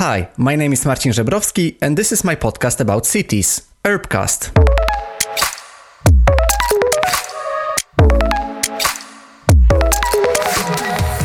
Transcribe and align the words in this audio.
Hi, 0.00 0.30
my 0.38 0.56
name 0.56 0.72
is 0.72 0.86
Marcin 0.86 1.12
Żebrowski, 1.12 1.76
and 1.82 1.94
this 1.94 2.10
is 2.10 2.24
my 2.24 2.34
podcast 2.34 2.80
about 2.80 3.06
cities, 3.06 3.68
Urbcast. 3.84 4.50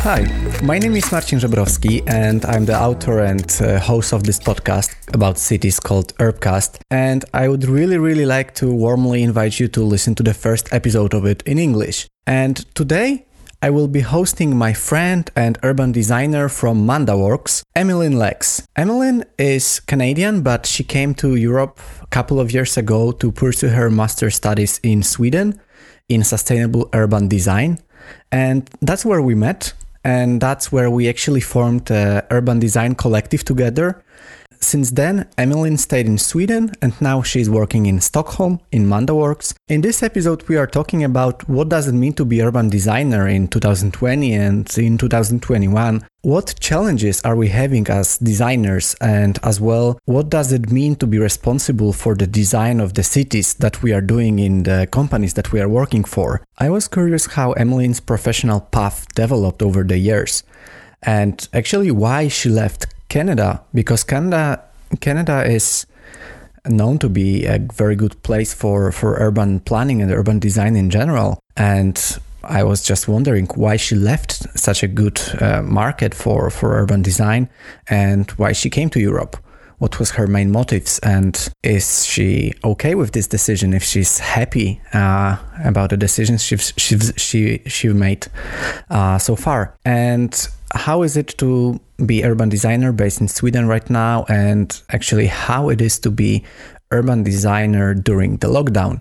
Hi, 0.03 0.25
my 0.61 0.77
name 0.77 0.97
is 0.97 1.09
Marcin 1.09 1.39
Żebrowski, 1.39 2.03
and 2.05 2.43
I'm 2.43 2.65
the 2.65 2.77
author 2.77 3.19
and 3.19 3.49
uh, 3.61 3.79
host 3.79 4.11
of 4.11 4.23
this 4.23 4.39
podcast 4.39 4.93
about 5.13 5.37
cities 5.37 5.79
called 5.79 6.13
Urbcast. 6.17 6.81
And 6.91 7.23
I 7.33 7.47
would 7.47 7.63
really, 7.69 7.97
really 7.97 8.25
like 8.25 8.55
to 8.55 8.73
warmly 8.73 9.23
invite 9.23 9.57
you 9.57 9.69
to 9.69 9.85
listen 9.85 10.15
to 10.15 10.23
the 10.23 10.33
first 10.33 10.73
episode 10.73 11.13
of 11.13 11.25
it 11.25 11.43
in 11.43 11.59
English. 11.59 12.07
And 12.27 12.57
today, 12.75 13.25
I 13.65 13.71
will 13.71 13.87
be 13.87 14.01
hosting 14.01 14.55
my 14.55 14.73
friend 14.73 15.27
and 15.35 15.57
urban 15.63 15.91
designer 15.91 16.49
from 16.49 16.85
MandaWorks, 16.85 17.63
Emmeline 17.75 18.15
Lex. 18.15 18.61
Emmeline 18.75 19.23
is 19.39 19.79
Canadian, 19.79 20.43
but 20.43 20.67
she 20.67 20.83
came 20.83 21.15
to 21.15 21.35
Europe 21.35 21.79
a 21.99 22.05
couple 22.05 22.39
of 22.39 22.51
years 22.51 22.77
ago 22.77 23.11
to 23.13 23.31
pursue 23.31 23.69
her 23.69 23.89
master's 23.89 24.35
studies 24.35 24.79
in 24.83 25.01
Sweden 25.01 25.59
in 26.09 26.23
sustainable 26.23 26.87
urban 26.93 27.27
design. 27.27 27.79
And 28.31 28.69
that's 28.81 29.03
where 29.03 29.23
we 29.23 29.33
met. 29.33 29.73
And 30.03 30.39
that's 30.39 30.71
where 30.71 30.91
we 30.91 31.09
actually 31.09 31.41
formed 31.41 31.89
a 31.89 32.23
urban 32.29 32.59
design 32.59 32.93
collective 32.93 33.43
together. 33.45 34.03
Since 34.59 34.91
then, 34.91 35.27
Emmeline 35.37 35.77
stayed 35.77 36.05
in 36.05 36.17
Sweden 36.17 36.71
and 36.81 36.99
now 37.01 37.21
she's 37.21 37.49
working 37.49 37.85
in 37.85 37.99
Stockholm 38.01 38.59
in 38.71 38.85
MandaWorks. 38.85 39.53
In 39.67 39.81
this 39.81 40.01
episode, 40.03 40.47
we 40.47 40.57
are 40.57 40.67
talking 40.67 41.03
about 41.03 41.47
what 41.47 41.69
does 41.69 41.87
it 41.87 41.93
mean 41.93 42.13
to 42.13 42.25
be 42.25 42.41
urban 42.41 42.69
designer 42.69 43.27
in 43.27 43.47
2020 43.47 44.33
and 44.33 44.77
in 44.77 44.97
2021. 44.97 46.05
What 46.21 46.55
challenges 46.59 47.21
are 47.21 47.35
we 47.35 47.49
having 47.49 47.87
as 47.87 48.17
designers 48.17 48.95
and 48.99 49.37
as 49.43 49.61
well, 49.61 49.99
what 50.05 50.29
does 50.29 50.51
it 50.51 50.71
mean 50.71 50.95
to 50.95 51.05
be 51.05 51.19
responsible 51.19 51.93
for 51.93 52.15
the 52.15 52.25
design 52.25 52.79
of 52.79 52.95
the 52.95 53.03
cities 53.03 53.53
that 53.55 53.83
we 53.83 53.93
are 53.93 54.01
doing 54.01 54.39
in 54.39 54.63
the 54.63 54.87
companies 54.91 55.35
that 55.35 55.51
we 55.51 55.61
are 55.61 55.69
working 55.69 56.03
for? 56.03 56.41
I 56.57 56.69
was 56.69 56.87
curious 56.87 57.27
how 57.27 57.51
Emmeline's 57.53 57.99
professional 57.99 58.61
path 58.61 59.05
developed 59.13 59.61
over 59.61 59.83
the 59.83 59.99
years 59.99 60.41
and 61.03 61.47
actually 61.53 61.91
why 61.91 62.27
she 62.27 62.49
left 62.49 62.87
Canada 63.15 63.61
because 63.73 64.03
Canada 64.03 64.61
Canada 64.99 65.45
is 65.45 65.87
known 66.67 66.97
to 66.99 67.07
be 67.07 67.45
a 67.45 67.59
very 67.73 67.95
good 67.95 68.15
place 68.23 68.53
for 68.53 68.91
for 68.91 69.15
urban 69.27 69.59
planning 69.61 70.01
and 70.01 70.11
urban 70.11 70.39
design 70.39 70.75
in 70.75 70.89
general. 70.89 71.39
And 71.55 71.97
I 72.43 72.63
was 72.63 72.83
just 72.89 73.07
wondering 73.07 73.47
why 73.55 73.77
she 73.77 73.95
left 73.95 74.31
such 74.59 74.83
a 74.83 74.87
good 74.87 75.17
uh, 75.39 75.61
market 75.61 76.13
for 76.13 76.49
for 76.49 76.75
urban 76.81 77.01
design 77.01 77.47
and 77.87 78.29
why 78.31 78.53
she 78.53 78.69
came 78.69 78.89
to 78.89 78.99
Europe. 78.99 79.37
What 79.79 79.99
was 79.99 80.11
her 80.11 80.27
main 80.27 80.51
motives? 80.51 80.99
And 80.99 81.35
is 81.63 82.05
she 82.05 82.53
okay 82.63 82.95
with 82.95 83.11
this 83.11 83.27
decision 83.27 83.73
if 83.73 83.83
she's 83.83 84.19
happy 84.19 84.81
uh, 84.93 85.37
about 85.63 85.89
the 85.89 85.97
decisions 85.97 86.43
she's 86.43 87.13
she 87.15 87.61
she 87.67 87.93
made 87.93 88.27
uh, 88.89 89.17
so 89.19 89.35
far? 89.35 89.73
And 89.85 90.49
how 90.73 91.03
is 91.03 91.15
it 91.15 91.37
to 91.37 91.79
be 92.05 92.23
urban 92.23 92.49
designer 92.49 92.91
based 92.91 93.21
in 93.21 93.27
Sweden 93.27 93.67
right 93.67 93.89
now 93.89 94.25
and 94.27 94.81
actually 94.89 95.27
how 95.27 95.69
it 95.69 95.81
is 95.81 95.99
to 95.99 96.11
be 96.11 96.43
urban 96.91 97.23
designer 97.23 97.93
during 97.93 98.37
the 98.37 98.47
lockdown 98.47 98.99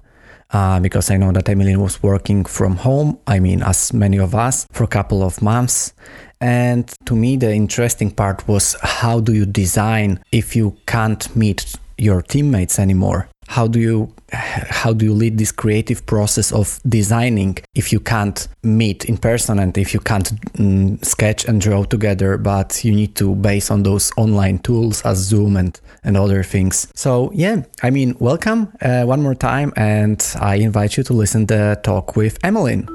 uh, 0.55 0.79
because 0.81 1.11
I 1.11 1.17
know 1.17 1.33
that 1.33 1.49
Emmeline 1.49 1.81
was 1.81 2.03
working 2.03 2.45
from 2.45 2.77
home, 2.77 3.19
I 3.27 3.41
mean, 3.41 3.63
as 3.63 3.93
many 3.93 4.19
of 4.19 4.35
us, 4.35 4.67
for 4.73 4.85
a 4.85 4.89
couple 4.89 5.23
of 5.23 5.43
months. 5.43 5.93
And 6.41 6.89
to 7.07 7.17
me, 7.17 7.37
the 7.37 7.53
interesting 7.53 8.11
part 8.11 8.47
was 8.47 8.77
how 8.83 9.21
do 9.21 9.33
you 9.33 9.47
design 9.47 10.21
if 10.31 10.55
you 10.55 10.77
can't 10.87 11.35
meet 11.35 11.75
your 11.99 12.23
teammates 12.23 12.79
anymore? 12.79 13.29
How 13.49 13.67
do 13.67 13.81
you 13.81 14.15
how 14.33 14.93
do 14.93 15.05
you 15.05 15.15
lead 15.15 15.39
this 15.39 15.53
creative 15.53 16.05
process 16.07 16.53
of 16.53 16.81
designing 16.89 17.59
if 17.75 17.93
you 17.93 18.01
can't 18.01 18.49
meet 18.63 19.05
in 19.05 19.17
person 19.17 19.59
and 19.59 19.77
if 19.79 19.95
you 19.95 20.01
can't 20.01 20.31
mm, 20.55 21.05
sketch 21.05 21.45
and 21.45 21.61
draw 21.61 21.85
together 21.85 22.37
but 22.37 22.85
you 22.85 22.93
need 22.93 23.15
to 23.17 23.35
base 23.37 23.71
on 23.71 23.83
those 23.83 24.11
online 24.17 24.59
tools 24.59 25.03
as 25.03 25.19
zoom 25.19 25.57
and 25.57 25.81
and 26.03 26.17
other 26.17 26.43
things. 26.43 26.89
So 26.95 27.31
yeah 27.33 27.63
i 27.83 27.91
mean 27.91 28.17
welcome 28.19 28.73
uh, 28.83 29.05
one 29.05 29.23
more 29.23 29.35
time 29.35 29.73
and 29.77 30.25
i 30.41 30.57
invite 30.57 30.97
you 30.97 31.03
to 31.05 31.13
listen 31.13 31.47
to 31.47 31.55
the 31.55 31.81
talk 31.83 32.17
with 32.17 32.39
emmeline 32.43 32.89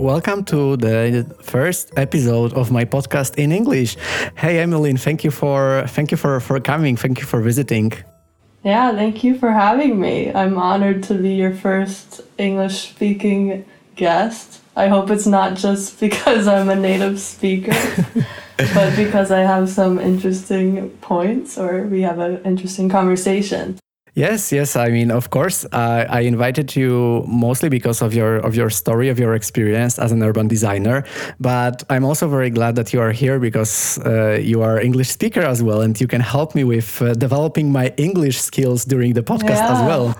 Welcome 0.00 0.44
to 0.44 0.78
the 0.78 1.26
first 1.42 1.92
episode 1.98 2.54
of 2.54 2.72
my 2.72 2.86
podcast 2.86 3.36
in 3.36 3.52
English. 3.52 3.98
Hey 4.34 4.58
Emmeline, 4.58 4.96
thank 4.96 5.24
you 5.24 5.30
for 5.30 5.84
thank 5.88 6.10
you 6.10 6.16
for 6.16 6.40
for 6.40 6.58
coming. 6.58 6.96
Thank 6.96 7.20
you 7.20 7.26
for 7.26 7.42
visiting. 7.42 7.92
Yeah, 8.64 8.92
thank 8.92 9.22
you 9.22 9.38
for 9.38 9.52
having 9.52 10.00
me. 10.00 10.32
I'm 10.32 10.56
honored 10.56 11.02
to 11.02 11.14
be 11.14 11.34
your 11.34 11.52
first 11.52 12.22
English 12.38 12.88
speaking 12.88 13.66
guest. 13.94 14.62
I 14.74 14.88
hope 14.88 15.10
it's 15.10 15.26
not 15.26 15.58
just 15.58 16.00
because 16.06 16.48
I'm 16.48 16.70
a 16.70 16.76
native 16.76 17.20
speaker, 17.20 17.76
but 18.56 18.96
because 18.96 19.30
I 19.30 19.40
have 19.40 19.68
some 19.68 19.98
interesting 19.98 20.88
points 21.02 21.58
or 21.58 21.82
we 21.82 22.00
have 22.00 22.20
an 22.20 22.42
interesting 22.44 22.88
conversation. 22.88 23.78
Yes, 24.14 24.52
yes. 24.52 24.76
I 24.76 24.88
mean, 24.88 25.10
of 25.10 25.30
course, 25.30 25.64
uh, 25.72 26.06
I 26.08 26.20
invited 26.20 26.74
you 26.74 27.24
mostly 27.26 27.68
because 27.68 28.02
of 28.02 28.12
your 28.12 28.38
of 28.38 28.54
your 28.54 28.70
story, 28.70 29.08
of 29.08 29.18
your 29.18 29.34
experience 29.34 29.98
as 29.98 30.12
an 30.12 30.22
urban 30.22 30.48
designer. 30.48 31.04
But 31.38 31.84
I'm 31.88 32.04
also 32.04 32.28
very 32.28 32.50
glad 32.50 32.74
that 32.74 32.92
you 32.92 33.00
are 33.00 33.12
here 33.12 33.38
because 33.38 33.98
uh, 34.04 34.38
you 34.42 34.62
are 34.62 34.80
English 34.80 35.10
speaker 35.10 35.42
as 35.42 35.62
well, 35.62 35.80
and 35.80 36.00
you 36.00 36.08
can 36.08 36.20
help 36.20 36.54
me 36.54 36.64
with 36.64 37.00
uh, 37.00 37.14
developing 37.14 37.70
my 37.72 37.92
English 37.96 38.40
skills 38.40 38.84
during 38.84 39.14
the 39.14 39.22
podcast 39.22 39.62
yeah. 39.62 39.74
as 39.74 39.80
well. 39.86 40.14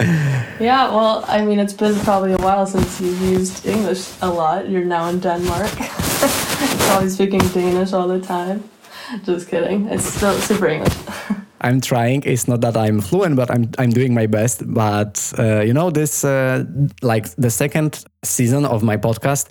yeah, 0.60 0.90
well, 0.94 1.24
I 1.26 1.44
mean, 1.44 1.58
it's 1.58 1.72
been 1.72 1.98
probably 2.00 2.32
a 2.32 2.38
while 2.38 2.66
since 2.66 3.00
you've 3.00 3.20
used 3.20 3.66
English 3.66 4.10
a 4.20 4.28
lot. 4.28 4.68
You're 4.68 4.84
now 4.84 5.08
in 5.08 5.20
Denmark. 5.20 5.70
probably 6.88 7.08
speaking 7.08 7.40
Danish 7.52 7.92
all 7.92 8.08
the 8.08 8.20
time. 8.20 8.62
Just 9.24 9.48
kidding. 9.48 9.88
It's 9.88 10.04
still 10.04 10.34
super 10.34 10.66
English. 10.66 10.94
I'm 11.64 11.80
trying. 11.80 12.22
It's 12.24 12.46
not 12.46 12.60
that 12.60 12.76
I'm 12.76 13.00
fluent, 13.00 13.36
but 13.36 13.50
I'm 13.50 13.70
I'm 13.78 13.90
doing 13.90 14.12
my 14.12 14.26
best. 14.26 14.62
But 14.66 15.32
uh, 15.38 15.62
you 15.62 15.72
know, 15.72 15.90
this 15.90 16.22
uh, 16.24 16.64
like 17.02 17.26
the 17.36 17.50
second 17.50 18.04
season 18.22 18.66
of 18.66 18.82
my 18.82 18.96
podcast 18.98 19.48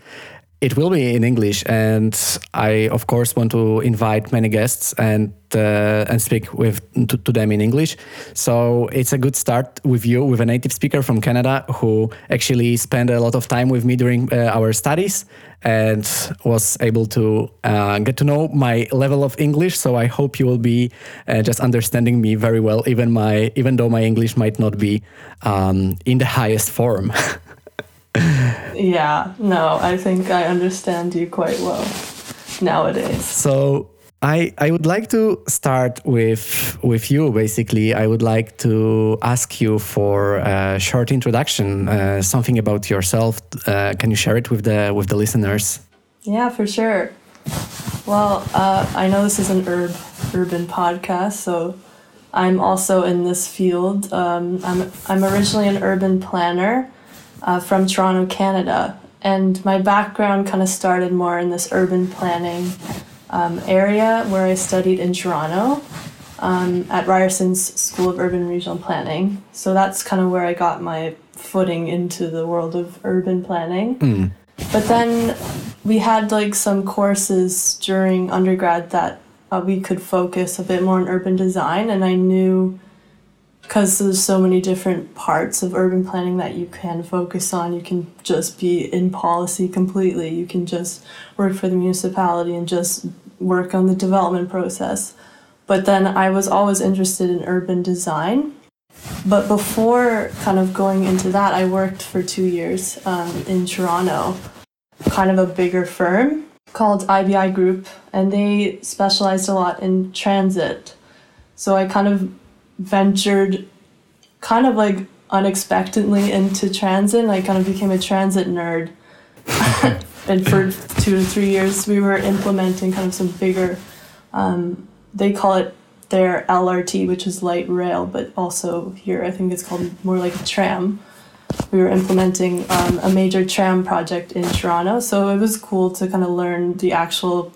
it 0.63 0.77
will 0.77 0.89
be 0.89 1.13
in 1.13 1.25
English, 1.25 1.63
and 1.65 2.17
I 2.53 2.87
of 2.87 3.07
course 3.07 3.35
want 3.35 3.51
to 3.51 3.81
invite 3.81 4.31
many 4.31 4.47
guests 4.47 4.93
and 4.93 5.33
uh, 5.53 6.05
and 6.09 6.21
speak 6.21 6.53
with 6.53 6.79
to, 7.09 7.17
to, 7.17 7.31
them 7.33 7.51
in 7.51 7.59
English. 7.59 7.97
So 8.33 8.87
it's 8.93 9.11
a 9.11 9.17
good 9.17 9.35
start 9.35 9.81
with 9.83 10.05
you, 10.05 10.23
with 10.23 10.39
a 10.39 10.45
native 10.45 10.71
speaker 10.71 11.03
from 11.03 11.19
Canada 11.19 11.65
who 11.67 12.09
actually 12.29 12.77
spent 12.77 13.09
a 13.09 13.19
lot 13.19 13.35
of 13.35 13.47
time 13.47 13.67
with 13.67 13.83
me 13.83 13.97
during 13.97 14.31
uh, 14.31 14.51
our 14.55 14.71
studies 14.73 15.25
and 15.63 16.07
was 16.45 16.77
able 16.79 17.05
to 17.07 17.51
uh, 17.65 17.99
get 17.99 18.15
to 18.17 18.23
know 18.23 18.47
my 18.47 18.87
level 18.91 19.23
of 19.23 19.35
English. 19.37 19.77
So 19.77 19.95
I 19.97 20.07
hope 20.07 20.39
you 20.39 20.45
will 20.45 20.57
be 20.57 20.91
uh, 21.27 21.41
just 21.41 21.59
understanding 21.59 22.21
me 22.21 22.35
very 22.35 22.61
well, 22.61 22.83
even 22.87 23.11
my 23.11 23.51
even 23.55 23.75
though 23.75 23.89
my 23.89 24.01
English 24.01 24.37
might 24.37 24.59
not 24.59 24.77
be 24.77 25.03
um, 25.41 25.97
in 26.05 26.19
the 26.19 26.25
highest 26.25 26.71
form. 26.71 27.11
yeah, 28.75 29.33
no, 29.39 29.79
I 29.81 29.97
think 29.97 30.29
I 30.29 30.43
understand 30.45 31.15
you 31.15 31.27
quite 31.27 31.59
well 31.59 31.85
nowadays. 32.61 33.25
So 33.25 33.89
I, 34.21 34.53
I 34.57 34.71
would 34.71 34.85
like 34.85 35.09
to 35.09 35.43
start 35.47 35.99
with 36.05 36.77
with 36.81 37.11
you. 37.11 37.31
Basically, 37.31 37.93
I 37.93 38.07
would 38.07 38.21
like 38.21 38.57
to 38.59 39.17
ask 39.21 39.59
you 39.59 39.79
for 39.79 40.37
a 40.37 40.79
short 40.79 41.11
introduction, 41.11 41.89
uh, 41.89 42.21
something 42.21 42.57
about 42.57 42.89
yourself. 42.89 43.41
Uh, 43.67 43.93
can 43.99 44.09
you 44.11 44.15
share 44.15 44.37
it 44.37 44.49
with 44.49 44.63
the 44.63 44.93
with 44.95 45.07
the 45.07 45.15
listeners? 45.15 45.79
Yeah, 46.21 46.49
for 46.49 46.65
sure. 46.67 47.11
Well, 48.05 48.47
uh, 48.53 48.85
I 48.95 49.07
know 49.07 49.23
this 49.23 49.39
is 49.39 49.49
an 49.49 49.67
urb 49.67 49.95
urban 50.33 50.67
podcast, 50.67 51.33
so 51.33 51.75
I'm 52.33 52.59
also 52.59 53.03
in 53.03 53.25
this 53.25 53.47
field. 53.47 54.13
Um, 54.13 54.59
I'm 54.63 54.91
I'm 55.07 55.23
originally 55.23 55.67
an 55.67 55.83
urban 55.83 56.21
planner 56.21 56.89
uh, 57.43 57.59
from 57.59 57.85
Toronto, 57.85 58.25
Canada. 58.25 58.99
And 59.21 59.63
my 59.63 59.79
background 59.79 60.47
kind 60.47 60.61
of 60.61 60.69
started 60.69 61.11
more 61.11 61.39
in 61.39 61.49
this 61.49 61.69
urban 61.71 62.07
planning 62.07 62.71
um, 63.29 63.61
area 63.67 64.25
where 64.27 64.45
I 64.45 64.55
studied 64.55 64.99
in 64.99 65.13
Toronto 65.13 65.81
um, 66.39 66.85
at 66.89 67.05
Ryerson's 67.05 67.79
School 67.79 68.09
of 68.09 68.19
Urban 68.19 68.47
Regional 68.47 68.77
Planning. 68.77 69.43
So 69.53 69.73
that's 69.73 70.03
kind 70.03 70.21
of 70.21 70.29
where 70.29 70.45
I 70.45 70.53
got 70.53 70.81
my 70.81 71.15
footing 71.31 71.87
into 71.87 72.29
the 72.29 72.45
world 72.45 72.75
of 72.75 72.99
urban 73.03 73.43
planning. 73.43 73.99
Mm. 73.99 74.31
But 74.71 74.87
then 74.87 75.37
we 75.83 75.99
had 75.99 76.31
like 76.31 76.55
some 76.55 76.83
courses 76.83 77.75
during 77.75 78.29
undergrad 78.29 78.91
that 78.91 79.21
uh, 79.51 79.61
we 79.65 79.79
could 79.79 80.01
focus 80.01 80.59
a 80.59 80.63
bit 80.63 80.81
more 80.83 80.99
on 80.99 81.07
urban 81.07 81.35
design, 81.35 81.89
and 81.89 82.03
I 82.03 82.15
knew 82.15 82.79
because 83.73 83.97
there's 83.97 84.23
so 84.23 84.39
many 84.39 84.61
different 84.61 85.15
parts 85.15 85.63
of 85.63 85.73
urban 85.73 86.05
planning 86.05 86.37
that 86.37 86.53
you 86.53 86.67
can 86.67 87.01
focus 87.01 87.51
on. 87.55 87.73
You 87.73 87.81
can 87.81 88.05
just 88.21 88.59
be 88.59 88.81
in 88.81 89.09
policy 89.09 89.67
completely. 89.67 90.29
You 90.29 90.45
can 90.45 90.67
just 90.67 91.03
work 91.37 91.55
for 91.55 91.67
the 91.67 91.75
municipality 91.75 92.53
and 92.53 92.67
just 92.67 93.07
work 93.39 93.73
on 93.73 93.87
the 93.87 93.95
development 93.95 94.51
process. 94.51 95.15
But 95.65 95.87
then 95.87 96.05
I 96.05 96.29
was 96.29 96.47
always 96.47 96.81
interested 96.81 97.31
in 97.31 97.45
urban 97.45 97.81
design. 97.81 98.53
But 99.25 99.47
before 99.47 100.29
kind 100.41 100.59
of 100.59 100.71
going 100.71 101.05
into 101.05 101.31
that, 101.31 101.55
I 101.55 101.65
worked 101.65 102.03
for 102.03 102.21
two 102.21 102.45
years 102.45 103.03
um, 103.07 103.35
in 103.47 103.65
Toronto, 103.65 104.37
kind 105.09 105.31
of 105.31 105.39
a 105.39 105.51
bigger 105.51 105.87
firm 105.87 106.45
called 106.73 107.07
IBI 107.07 107.51
Group, 107.51 107.87
and 108.13 108.31
they 108.31 108.77
specialized 108.83 109.49
a 109.49 109.55
lot 109.55 109.81
in 109.81 110.13
transit. 110.13 110.95
So 111.55 111.75
I 111.75 111.87
kind 111.87 112.07
of 112.07 112.31
ventured 112.77 113.67
kind 114.41 114.65
of 114.65 114.75
like 114.75 114.97
unexpectedly 115.29 116.31
into 116.31 116.71
transit 116.71 117.21
and 117.21 117.31
I 117.31 117.41
kind 117.41 117.57
of 117.57 117.65
became 117.65 117.91
a 117.91 117.97
transit 117.97 118.47
nerd. 118.47 118.91
and 120.27 120.47
for 120.47 120.71
two 121.01 121.17
to 121.17 121.23
three 121.23 121.49
years, 121.49 121.87
we 121.87 121.99
were 121.99 122.17
implementing 122.17 122.93
kind 122.93 123.07
of 123.07 123.13
some 123.13 123.27
bigger, 123.27 123.77
um, 124.31 124.87
they 125.13 125.33
call 125.33 125.55
it 125.55 125.75
their 126.09 126.45
LRT, 126.47 127.07
which 127.07 127.25
is 127.25 127.41
light 127.41 127.67
rail, 127.67 128.05
but 128.05 128.31
also 128.37 128.91
here 128.91 129.23
I 129.23 129.31
think 129.31 129.51
it's 129.51 129.63
called 129.63 129.91
more 130.05 130.17
like 130.17 130.35
a 130.39 130.45
tram. 130.45 130.99
We 131.71 131.79
were 131.79 131.89
implementing 131.89 132.69
um, 132.69 132.99
a 132.99 133.09
major 133.09 133.43
tram 133.45 133.83
project 133.83 134.31
in 134.33 134.43
Toronto, 134.43 134.99
so 134.99 135.29
it 135.29 135.37
was 135.37 135.57
cool 135.57 135.89
to 135.91 136.07
kind 136.07 136.23
of 136.23 136.29
learn 136.29 136.77
the 136.77 136.91
actual 136.91 137.51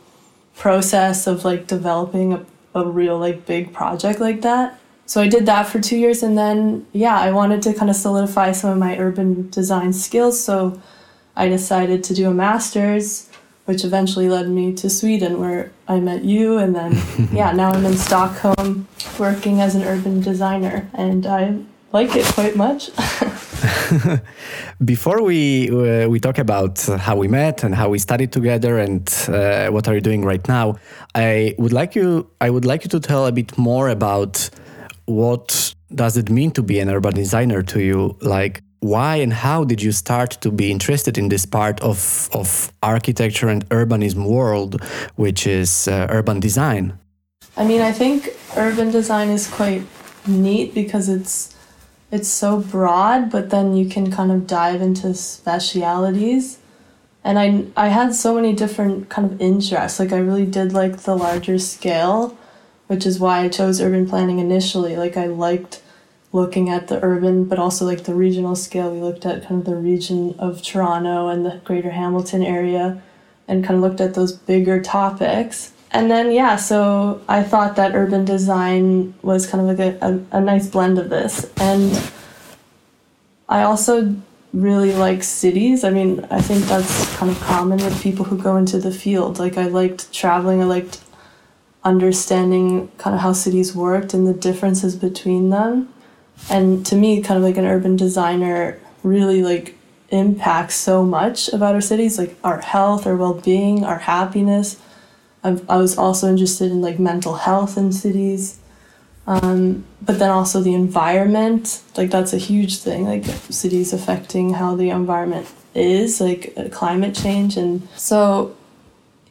process 0.56 1.28
of 1.28 1.46
like 1.46 1.68
developing 1.68 2.34
a, 2.34 2.46
a 2.74 2.86
real 2.86 3.18
like 3.20 3.46
big 3.46 3.74
project 3.74 4.20
like 4.20 4.42
that 4.42 4.80
so 5.08 5.22
I 5.22 5.30
did 5.30 5.46
that 5.46 5.68
for 5.68 5.80
two 5.80 5.96
years, 5.98 6.22
and 6.22 6.38
then 6.38 6.86
yeah, 6.92 7.18
I 7.18 7.32
wanted 7.32 7.62
to 7.62 7.74
kind 7.74 7.90
of 7.90 7.96
solidify 7.96 8.52
some 8.52 8.70
of 8.72 8.78
my 8.78 8.98
urban 9.00 9.50
design 9.50 9.94
skills. 9.94 10.38
So 10.38 10.82
I 11.34 11.48
decided 11.48 12.04
to 12.04 12.14
do 12.14 12.30
a 12.30 12.34
master's, 12.34 13.30
which 13.64 13.86
eventually 13.86 14.28
led 14.28 14.50
me 14.50 14.74
to 14.74 14.90
Sweden, 14.90 15.40
where 15.40 15.72
I 15.88 16.02
met 16.02 16.26
you, 16.26 16.58
and 16.58 16.76
then 16.76 17.02
yeah, 17.32 17.54
now 17.54 17.72
I'm 17.72 17.86
in 17.86 17.96
Stockholm 17.96 18.86
working 19.18 19.62
as 19.62 19.76
an 19.76 19.84
urban 19.84 20.20
designer, 20.20 20.90
and 20.94 21.26
I 21.26 21.58
like 21.94 22.14
it 22.14 22.26
quite 22.26 22.58
much. 22.58 22.92
Before 24.84 25.24
we 25.24 25.70
uh, 25.70 26.10
we 26.10 26.20
talk 26.20 26.38
about 26.38 26.82
how 26.82 27.16
we 27.16 27.30
met 27.30 27.64
and 27.64 27.74
how 27.74 27.88
we 27.88 27.98
studied 27.98 28.34
together 28.34 28.78
and 28.78 29.08
uh, 29.30 29.70
what 29.70 29.88
are 29.88 29.96
you 29.96 30.02
doing 30.02 30.26
right 30.26 30.46
now, 30.50 30.76
I 31.16 31.56
would 31.58 31.72
like 31.72 31.96
you 31.96 32.30
I 32.42 32.50
would 32.50 32.66
like 32.66 32.84
you 32.84 32.90
to 32.90 33.00
tell 33.00 33.26
a 33.26 33.32
bit 33.32 33.58
more 33.58 33.88
about 33.88 34.50
what 35.08 35.74
does 35.94 36.18
it 36.18 36.30
mean 36.30 36.52
to 36.52 36.62
be 36.62 36.80
an 36.80 36.90
urban 36.90 37.14
designer 37.14 37.64
to 37.64 37.82
you? 37.82 38.18
Like, 38.22 38.62
why 38.80 39.16
and 39.16 39.34
how 39.34 39.64
did 39.64 39.82
you 39.82 39.92
start 39.92 40.32
to 40.42 40.52
be 40.52 40.70
interested 40.70 41.18
in 41.18 41.30
this 41.30 41.46
part 41.46 41.82
of, 41.82 42.30
of 42.34 42.72
architecture 42.84 43.48
and 43.48 43.68
urbanism 43.70 44.28
world, 44.28 44.84
which 45.16 45.48
is 45.48 45.88
uh, 45.88 46.08
urban 46.10 46.40
design? 46.40 47.00
I 47.56 47.66
mean, 47.66 47.82
I 47.82 47.92
think 47.92 48.30
urban 48.56 48.92
design 48.92 49.30
is 49.30 49.48
quite 49.50 49.82
neat 50.28 50.74
because 50.74 51.10
it's 51.10 51.56
it's 52.10 52.30
so 52.30 52.60
broad, 52.62 53.30
but 53.30 53.50
then 53.50 53.76
you 53.76 53.90
can 53.90 54.12
kind 54.12 54.32
of 54.32 54.48
dive 54.48 54.82
into 54.82 55.14
specialities. 55.14 56.60
And 57.24 57.40
I 57.40 57.66
I 57.76 57.88
had 57.88 58.14
so 58.14 58.36
many 58.36 58.54
different 58.54 59.10
kind 59.10 59.32
of 59.32 59.42
interests. 59.42 60.00
Like 60.00 60.14
I 60.14 60.20
really 60.20 60.46
did 60.46 60.72
like 60.72 60.98
the 60.98 61.16
larger 61.16 61.58
scale 61.58 62.38
which 62.88 63.06
is 63.06 63.20
why 63.20 63.42
I 63.42 63.50
chose 63.50 63.82
urban 63.82 64.08
planning 64.08 64.40
initially. 64.40 64.96
Like 64.96 65.18
I 65.18 65.28
liked 65.28 65.82
looking 66.32 66.70
at 66.70 66.88
the 66.88 67.04
urban, 67.04 67.46
but 67.46 67.60
also 67.60 67.86
like 67.86 68.04
the 68.04 68.16
regional 68.16 68.56
scale. 68.56 68.94
We 68.94 69.02
looked 69.02 69.26
at 69.26 69.48
kind 69.48 69.62
of 69.62 69.66
the 69.66 69.76
region 69.76 70.36
of 70.40 70.62
Toronto 70.62 71.28
and 71.28 71.46
the 71.46 71.62
Greater 71.64 71.92
Hamilton 71.92 72.44
area, 72.44 73.02
and 73.48 73.64
kind 73.64 73.76
of 73.76 73.82
looked 73.82 74.02
at 74.02 74.14
those 74.14 74.34
bigger 74.34 74.82
topics. 74.82 75.72
And 75.92 76.12
then 76.12 76.32
yeah, 76.32 76.58
so 76.58 77.22
I 77.30 77.44
thought 77.44 77.76
that 77.78 77.96
urban 77.96 78.26
design 78.26 79.14
was 79.22 79.48
kind 79.48 79.62
of 79.62 79.78
like 79.78 80.02
a, 80.02 80.06
a, 80.06 80.38
a 80.38 80.42
nice 80.42 80.68
blend 80.68 81.00
of 81.00 81.10
this, 81.10 81.50
and 81.58 82.12
I 83.48 83.64
also 83.64 84.16
really 84.54 84.94
like 84.94 85.24
cities. 85.24 85.84
I 85.84 85.90
mean, 85.90 86.26
I 86.30 86.42
think 86.42 86.66
that's 86.66 87.16
kind 87.16 87.32
of 87.32 87.40
common 87.42 87.78
with 87.78 88.02
people 88.02 88.26
who 88.26 88.38
go 88.38 88.58
into 88.58 88.80
the 88.80 88.92
field. 88.92 89.40
Like 89.40 89.58
I 89.58 89.68
liked 89.68 90.12
traveling. 90.12 90.62
I 90.62 90.66
liked 90.66 91.00
understanding 91.84 92.92
kind 92.98 93.16
of 93.16 93.22
how 93.22 93.34
cities 93.34 93.76
worked 93.76 94.14
and 94.14 94.28
the 94.28 94.34
differences 94.34 94.96
between 94.96 95.50
them. 95.50 95.94
And 96.50 96.86
to 96.86 96.96
me, 96.96 97.22
kind 97.22 97.38
of 97.38 97.44
like 97.44 97.58
an 97.58 97.66
urban 97.66 97.96
designer 97.96 98.80
really 99.04 99.42
like 99.44 99.76
impacts 100.10 100.76
so 100.76 101.04
much 101.04 101.50
about 101.50 101.76
our 101.76 101.82
cities, 101.82 102.18
like 102.18 102.36
our 102.44 102.60
health, 102.60 103.08
our 103.08 103.16
well-being, 103.16 103.84
our 103.84 104.00
happiness. 104.00 104.80
I've, 105.44 105.70
I 105.70 105.78
was 105.78 105.98
also 105.98 106.30
interested 106.30 106.72
in 106.72 106.82
like 106.82 107.00
mental 107.00 107.36
health 107.36 107.78
in 107.78 107.92
cities. 107.92 108.60
Um, 109.26 109.84
but 110.02 110.20
then 110.20 110.30
also 110.30 110.62
the 110.62 110.74
environment, 110.74 111.82
like 111.98 112.12
that's 112.12 112.32
a 112.32 112.38
huge 112.38 112.78
thing, 112.80 113.06
like 113.06 113.26
cities 113.50 113.92
affecting 113.92 114.54
how 114.54 114.76
the 114.76 114.90
environment 114.90 115.48
is, 115.74 116.22
like 116.22 116.54
uh, 116.56 116.70
climate 116.70 117.14
change. 117.14 117.58
And 117.58 117.88
so 117.98 118.56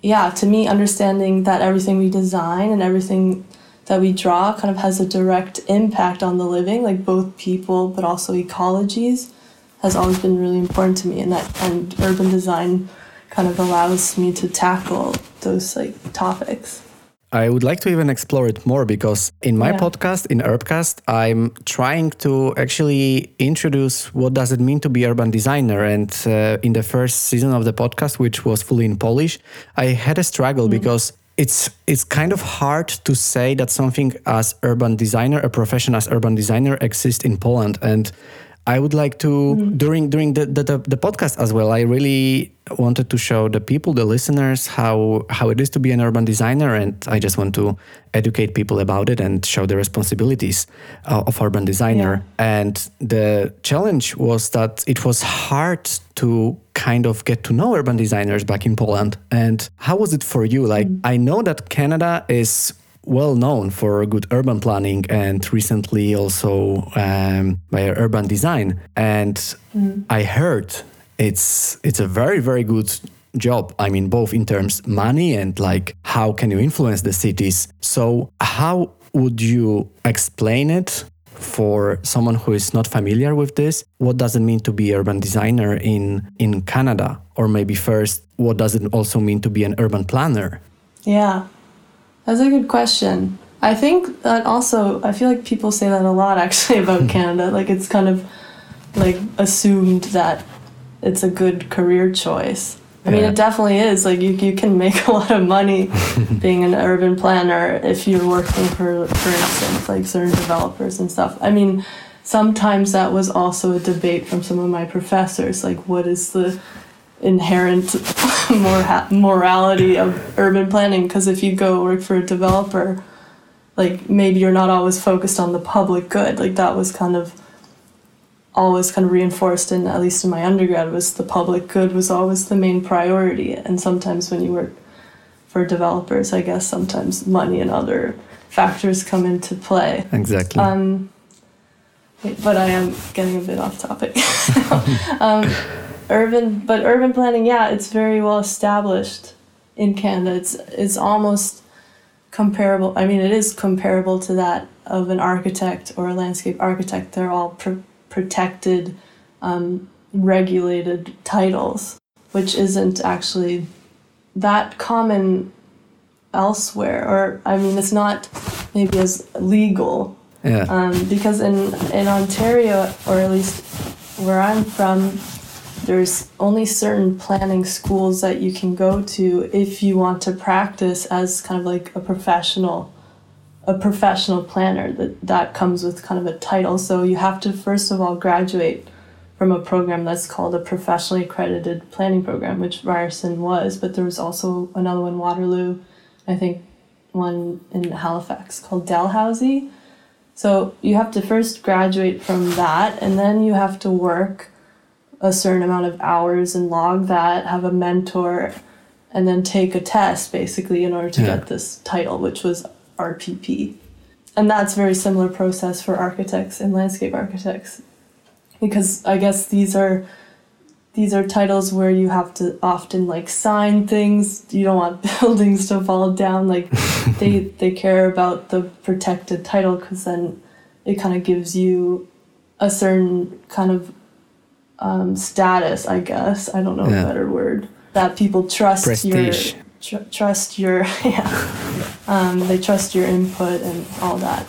yeah, 0.06 0.30
to 0.30 0.46
me, 0.46 0.68
understanding 0.68 1.42
that 1.42 1.60
everything 1.60 1.98
we 1.98 2.08
design 2.08 2.70
and 2.70 2.80
everything 2.80 3.44
that 3.86 4.00
we 4.00 4.12
draw 4.12 4.52
kind 4.52 4.70
of 4.70 4.76
has 4.76 5.00
a 5.00 5.06
direct 5.06 5.58
impact 5.66 6.22
on 6.22 6.38
the 6.38 6.44
living, 6.44 6.84
like 6.84 7.04
both 7.04 7.36
people 7.36 7.88
but 7.88 8.04
also 8.04 8.32
ecologies, 8.32 9.32
has 9.82 9.96
always 9.96 10.20
been 10.20 10.38
really 10.38 10.58
important 10.58 10.96
to 10.98 11.08
me. 11.08 11.18
And 11.18 11.32
that 11.32 11.60
and 11.60 11.92
urban 12.00 12.30
design 12.30 12.88
kind 13.30 13.48
of 13.48 13.58
allows 13.58 14.16
me 14.16 14.32
to 14.34 14.48
tackle 14.48 15.12
those 15.40 15.74
like 15.74 15.94
topics. 16.12 16.85
I 17.32 17.48
would 17.48 17.64
like 17.64 17.80
to 17.80 17.88
even 17.88 18.08
explore 18.08 18.46
it 18.46 18.64
more 18.64 18.84
because 18.84 19.32
in 19.42 19.58
my 19.58 19.70
yeah. 19.70 19.78
podcast, 19.78 20.26
in 20.26 20.38
Urbcast, 20.38 21.00
I'm 21.08 21.50
trying 21.64 22.10
to 22.18 22.54
actually 22.56 23.34
introduce 23.38 24.14
what 24.14 24.32
does 24.32 24.52
it 24.52 24.60
mean 24.60 24.78
to 24.80 24.88
be 24.88 25.04
urban 25.06 25.30
designer. 25.30 25.84
And 25.84 26.10
uh, 26.24 26.58
in 26.62 26.72
the 26.72 26.84
first 26.84 27.24
season 27.24 27.52
of 27.52 27.64
the 27.64 27.72
podcast, 27.72 28.18
which 28.18 28.44
was 28.44 28.62
fully 28.62 28.84
in 28.84 28.96
Polish, 28.96 29.38
I 29.76 29.86
had 29.86 30.18
a 30.18 30.24
struggle 30.24 30.68
mm. 30.68 30.70
because 30.70 31.12
it's 31.36 31.68
it's 31.86 32.04
kind 32.04 32.32
of 32.32 32.40
hard 32.40 32.88
to 32.88 33.14
say 33.14 33.54
that 33.54 33.70
something 33.70 34.14
as 34.24 34.54
urban 34.62 34.96
designer, 34.96 35.40
a 35.40 35.50
profession 35.50 35.94
as 35.94 36.08
urban 36.08 36.34
designer, 36.34 36.78
exists 36.80 37.24
in 37.24 37.36
Poland. 37.36 37.78
And 37.82 38.10
I 38.66 38.78
would 38.78 38.94
like 38.94 39.18
to 39.20 39.28
mm. 39.28 39.78
during 39.78 40.10
during 40.10 40.34
the, 40.34 40.46
the, 40.46 40.78
the 40.78 40.96
podcast 40.96 41.38
as 41.38 41.52
well. 41.52 41.70
I 41.70 41.80
really 41.80 42.52
wanted 42.78 43.10
to 43.10 43.18
show 43.18 43.48
the 43.48 43.60
people, 43.60 43.92
the 43.92 44.04
listeners, 44.04 44.66
how 44.66 45.24
how 45.30 45.50
it 45.50 45.60
is 45.60 45.70
to 45.70 45.80
be 45.80 45.92
an 45.92 46.00
urban 46.00 46.24
designer, 46.24 46.74
and 46.74 46.94
I 47.06 47.20
just 47.20 47.38
want 47.38 47.54
to 47.54 47.76
educate 48.12 48.54
people 48.54 48.80
about 48.80 49.08
it 49.08 49.20
and 49.20 49.44
show 49.46 49.66
the 49.66 49.76
responsibilities 49.76 50.66
uh, 51.04 51.22
of 51.26 51.40
urban 51.40 51.64
designer. 51.64 52.24
Yeah. 52.38 52.60
And 52.60 52.90
the 53.00 53.54
challenge 53.62 54.16
was 54.16 54.50
that 54.50 54.82
it 54.86 55.04
was 55.04 55.22
hard 55.22 55.88
to 56.16 56.56
kind 56.74 57.06
of 57.06 57.24
get 57.24 57.44
to 57.44 57.52
know 57.52 57.76
urban 57.76 57.96
designers 57.96 58.42
back 58.42 58.66
in 58.66 58.74
Poland. 58.74 59.16
And 59.30 59.68
how 59.76 59.96
was 59.96 60.12
it 60.12 60.24
for 60.24 60.44
you? 60.44 60.66
Like 60.66 60.88
mm. 60.88 61.00
I 61.04 61.16
know 61.16 61.42
that 61.42 61.68
Canada 61.68 62.24
is 62.28 62.74
well 63.06 63.34
known 63.34 63.70
for 63.70 64.04
good 64.04 64.26
urban 64.30 64.60
planning 64.60 65.04
and 65.08 65.50
recently 65.52 66.14
also 66.14 66.90
um, 66.96 67.58
by 67.70 67.88
urban 67.90 68.26
design. 68.26 68.80
And 68.96 69.36
mm. 69.74 70.04
I 70.10 70.24
heard 70.24 70.74
it's 71.18 71.78
it's 71.82 72.00
a 72.00 72.06
very 72.06 72.40
very 72.40 72.64
good 72.64 72.90
job. 73.38 73.74
I 73.78 73.88
mean, 73.88 74.08
both 74.08 74.34
in 74.34 74.44
terms 74.44 74.86
money 74.86 75.34
and 75.34 75.58
like 75.58 75.96
how 76.02 76.32
can 76.32 76.50
you 76.50 76.58
influence 76.58 77.02
the 77.02 77.12
cities. 77.12 77.68
So 77.80 78.30
how 78.40 78.92
would 79.12 79.40
you 79.40 79.88
explain 80.04 80.70
it 80.70 81.04
for 81.26 81.98
someone 82.02 82.34
who 82.34 82.52
is 82.52 82.72
not 82.74 82.86
familiar 82.86 83.34
with 83.34 83.56
this? 83.56 83.84
What 83.98 84.16
does 84.16 84.36
it 84.36 84.40
mean 84.40 84.60
to 84.60 84.72
be 84.72 84.94
urban 84.94 85.20
designer 85.20 85.74
in 85.76 86.28
in 86.38 86.62
Canada? 86.62 87.20
Or 87.36 87.48
maybe 87.48 87.74
first, 87.74 88.22
what 88.36 88.56
does 88.56 88.74
it 88.74 88.82
also 88.92 89.20
mean 89.20 89.40
to 89.40 89.50
be 89.50 89.64
an 89.64 89.74
urban 89.78 90.04
planner? 90.04 90.60
Yeah, 91.04 91.46
that's 92.26 92.40
a 92.40 92.50
good 92.50 92.68
question. 92.68 93.38
I 93.62 93.74
think 93.74 94.22
that 94.22 94.44
also, 94.44 95.02
I 95.02 95.12
feel 95.12 95.28
like 95.28 95.44
people 95.44 95.72
say 95.72 95.88
that 95.88 96.04
a 96.04 96.10
lot 96.10 96.38
actually 96.38 96.80
about 96.80 97.08
Canada. 97.16 97.50
Like 97.50 97.70
it's 97.70 97.88
kind 97.88 98.08
of 98.08 98.28
like 98.94 99.16
assumed 99.38 100.04
that 100.04 100.44
it's 101.02 101.22
a 101.22 101.30
good 101.30 101.70
career 101.70 102.12
choice. 102.12 102.78
I 103.04 103.10
mean, 103.10 103.22
it 103.22 103.36
definitely 103.36 103.78
is. 103.78 104.04
Like 104.04 104.20
you, 104.20 104.30
you 104.30 104.56
can 104.56 104.76
make 104.78 105.06
a 105.06 105.12
lot 105.12 105.30
of 105.30 105.46
money 105.46 105.92
being 106.40 106.64
an 106.64 106.74
urban 106.74 107.14
planner 107.14 107.76
if 107.84 108.08
you're 108.08 108.26
working 108.26 108.64
for, 108.64 109.06
for 109.06 109.28
instance, 109.28 109.88
like 109.88 110.06
certain 110.06 110.32
developers 110.32 110.98
and 110.98 111.10
stuff. 111.10 111.38
I 111.40 111.50
mean, 111.50 111.84
sometimes 112.24 112.90
that 112.92 113.12
was 113.12 113.30
also 113.30 113.76
a 113.76 113.78
debate 113.78 114.26
from 114.26 114.42
some 114.42 114.58
of 114.58 114.68
my 114.68 114.86
professors. 114.86 115.62
Like, 115.62 115.86
what 115.86 116.08
is 116.08 116.32
the 116.32 116.60
inherent 117.20 117.94
mor- 118.50 119.06
morality 119.10 119.96
of 119.96 120.38
urban 120.38 120.68
planning 120.68 121.06
because 121.06 121.26
if 121.26 121.42
you 121.42 121.54
go 121.54 121.82
work 121.82 122.00
for 122.00 122.16
a 122.16 122.24
developer 122.24 123.02
like 123.76 124.08
maybe 124.08 124.40
you're 124.40 124.52
not 124.52 124.70
always 124.70 125.02
focused 125.02 125.38
on 125.38 125.52
the 125.52 125.58
public 125.58 126.08
good. 126.08 126.38
Like 126.38 126.54
that 126.56 126.74
was 126.74 126.92
kind 126.92 127.14
of 127.14 127.40
always 128.54 128.90
kind 128.90 129.04
of 129.04 129.12
reinforced 129.12 129.70
in 129.70 129.86
at 129.86 130.00
least 130.00 130.24
in 130.24 130.30
my 130.30 130.44
undergrad 130.44 130.90
was 130.90 131.14
the 131.14 131.22
public 131.22 131.68
good 131.68 131.92
was 131.92 132.10
always 132.10 132.48
the 132.48 132.56
main 132.56 132.82
priority. 132.82 133.52
And 133.52 133.80
sometimes 133.80 134.30
when 134.30 134.42
you 134.42 134.52
work 134.52 134.72
for 135.48 135.64
developers 135.64 136.34
i 136.34 136.42
guess 136.42 136.66
sometimes 136.66 137.26
money 137.26 137.60
and 137.60 137.70
other 137.70 138.14
factors 138.48 139.04
come 139.04 139.24
into 139.26 139.54
play. 139.54 140.06
Exactly. 140.12 140.62
Um, 140.62 141.10
but 142.42 142.56
i 142.56 142.66
am 142.66 142.94
getting 143.12 143.36
a 143.36 143.40
bit 143.40 143.58
off 143.58 143.78
topic. 143.78 144.16
Um, 145.20 145.50
urban 146.10 146.60
but 146.60 146.84
urban 146.84 147.12
planning 147.12 147.46
yeah 147.46 147.68
it's 147.68 147.92
very 147.92 148.20
well 148.20 148.38
established 148.38 149.34
in 149.76 149.94
canada. 149.94 150.36
It's 150.36 150.54
it's 150.54 150.96
almost 150.96 151.62
comparable 152.30 152.92
i 152.96 153.06
mean 153.06 153.20
it 153.20 153.30
is 153.32 153.52
comparable 153.52 154.18
to 154.20 154.34
that 154.34 154.68
of 154.86 155.10
an 155.10 155.18
architect 155.18 155.92
or 155.96 156.08
a 156.08 156.14
landscape 156.14 156.56
architect. 156.60 157.12
They're 157.12 157.30
all 157.30 157.50
pr- 157.50 157.80
protected 158.08 158.96
um, 159.42 159.88
regulated 160.12 161.12
titles 161.24 162.00
which 162.32 162.54
isn't 162.54 163.00
actually 163.00 163.66
that 164.34 164.78
common 164.78 165.52
elsewhere 166.32 167.06
or 167.08 167.40
i 167.44 167.56
mean 167.56 167.76
it's 167.78 167.92
not 167.92 168.28
maybe 168.74 168.98
as 168.98 169.26
legal. 169.40 170.16
Yeah. 170.44 170.66
um, 170.68 171.04
because 171.08 171.40
in 171.40 171.74
in 171.92 172.06
ontario 172.06 172.92
or 173.08 173.18
at 173.18 173.30
least 173.30 173.64
where 174.20 174.40
i'm 174.40 174.62
from 174.62 175.18
there's 175.84 176.30
only 176.40 176.64
certain 176.64 177.18
planning 177.18 177.64
schools 177.64 178.20
that 178.20 178.40
you 178.40 178.52
can 178.52 178.74
go 178.74 179.02
to 179.02 179.50
if 179.52 179.82
you 179.82 179.96
want 179.96 180.22
to 180.22 180.32
practice 180.32 181.06
as 181.06 181.40
kind 181.40 181.60
of 181.60 181.66
like 181.66 181.94
a 181.94 182.00
professional 182.00 182.92
a 183.68 183.76
professional 183.76 184.44
planner 184.44 184.92
that 184.92 185.20
that 185.26 185.52
comes 185.52 185.82
with 185.82 186.02
kind 186.02 186.20
of 186.20 186.32
a 186.32 186.38
title. 186.38 186.78
So 186.78 187.02
you 187.02 187.16
have 187.16 187.40
to 187.40 187.52
first 187.52 187.90
of 187.90 188.00
all 188.00 188.14
graduate 188.14 188.88
from 189.36 189.52
a 189.52 189.60
program 189.60 190.04
that's 190.04 190.26
called 190.26 190.54
a 190.54 190.60
professionally 190.60 191.24
accredited 191.24 191.90
planning 191.90 192.24
program 192.24 192.58
which 192.58 192.82
ryerson 192.84 193.42
was 193.42 193.76
but 193.76 193.94
there 193.94 194.04
was 194.04 194.18
also 194.18 194.70
another 194.74 195.02
one 195.02 195.18
waterloo 195.18 195.78
i 196.26 196.34
think 196.34 196.64
one 197.16 197.60
in 197.72 197.90
halifax 197.90 198.60
called 198.60 198.86
dalhousie. 198.86 199.70
So 200.34 200.74
you 200.82 200.96
have 200.96 201.10
to 201.12 201.22
first 201.22 201.62
graduate 201.62 202.22
from 202.22 202.50
that 202.52 203.02
and 203.02 203.18
then 203.18 203.42
you 203.42 203.54
have 203.54 203.78
to 203.80 203.90
work 203.90 204.50
a 205.20 205.32
certain 205.32 205.62
amount 205.62 205.86
of 205.86 206.00
hours 206.00 206.54
and 206.54 206.68
log 206.68 207.06
that, 207.08 207.46
have 207.46 207.64
a 207.64 207.72
mentor, 207.72 208.52
and 209.10 209.26
then 209.26 209.42
take 209.42 209.74
a 209.74 209.80
test 209.80 210.30
basically 210.32 210.84
in 210.84 210.92
order 210.92 211.10
to 211.10 211.20
Yeah. 211.22 211.36
get 211.38 211.46
this 211.46 211.78
title, 211.84 212.18
which 212.18 212.42
was 212.44 212.66
RPP. 212.98 213.74
And 214.36 214.50
that's 214.50 214.74
a 214.74 214.76
very 214.76 214.94
similar 214.94 215.28
process 215.28 215.80
for 215.80 215.96
architects 215.96 216.60
and 216.60 216.72
landscape 216.72 217.14
architects. 217.14 217.80
Because 218.60 219.04
I 219.04 219.16
guess 219.18 219.46
these 219.46 219.74
are 219.74 220.04
these 220.94 221.12
are 221.12 221.26
titles 221.26 221.74
where 221.74 221.90
you 221.90 222.08
have 222.08 222.32
to 222.34 222.58
often 222.62 223.06
like 223.06 223.28
sign 223.28 223.86
things. 223.86 224.46
You 224.50 224.64
don't 224.64 224.76
want 224.76 225.02
buildings 225.20 225.68
to 225.68 225.80
fall 225.82 226.10
down. 226.12 226.48
Like 226.48 226.70
they 227.18 227.40
they 227.58 227.70
care 227.70 228.06
about 228.10 228.48
the 228.50 228.62
protected 228.82 229.44
title 229.44 229.76
because 229.76 230.04
then 230.04 230.42
it 230.84 230.94
kind 230.96 231.14
of 231.16 231.22
gives 231.22 231.54
you 231.56 232.08
a 232.60 232.70
certain 232.70 233.38
kind 233.48 233.70
of 233.70 233.92
um, 234.78 235.16
status, 235.16 235.86
I 235.86 236.00
guess. 236.00 236.52
I 236.54 236.62
don't 236.62 236.76
know 236.76 236.88
Yeah. 236.88 237.02
a 237.02 237.06
better 237.06 237.28
word. 237.28 237.68
That 237.92 238.16
people 238.16 238.42
trust 238.48 238.84
Prestige. 238.84 239.54
your 239.54 239.62
tr- 240.00 240.08
trust 240.10 240.58
your 240.58 240.84
yeah. 241.04 241.48
Um, 242.06 242.40
they 242.40 242.58
trust 242.58 242.94
your 242.94 243.06
input 243.06 243.62
and 243.62 243.86
all 244.02 244.16
that. 244.18 244.46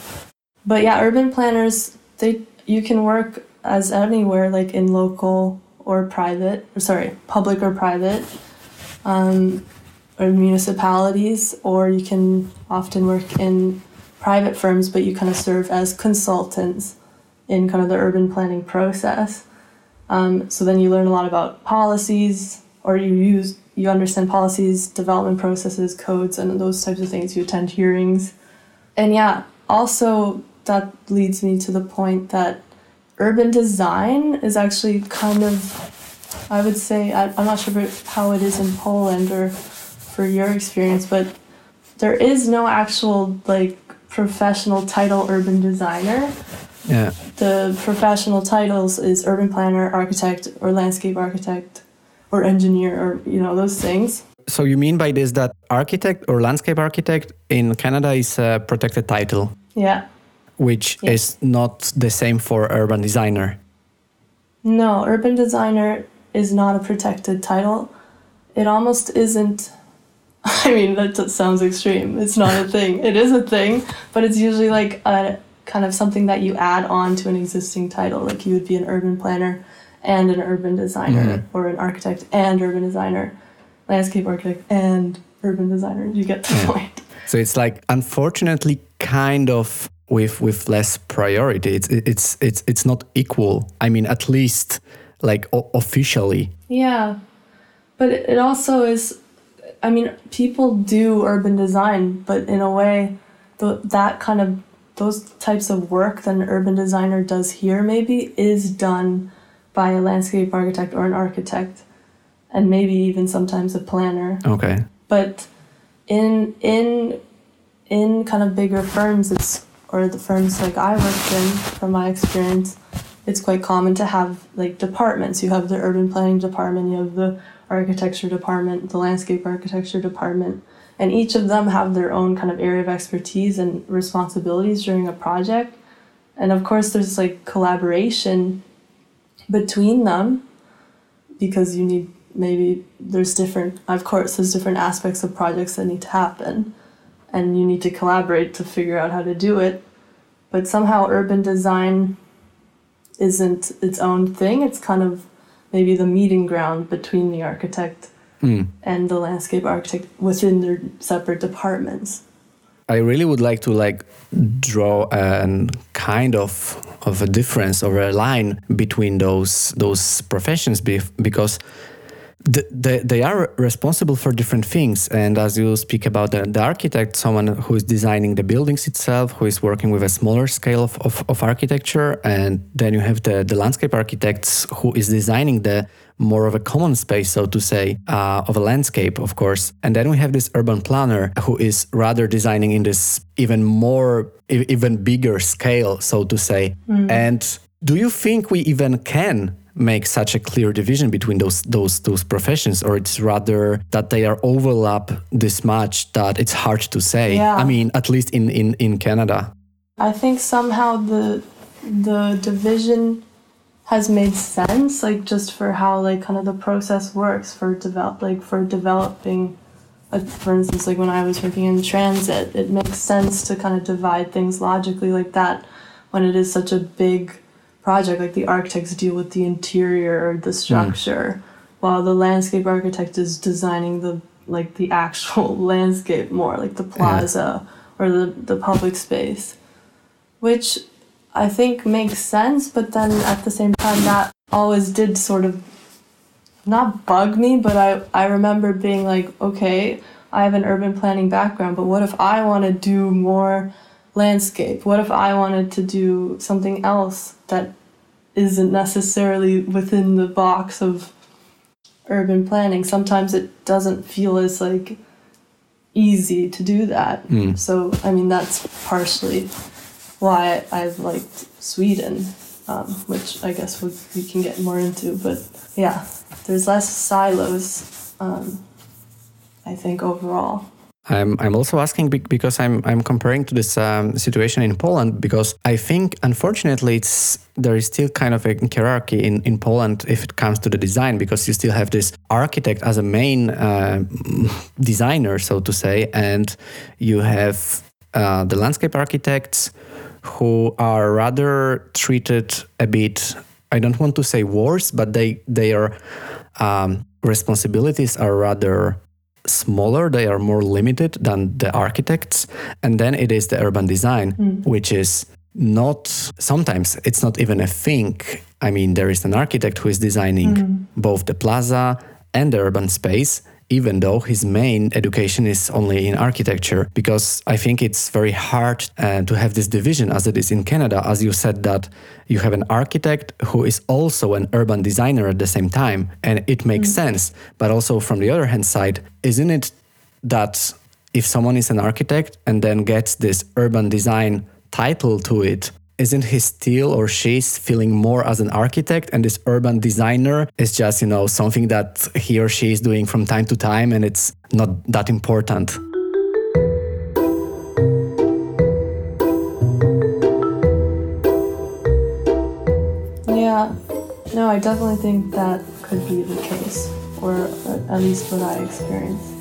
But 0.66 0.84
yeah, 0.84 1.02
urban 1.02 1.32
planners 1.32 1.98
they 2.18 2.42
you 2.66 2.82
can 2.82 3.04
work 3.04 3.44
as 3.64 3.92
anywhere 3.92 4.50
like 4.50 4.74
in 4.74 4.88
local 4.92 5.62
or 5.80 6.06
private 6.08 6.66
or 6.76 6.80
sorry 6.82 7.16
public 7.28 7.62
or 7.62 7.72
private 7.74 8.24
um, 9.06 9.66
or 10.20 10.30
municipalities 10.32 11.56
or 11.64 11.90
you 11.90 12.04
can 12.06 12.52
often 12.70 13.08
work 13.08 13.40
in 13.40 13.82
private 14.20 14.58
firms 14.58 14.90
but 14.90 15.04
you 15.04 15.16
kind 15.16 15.30
of 15.30 15.36
serve 15.38 15.70
as 15.70 15.94
consultants 15.94 16.96
in 17.48 17.70
kind 17.70 17.82
of 17.82 17.88
the 17.90 17.96
urban 17.96 18.32
planning 18.32 18.64
process 18.64 19.46
um, 20.10 20.50
so 20.50 20.66
then 20.66 20.80
you 20.80 20.90
learn 20.90 21.08
a 21.08 21.12
lot 21.12 21.26
about 21.26 21.64
policies, 21.64 22.62
or 22.84 22.98
you 22.98 23.14
use 23.14 23.58
you 23.76 23.90
understand 23.90 24.28
policies, 24.30 24.88
development 24.88 25.40
processes, 25.40 25.94
codes, 25.96 26.40
and 26.40 26.60
those 26.60 26.84
types 26.84 27.00
of 27.00 27.10
things. 27.10 27.38
You 27.38 27.44
attend 27.44 27.72
hearings, 27.72 28.34
and 28.96 29.14
yeah, 29.14 29.44
also 29.70 30.44
that 30.66 30.94
leads 31.10 31.44
me 31.44 31.58
to 31.60 31.72
the 31.72 31.82
point 31.82 32.30
that 32.30 32.62
urban 33.20 33.52
design 33.52 34.36
is 34.36 34.56
actually 34.56 35.02
kind 35.02 35.44
of, 35.44 36.48
I 36.52 36.62
would 36.62 36.78
say, 36.78 37.14
I, 37.14 37.26
I'm 37.38 37.46
not 37.46 37.60
sure 37.60 37.88
how 38.06 38.32
it 38.32 38.42
is 38.42 38.60
in 38.60 38.72
Poland 38.78 39.32
or 39.32 39.50
for 39.50 40.26
your 40.26 40.48
experience, 40.48 41.06
but 41.06 41.36
there 41.98 42.14
is 42.14 42.48
no 42.48 42.68
actual 42.68 43.40
like 43.48 43.78
professional 44.10 44.86
title 44.86 45.28
urban 45.30 45.62
designer 45.62 46.32
Yeah. 46.88 47.12
the 47.38 47.78
professional 47.84 48.42
titles 48.42 48.98
is 49.00 49.26
urban 49.28 49.50
planner, 49.50 49.90
architect, 49.92 50.48
or 50.62 50.72
landscape 50.72 51.18
architect, 51.18 51.82
or 52.32 52.44
engineer, 52.44 52.94
or 53.00 53.20
you 53.26 53.40
know 53.42 53.56
those 53.56 53.82
things. 53.82 54.24
So 54.48 54.64
you 54.64 54.78
mean 54.78 54.98
by 54.98 55.12
this 55.12 55.32
that 55.34 55.52
architect 55.70 56.26
or 56.28 56.42
landscape 56.42 56.80
architect 56.80 57.34
in 57.50 57.76
Canada 57.76 58.14
is 58.14 58.40
a 58.40 58.60
protected 58.68 59.08
title, 59.08 59.52
Yeah. 59.76 60.02
which 60.58 60.98
Yeah. 61.04 61.12
is 61.14 61.38
not 61.42 61.92
the 61.98 62.10
same 62.10 62.40
for 62.40 62.68
urban 62.72 63.02
designer. 63.02 63.58
No, 64.64 65.04
urban 65.06 65.36
designer 65.36 66.04
is 66.34 66.52
not 66.54 66.76
a 66.76 66.80
protected 66.80 67.42
title. 67.44 67.90
It 68.56 68.68
almost 68.68 69.10
isn't. 69.16 69.72
I 70.66 70.74
mean, 70.74 70.96
that 70.96 71.30
sounds 71.32 71.62
extreme. 71.62 72.18
It's 72.18 72.38
not 72.38 72.54
a 72.66 72.68
thing. 72.68 73.00
It 73.04 73.16
is 73.18 73.32
a 73.32 73.42
thing, 73.42 73.84
but 74.14 74.24
it's 74.24 74.38
usually 74.38 74.70
like 74.70 75.02
a 75.06 75.38
kind 75.68 75.86
of 75.86 75.94
something 75.94 76.26
that 76.26 76.42
you 76.42 76.56
add 76.56 76.86
on 76.86 77.16
to 77.18 77.30
an 77.30 77.36
existing 77.36 77.90
title. 77.90 78.22
Like 78.22 78.46
you 78.46 78.54
would 78.56 78.68
be 78.68 78.76
an 78.76 78.86
urban 78.86 79.18
planner 79.18 79.64
and 80.02 80.32
an 80.32 80.42
urban 80.42 80.76
designer, 80.76 81.38
mm-hmm. 81.38 81.58
or 81.58 81.68
an 81.68 81.78
architect 81.78 82.26
and 82.32 82.62
urban 82.62 82.82
designer, 82.82 83.38
landscape 83.88 84.26
architect 84.26 84.64
and 84.70 85.20
urban 85.44 85.70
designer. 85.70 86.06
You 86.08 86.24
get 86.24 86.44
the 86.44 86.64
point. 86.66 87.02
So 87.28 87.38
it's 87.38 87.58
like 87.58 87.84
unfortunately 87.90 88.80
kind 89.00 89.50
of 89.50 89.90
with 90.10 90.42
with 90.42 90.70
less 90.70 90.98
priority. 90.98 91.76
It's 91.76 91.90
it's 91.90 92.38
it's 92.42 92.64
it's 92.68 92.86
not 92.86 93.04
equal. 93.14 93.70
I 93.82 93.90
mean, 93.90 94.06
at 94.06 94.30
least 94.30 94.80
like 95.22 95.48
o- 95.54 95.70
officially. 95.74 96.52
Yeah, 96.70 97.20
but 97.98 98.10
it 98.10 98.30
it 98.30 98.38
also 98.38 98.84
is. 98.84 99.20
I 99.84 99.92
mean, 99.92 100.12
people 100.32 100.76
do 100.76 101.24
urban 101.24 101.56
design, 101.56 102.24
but 102.26 102.50
in 102.50 102.62
a 102.62 102.72
way, 102.72 103.18
the, 103.60 103.80
that 103.84 104.20
kind 104.20 104.42
of 104.42 104.64
those 104.98 105.30
types 105.40 105.70
of 105.70 105.90
work 105.90 106.24
that 106.24 106.36
an 106.36 106.44
urban 106.44 106.76
designer 106.76 107.24
does 107.24 107.52
here 107.52 107.82
maybe 107.82 108.34
is 108.38 108.70
done 108.70 109.32
by 109.74 109.92
a 109.92 110.02
landscape 110.02 110.54
architect 110.54 110.94
or 110.94 111.06
an 111.06 111.14
architect, 111.14 111.84
and 112.52 112.70
maybe 112.70 112.94
even 112.94 113.28
sometimes 113.28 113.76
a 113.76 113.80
planner. 113.80 114.40
Okay. 114.46 114.84
But 115.08 115.48
in 116.08 116.56
in 116.62 117.20
in 117.88 118.26
kind 118.26 118.44
of 118.44 118.56
bigger 118.56 118.84
firms, 118.84 119.32
it's 119.32 119.66
or 119.90 120.08
the 120.08 120.20
firms 120.20 120.62
like 120.62 120.78
I 120.78 120.96
worked 120.98 121.32
in, 121.32 121.48
from 121.80 121.92
my 121.92 122.10
experience, 122.10 122.78
it's 123.26 123.40
quite 123.40 123.64
common 123.64 123.96
to 123.96 124.06
have 124.06 124.46
like 124.56 124.78
departments. 124.78 125.44
You 125.44 125.50
have 125.52 125.70
the 125.70 125.78
urban 125.78 126.12
planning 126.12 126.40
department, 126.40 126.90
you 126.90 126.98
have 126.98 127.16
the 127.16 127.40
architecture 127.70 128.30
department, 128.30 128.90
the 128.90 128.98
landscape 128.98 129.46
architecture 129.46 130.02
department, 130.02 130.64
and 131.00 131.12
each 131.12 131.36
of 131.36 131.48
them 131.48 131.68
have 131.68 131.94
their 131.94 132.12
own 132.12 132.36
kind 132.36 132.52
of 132.52 132.60
area 132.60 132.82
of 132.82 132.90
expertise 132.90 133.60
and 133.60 133.88
responsibilities 133.88 134.84
during 134.84 135.08
a 135.08 135.14
project. 135.14 135.78
And 136.36 136.52
of 136.52 136.64
course, 136.64 136.92
there's 136.92 137.18
like 137.18 137.46
collaboration 137.46 138.64
between 139.50 140.04
them 140.04 140.48
because 141.40 141.76
you 141.76 141.86
need 141.86 142.12
maybe 142.34 142.86
there's 143.00 143.34
different 143.34 143.80
of 143.88 144.04
course 144.04 144.38
there's 144.38 144.54
different 144.54 144.78
aspects 144.78 145.24
of 145.24 145.36
projects 145.36 145.76
that 145.76 145.86
need 145.86 146.02
to 146.02 146.10
happen. 146.10 146.74
And 147.32 147.60
you 147.60 147.66
need 147.66 147.82
to 147.84 147.92
collaborate 147.92 148.54
to 148.56 148.64
figure 148.64 148.98
out 148.98 149.12
how 149.12 149.22
to 149.22 149.36
do 149.36 149.60
it. 149.60 149.84
But 150.50 150.68
somehow 150.68 151.08
urban 151.10 151.42
design 151.42 152.18
isn't 153.20 153.72
its 153.82 154.00
own 154.00 154.34
thing. 154.34 154.62
It's 154.62 154.80
kind 154.80 155.04
of 155.04 155.26
maybe 155.74 155.96
the 155.96 156.08
meeting 156.08 156.46
ground 156.46 156.90
between 156.90 157.32
the 157.32 157.44
architect 157.44 158.10
Mm. 158.42 158.68
and 158.84 159.10
the 159.10 159.20
landscape 159.20 159.66
architect 159.66 160.06
within 160.20 160.62
their 160.62 160.80
separate 161.00 161.40
departments 161.40 162.22
I 162.90 162.98
really 162.98 163.26
would 163.26 163.42
like 163.42 163.62
to 163.62 163.72
like 163.72 164.06
draw 164.60 165.10
a 165.12 165.68
kind 165.94 166.36
of 166.36 166.82
of 167.02 167.22
a 167.22 167.28
difference 167.28 167.84
or 167.84 168.00
a 168.00 168.12
line 168.12 168.62
between 168.76 169.18
those 169.18 169.72
those 169.78 170.22
professions 170.22 170.80
because 170.82 171.60
they, 172.50 173.00
they 173.00 173.22
are 173.24 173.52
responsible 173.58 174.16
for 174.16 174.32
different 174.32 174.66
things 174.66 175.10
and 175.10 175.38
as 175.38 175.58
you 175.58 175.76
speak 175.76 176.06
about 176.06 176.32
the, 176.32 176.44
the 176.44 176.62
architect 176.62 177.18
someone 177.18 177.48
who 177.48 177.76
is 177.76 177.84
designing 177.84 178.36
the 178.36 178.44
buildings 178.44 178.88
itself 178.88 179.34
who 179.34 179.46
is 179.46 179.62
working 179.62 179.92
with 179.92 180.02
a 180.02 180.10
smaller 180.10 180.48
scale 180.48 180.84
of, 180.84 180.98
of, 181.02 181.26
of 181.28 181.44
architecture 181.44 182.22
and 182.24 182.70
then 182.74 182.94
you 182.94 183.02
have 183.02 183.22
the, 183.24 183.44
the 183.44 183.56
landscape 183.56 183.94
architects 183.94 184.66
who 184.76 184.94
is 184.94 185.10
designing 185.10 185.64
the 185.64 185.86
more 186.18 186.48
of 186.48 186.56
a 186.56 186.60
common 186.60 186.96
space 186.96 187.30
so 187.30 187.46
to 187.46 187.60
say 187.60 187.98
uh, 188.08 188.44
of 188.48 188.58
a 188.58 188.60
landscape 188.60 189.20
of 189.20 189.36
course 189.36 189.74
and 189.84 189.96
then 189.96 190.10
we 190.10 190.18
have 190.18 190.34
this 190.34 190.50
urban 190.56 190.82
planner 190.82 191.32
who 191.42 191.58
is 191.58 191.88
rather 191.94 192.28
designing 192.28 192.72
in 192.72 192.84
this 192.84 193.22
even 193.38 193.64
more 193.64 194.32
even 194.50 195.04
bigger 195.04 195.40
scale 195.40 196.00
so 196.00 196.24
to 196.24 196.38
say 196.38 196.76
mm. 196.90 197.10
and 197.12 197.60
do 197.84 197.96
you 197.96 198.10
think 198.10 198.50
we 198.50 198.60
even 198.62 198.98
can 199.00 199.56
make 199.76 200.08
such 200.08 200.34
a 200.34 200.40
clear 200.40 200.74
division 200.74 201.10
between 201.10 201.38
those 201.38 201.62
those 201.64 202.00
those 202.00 202.24
professions 202.24 202.82
or 202.82 202.98
it's 202.98 203.20
rather 203.20 203.80
that 203.92 204.10
they 204.10 204.26
are 204.26 204.40
overlap 204.42 205.12
this 205.32 205.64
much 205.64 206.12
that 206.14 206.40
it's 206.40 206.54
hard 206.54 206.82
to 206.82 207.00
say 207.00 207.36
yeah. 207.36 207.56
i 207.56 207.64
mean 207.64 207.92
at 207.94 208.10
least 208.10 208.32
in 208.32 208.50
in 208.50 208.74
in 208.76 208.98
canada 208.98 209.54
i 210.00 210.12
think 210.12 210.40
somehow 210.40 210.98
the 210.98 211.44
the 211.84 212.40
division 212.42 213.24
has 213.88 214.10
made 214.10 214.36
sense 214.36 215.02
like 215.02 215.24
just 215.24 215.54
for 215.54 215.74
how 215.74 216.00
like 216.00 216.22
kind 216.22 216.38
of 216.38 216.44
the 216.44 216.54
process 216.54 217.16
works 217.16 217.54
for 217.54 217.74
develop 217.74 218.22
like 218.22 218.42
for 218.42 218.66
developing 218.66 219.58
for 220.26 220.56
instance 220.56 220.86
like 220.86 220.98
when 220.98 221.10
i 221.10 221.24
was 221.24 221.42
working 221.42 221.64
in 221.64 221.82
transit 221.82 222.54
it 222.54 222.70
makes 222.70 222.98
sense 222.98 223.48
to 223.48 223.56
kind 223.56 223.78
of 223.78 223.86
divide 223.86 224.32
things 224.32 224.60
logically 224.60 225.12
like 225.12 225.32
that 225.32 225.66
when 226.12 226.24
it 226.24 226.36
is 226.36 226.52
such 226.52 226.74
a 226.74 226.80
big 226.80 227.40
project 227.82 228.20
like 228.20 228.34
the 228.34 228.46
architects 228.46 228.94
deal 228.94 229.16
with 229.16 229.32
the 229.32 229.46
interior 229.46 230.30
or 230.30 230.38
the 230.38 230.50
hmm. 230.50 230.52
structure 230.52 231.42
mm. 231.42 231.42
while 231.80 232.04
the 232.04 232.14
landscape 232.14 232.66
architect 232.66 233.18
is 233.18 233.38
designing 233.38 234.02
the 234.02 234.22
like 234.48 234.76
the 234.76 234.92
actual 234.92 235.56
landscape 235.74 236.30
more 236.30 236.58
like 236.58 236.76
the 236.76 236.84
plaza 236.84 237.66
yeah. 237.66 238.06
or 238.06 238.12
the, 238.12 238.26
the 238.26 238.58
public 238.58 238.98
space 238.98 239.56
which 240.42 240.80
i 241.38 241.48
think 241.48 241.86
makes 241.86 242.20
sense 242.20 242.70
but 242.70 242.92
then 242.92 243.12
at 243.34 243.44
the 243.46 243.52
same 243.52 243.74
time 243.74 244.02
that 244.04 244.32
always 244.52 244.90
did 244.90 245.18
sort 245.18 245.46
of 245.46 245.64
not 246.66 247.06
bug 247.06 247.38
me 247.38 247.58
but 247.58 247.78
i 247.78 248.02
i 248.14 248.26
remember 248.26 248.74
being 248.74 249.04
like 249.04 249.30
okay 249.42 250.02
i 250.32 250.44
have 250.44 250.54
an 250.54 250.66
urban 250.66 250.98
planning 251.00 251.30
background 251.30 251.76
but 251.76 251.84
what 251.84 252.04
if 252.04 252.20
i 252.20 252.44
want 252.44 252.64
to 252.64 252.72
do 252.72 253.12
more 253.12 253.74
landscape? 254.18 254.86
What 254.86 255.00
if 255.00 255.12
I 255.12 255.34
wanted 255.36 255.72
to 255.74 255.84
do 255.84 256.38
something 256.40 256.84
else 256.84 257.36
that 257.48 257.74
isn't 258.36 258.72
necessarily 258.72 259.62
within 259.62 260.16
the 260.16 260.28
box 260.28 260.82
of 260.82 261.14
urban 262.10 262.46
planning? 262.46 262.84
Sometimes 262.84 263.34
it 263.34 263.64
doesn't 263.64 264.04
feel 264.04 264.38
as 264.38 264.60
like 264.60 264.98
easy 265.94 266.50
to 266.50 266.64
do 266.64 266.86
that. 266.88 267.26
Mm. 267.28 267.58
So 267.58 267.94
I 268.04 268.12
mean 268.12 268.28
that's 268.28 268.68
partially 268.86 269.50
why 270.20 270.66
I've 270.72 271.00
liked 271.00 271.48
Sweden, 271.62 272.26
um, 272.68 272.88
which 273.08 273.44
I 273.44 273.54
guess 273.54 273.82
we, 273.82 273.92
we 274.16 274.28
can 274.28 274.42
get 274.42 274.60
more 274.60 274.80
into. 274.80 275.18
But 275.18 275.40
yeah, 275.76 276.06
there's 276.46 276.68
less 276.68 276.90
silos. 276.90 278.16
Um, 278.20 278.64
I 279.66 279.76
think 279.76 280.02
overall. 280.02 280.66
I'm, 281.10 281.38
I'm 281.40 281.56
also 281.56 281.80
asking 281.80 282.10
because 282.10 282.60
I'm, 282.60 282.82
I'm 282.84 283.02
comparing 283.02 283.46
to 283.46 283.56
this 283.56 283.78
um, 283.78 284.18
situation 284.18 284.62
in 284.62 284.76
Poland 284.76 285.22
because 285.22 285.56
I 285.64 285.78
think 285.78 286.16
unfortunately 286.22 286.98
it's 286.98 287.40
there 287.56 287.76
is 287.76 287.86
still 287.86 288.10
kind 288.10 288.34
of 288.34 288.46
a 288.46 288.56
hierarchy 288.76 289.24
in, 289.24 289.42
in 289.44 289.58
Poland 289.58 290.06
if 290.08 290.24
it 290.24 290.36
comes 290.36 290.60
to 290.60 290.70
the 290.70 290.78
design 290.78 291.18
because 291.18 291.48
you 291.48 291.54
still 291.54 291.72
have 291.72 291.92
this 291.92 292.12
architect 292.30 292.84
as 292.84 292.98
a 292.98 293.04
main 293.04 293.52
uh, 293.52 294.04
designer 294.80 295.40
so 295.40 295.60
to 295.62 295.72
say 295.72 296.10
and 296.14 296.56
you 296.98 297.22
have 297.22 297.82
uh, 298.14 298.44
the 298.44 298.58
landscape 298.58 298.96
architects 298.96 299.72
who 300.28 300.76
are 300.78 301.14
rather 301.14 301.90
treated 301.94 302.54
a 302.80 302.88
bit 302.88 303.36
I 303.72 303.80
don't 303.80 304.00
want 304.00 304.16
to 304.16 304.24
say 304.24 304.44
worse 304.44 304.92
but 304.92 305.14
they 305.14 305.74
are 305.74 305.98
um, 306.60 307.06
responsibilities 307.24 308.18
are 308.18 308.36
rather 308.36 308.98
smaller, 309.46 310.10
they 310.10 310.28
are 310.28 310.40
more 310.40 310.62
limited 310.62 311.18
than 311.20 311.58
the 311.58 311.72
architects. 311.74 312.48
And 312.84 313.00
then 313.00 313.16
it 313.16 313.32
is 313.32 313.48
the 313.48 313.62
urban 313.62 313.86
design, 313.86 314.34
mm. 314.34 314.66
which 314.66 314.92
is 314.92 315.26
not 315.54 316.08
sometimes 316.40 316.98
it's 317.04 317.24
not 317.24 317.40
even 317.40 317.60
a 317.60 317.68
thing. 317.68 318.20
I 318.62 318.72
mean, 318.72 318.94
there 318.94 319.10
is 319.10 319.26
an 319.26 319.34
architect 319.34 319.80
who 319.80 319.90
is 319.90 320.00
designing 320.00 320.56
mm. 320.56 320.86
both 320.96 321.26
the 321.26 321.34
plaza 321.34 321.98
and 322.34 322.54
the 322.54 322.60
urban 322.60 322.90
space 322.90 323.42
even 323.70 324.00
though 324.00 324.20
his 324.20 324.46
main 324.46 324.90
education 324.94 325.46
is 325.46 325.70
only 325.72 326.08
in 326.08 326.16
architecture 326.16 326.90
because 326.94 327.42
i 327.48 327.58
think 327.58 327.82
it's 327.82 328.10
very 328.10 328.32
hard 328.32 328.90
uh, 328.98 329.22
to 329.24 329.36
have 329.36 329.54
this 329.54 329.68
division 329.68 330.12
as 330.12 330.28
it 330.28 330.38
is 330.38 330.52
in 330.52 330.64
canada 330.64 331.02
as 331.06 331.24
you 331.24 331.32
said 331.32 331.64
that 331.64 331.90
you 332.28 332.40
have 332.40 332.54
an 332.54 332.64
architect 332.70 333.34
who 333.46 333.64
is 333.64 333.82
also 333.88 334.34
an 334.34 334.48
urban 334.54 334.82
designer 334.82 335.28
at 335.28 335.40
the 335.40 335.48
same 335.48 335.70
time 335.70 336.10
and 336.24 336.44
it 336.48 336.66
makes 336.66 336.90
mm. 336.90 336.94
sense 336.94 337.34
but 337.58 337.72
also 337.72 338.00
from 338.00 338.20
the 338.20 338.30
other 338.30 338.46
hand 338.46 338.66
side 338.66 339.02
isn't 339.24 339.50
it 339.50 339.72
that 340.24 340.74
if 341.14 341.26
someone 341.26 341.58
is 341.58 341.70
an 341.70 341.80
architect 341.80 342.38
and 342.46 342.62
then 342.62 342.84
gets 342.84 343.16
this 343.16 343.44
urban 343.56 343.90
design 343.90 344.46
title 344.72 345.20
to 345.20 345.42
it 345.42 345.72
isn't 345.98 346.26
he 346.26 346.40
still 346.40 346.94
or 346.94 347.08
she's 347.08 347.58
feeling 347.58 347.92
more 347.92 348.26
as 348.26 348.40
an 348.40 348.50
architect 348.52 349.10
and 349.14 349.26
this 349.26 349.40
urban 349.48 349.80
designer 349.80 350.48
is 350.58 350.78
just 350.78 351.02
you 351.02 351.08
know 351.08 351.26
something 351.26 351.68
that 351.70 352.08
he 352.16 352.40
or 352.40 352.48
she 352.48 352.72
is 352.72 352.82
doing 352.82 353.06
from 353.06 353.26
time 353.26 353.46
to 353.46 353.58
time 353.58 353.92
and 353.92 354.06
it's 354.06 354.34
not 354.54 354.70
that 354.92 355.10
important? 355.10 355.78
Yeah. 363.28 363.74
No 364.36 364.50
i 364.50 364.60
definitely 364.60 364.98
think 364.98 365.32
that 365.34 365.62
could 365.82 366.08
be 366.08 366.22
the 366.22 366.40
case 366.44 366.94
or 367.22 367.34
at 367.90 368.02
least 368.02 368.32
what 368.32 368.44
i 368.44 368.64
experienced. 368.64 369.34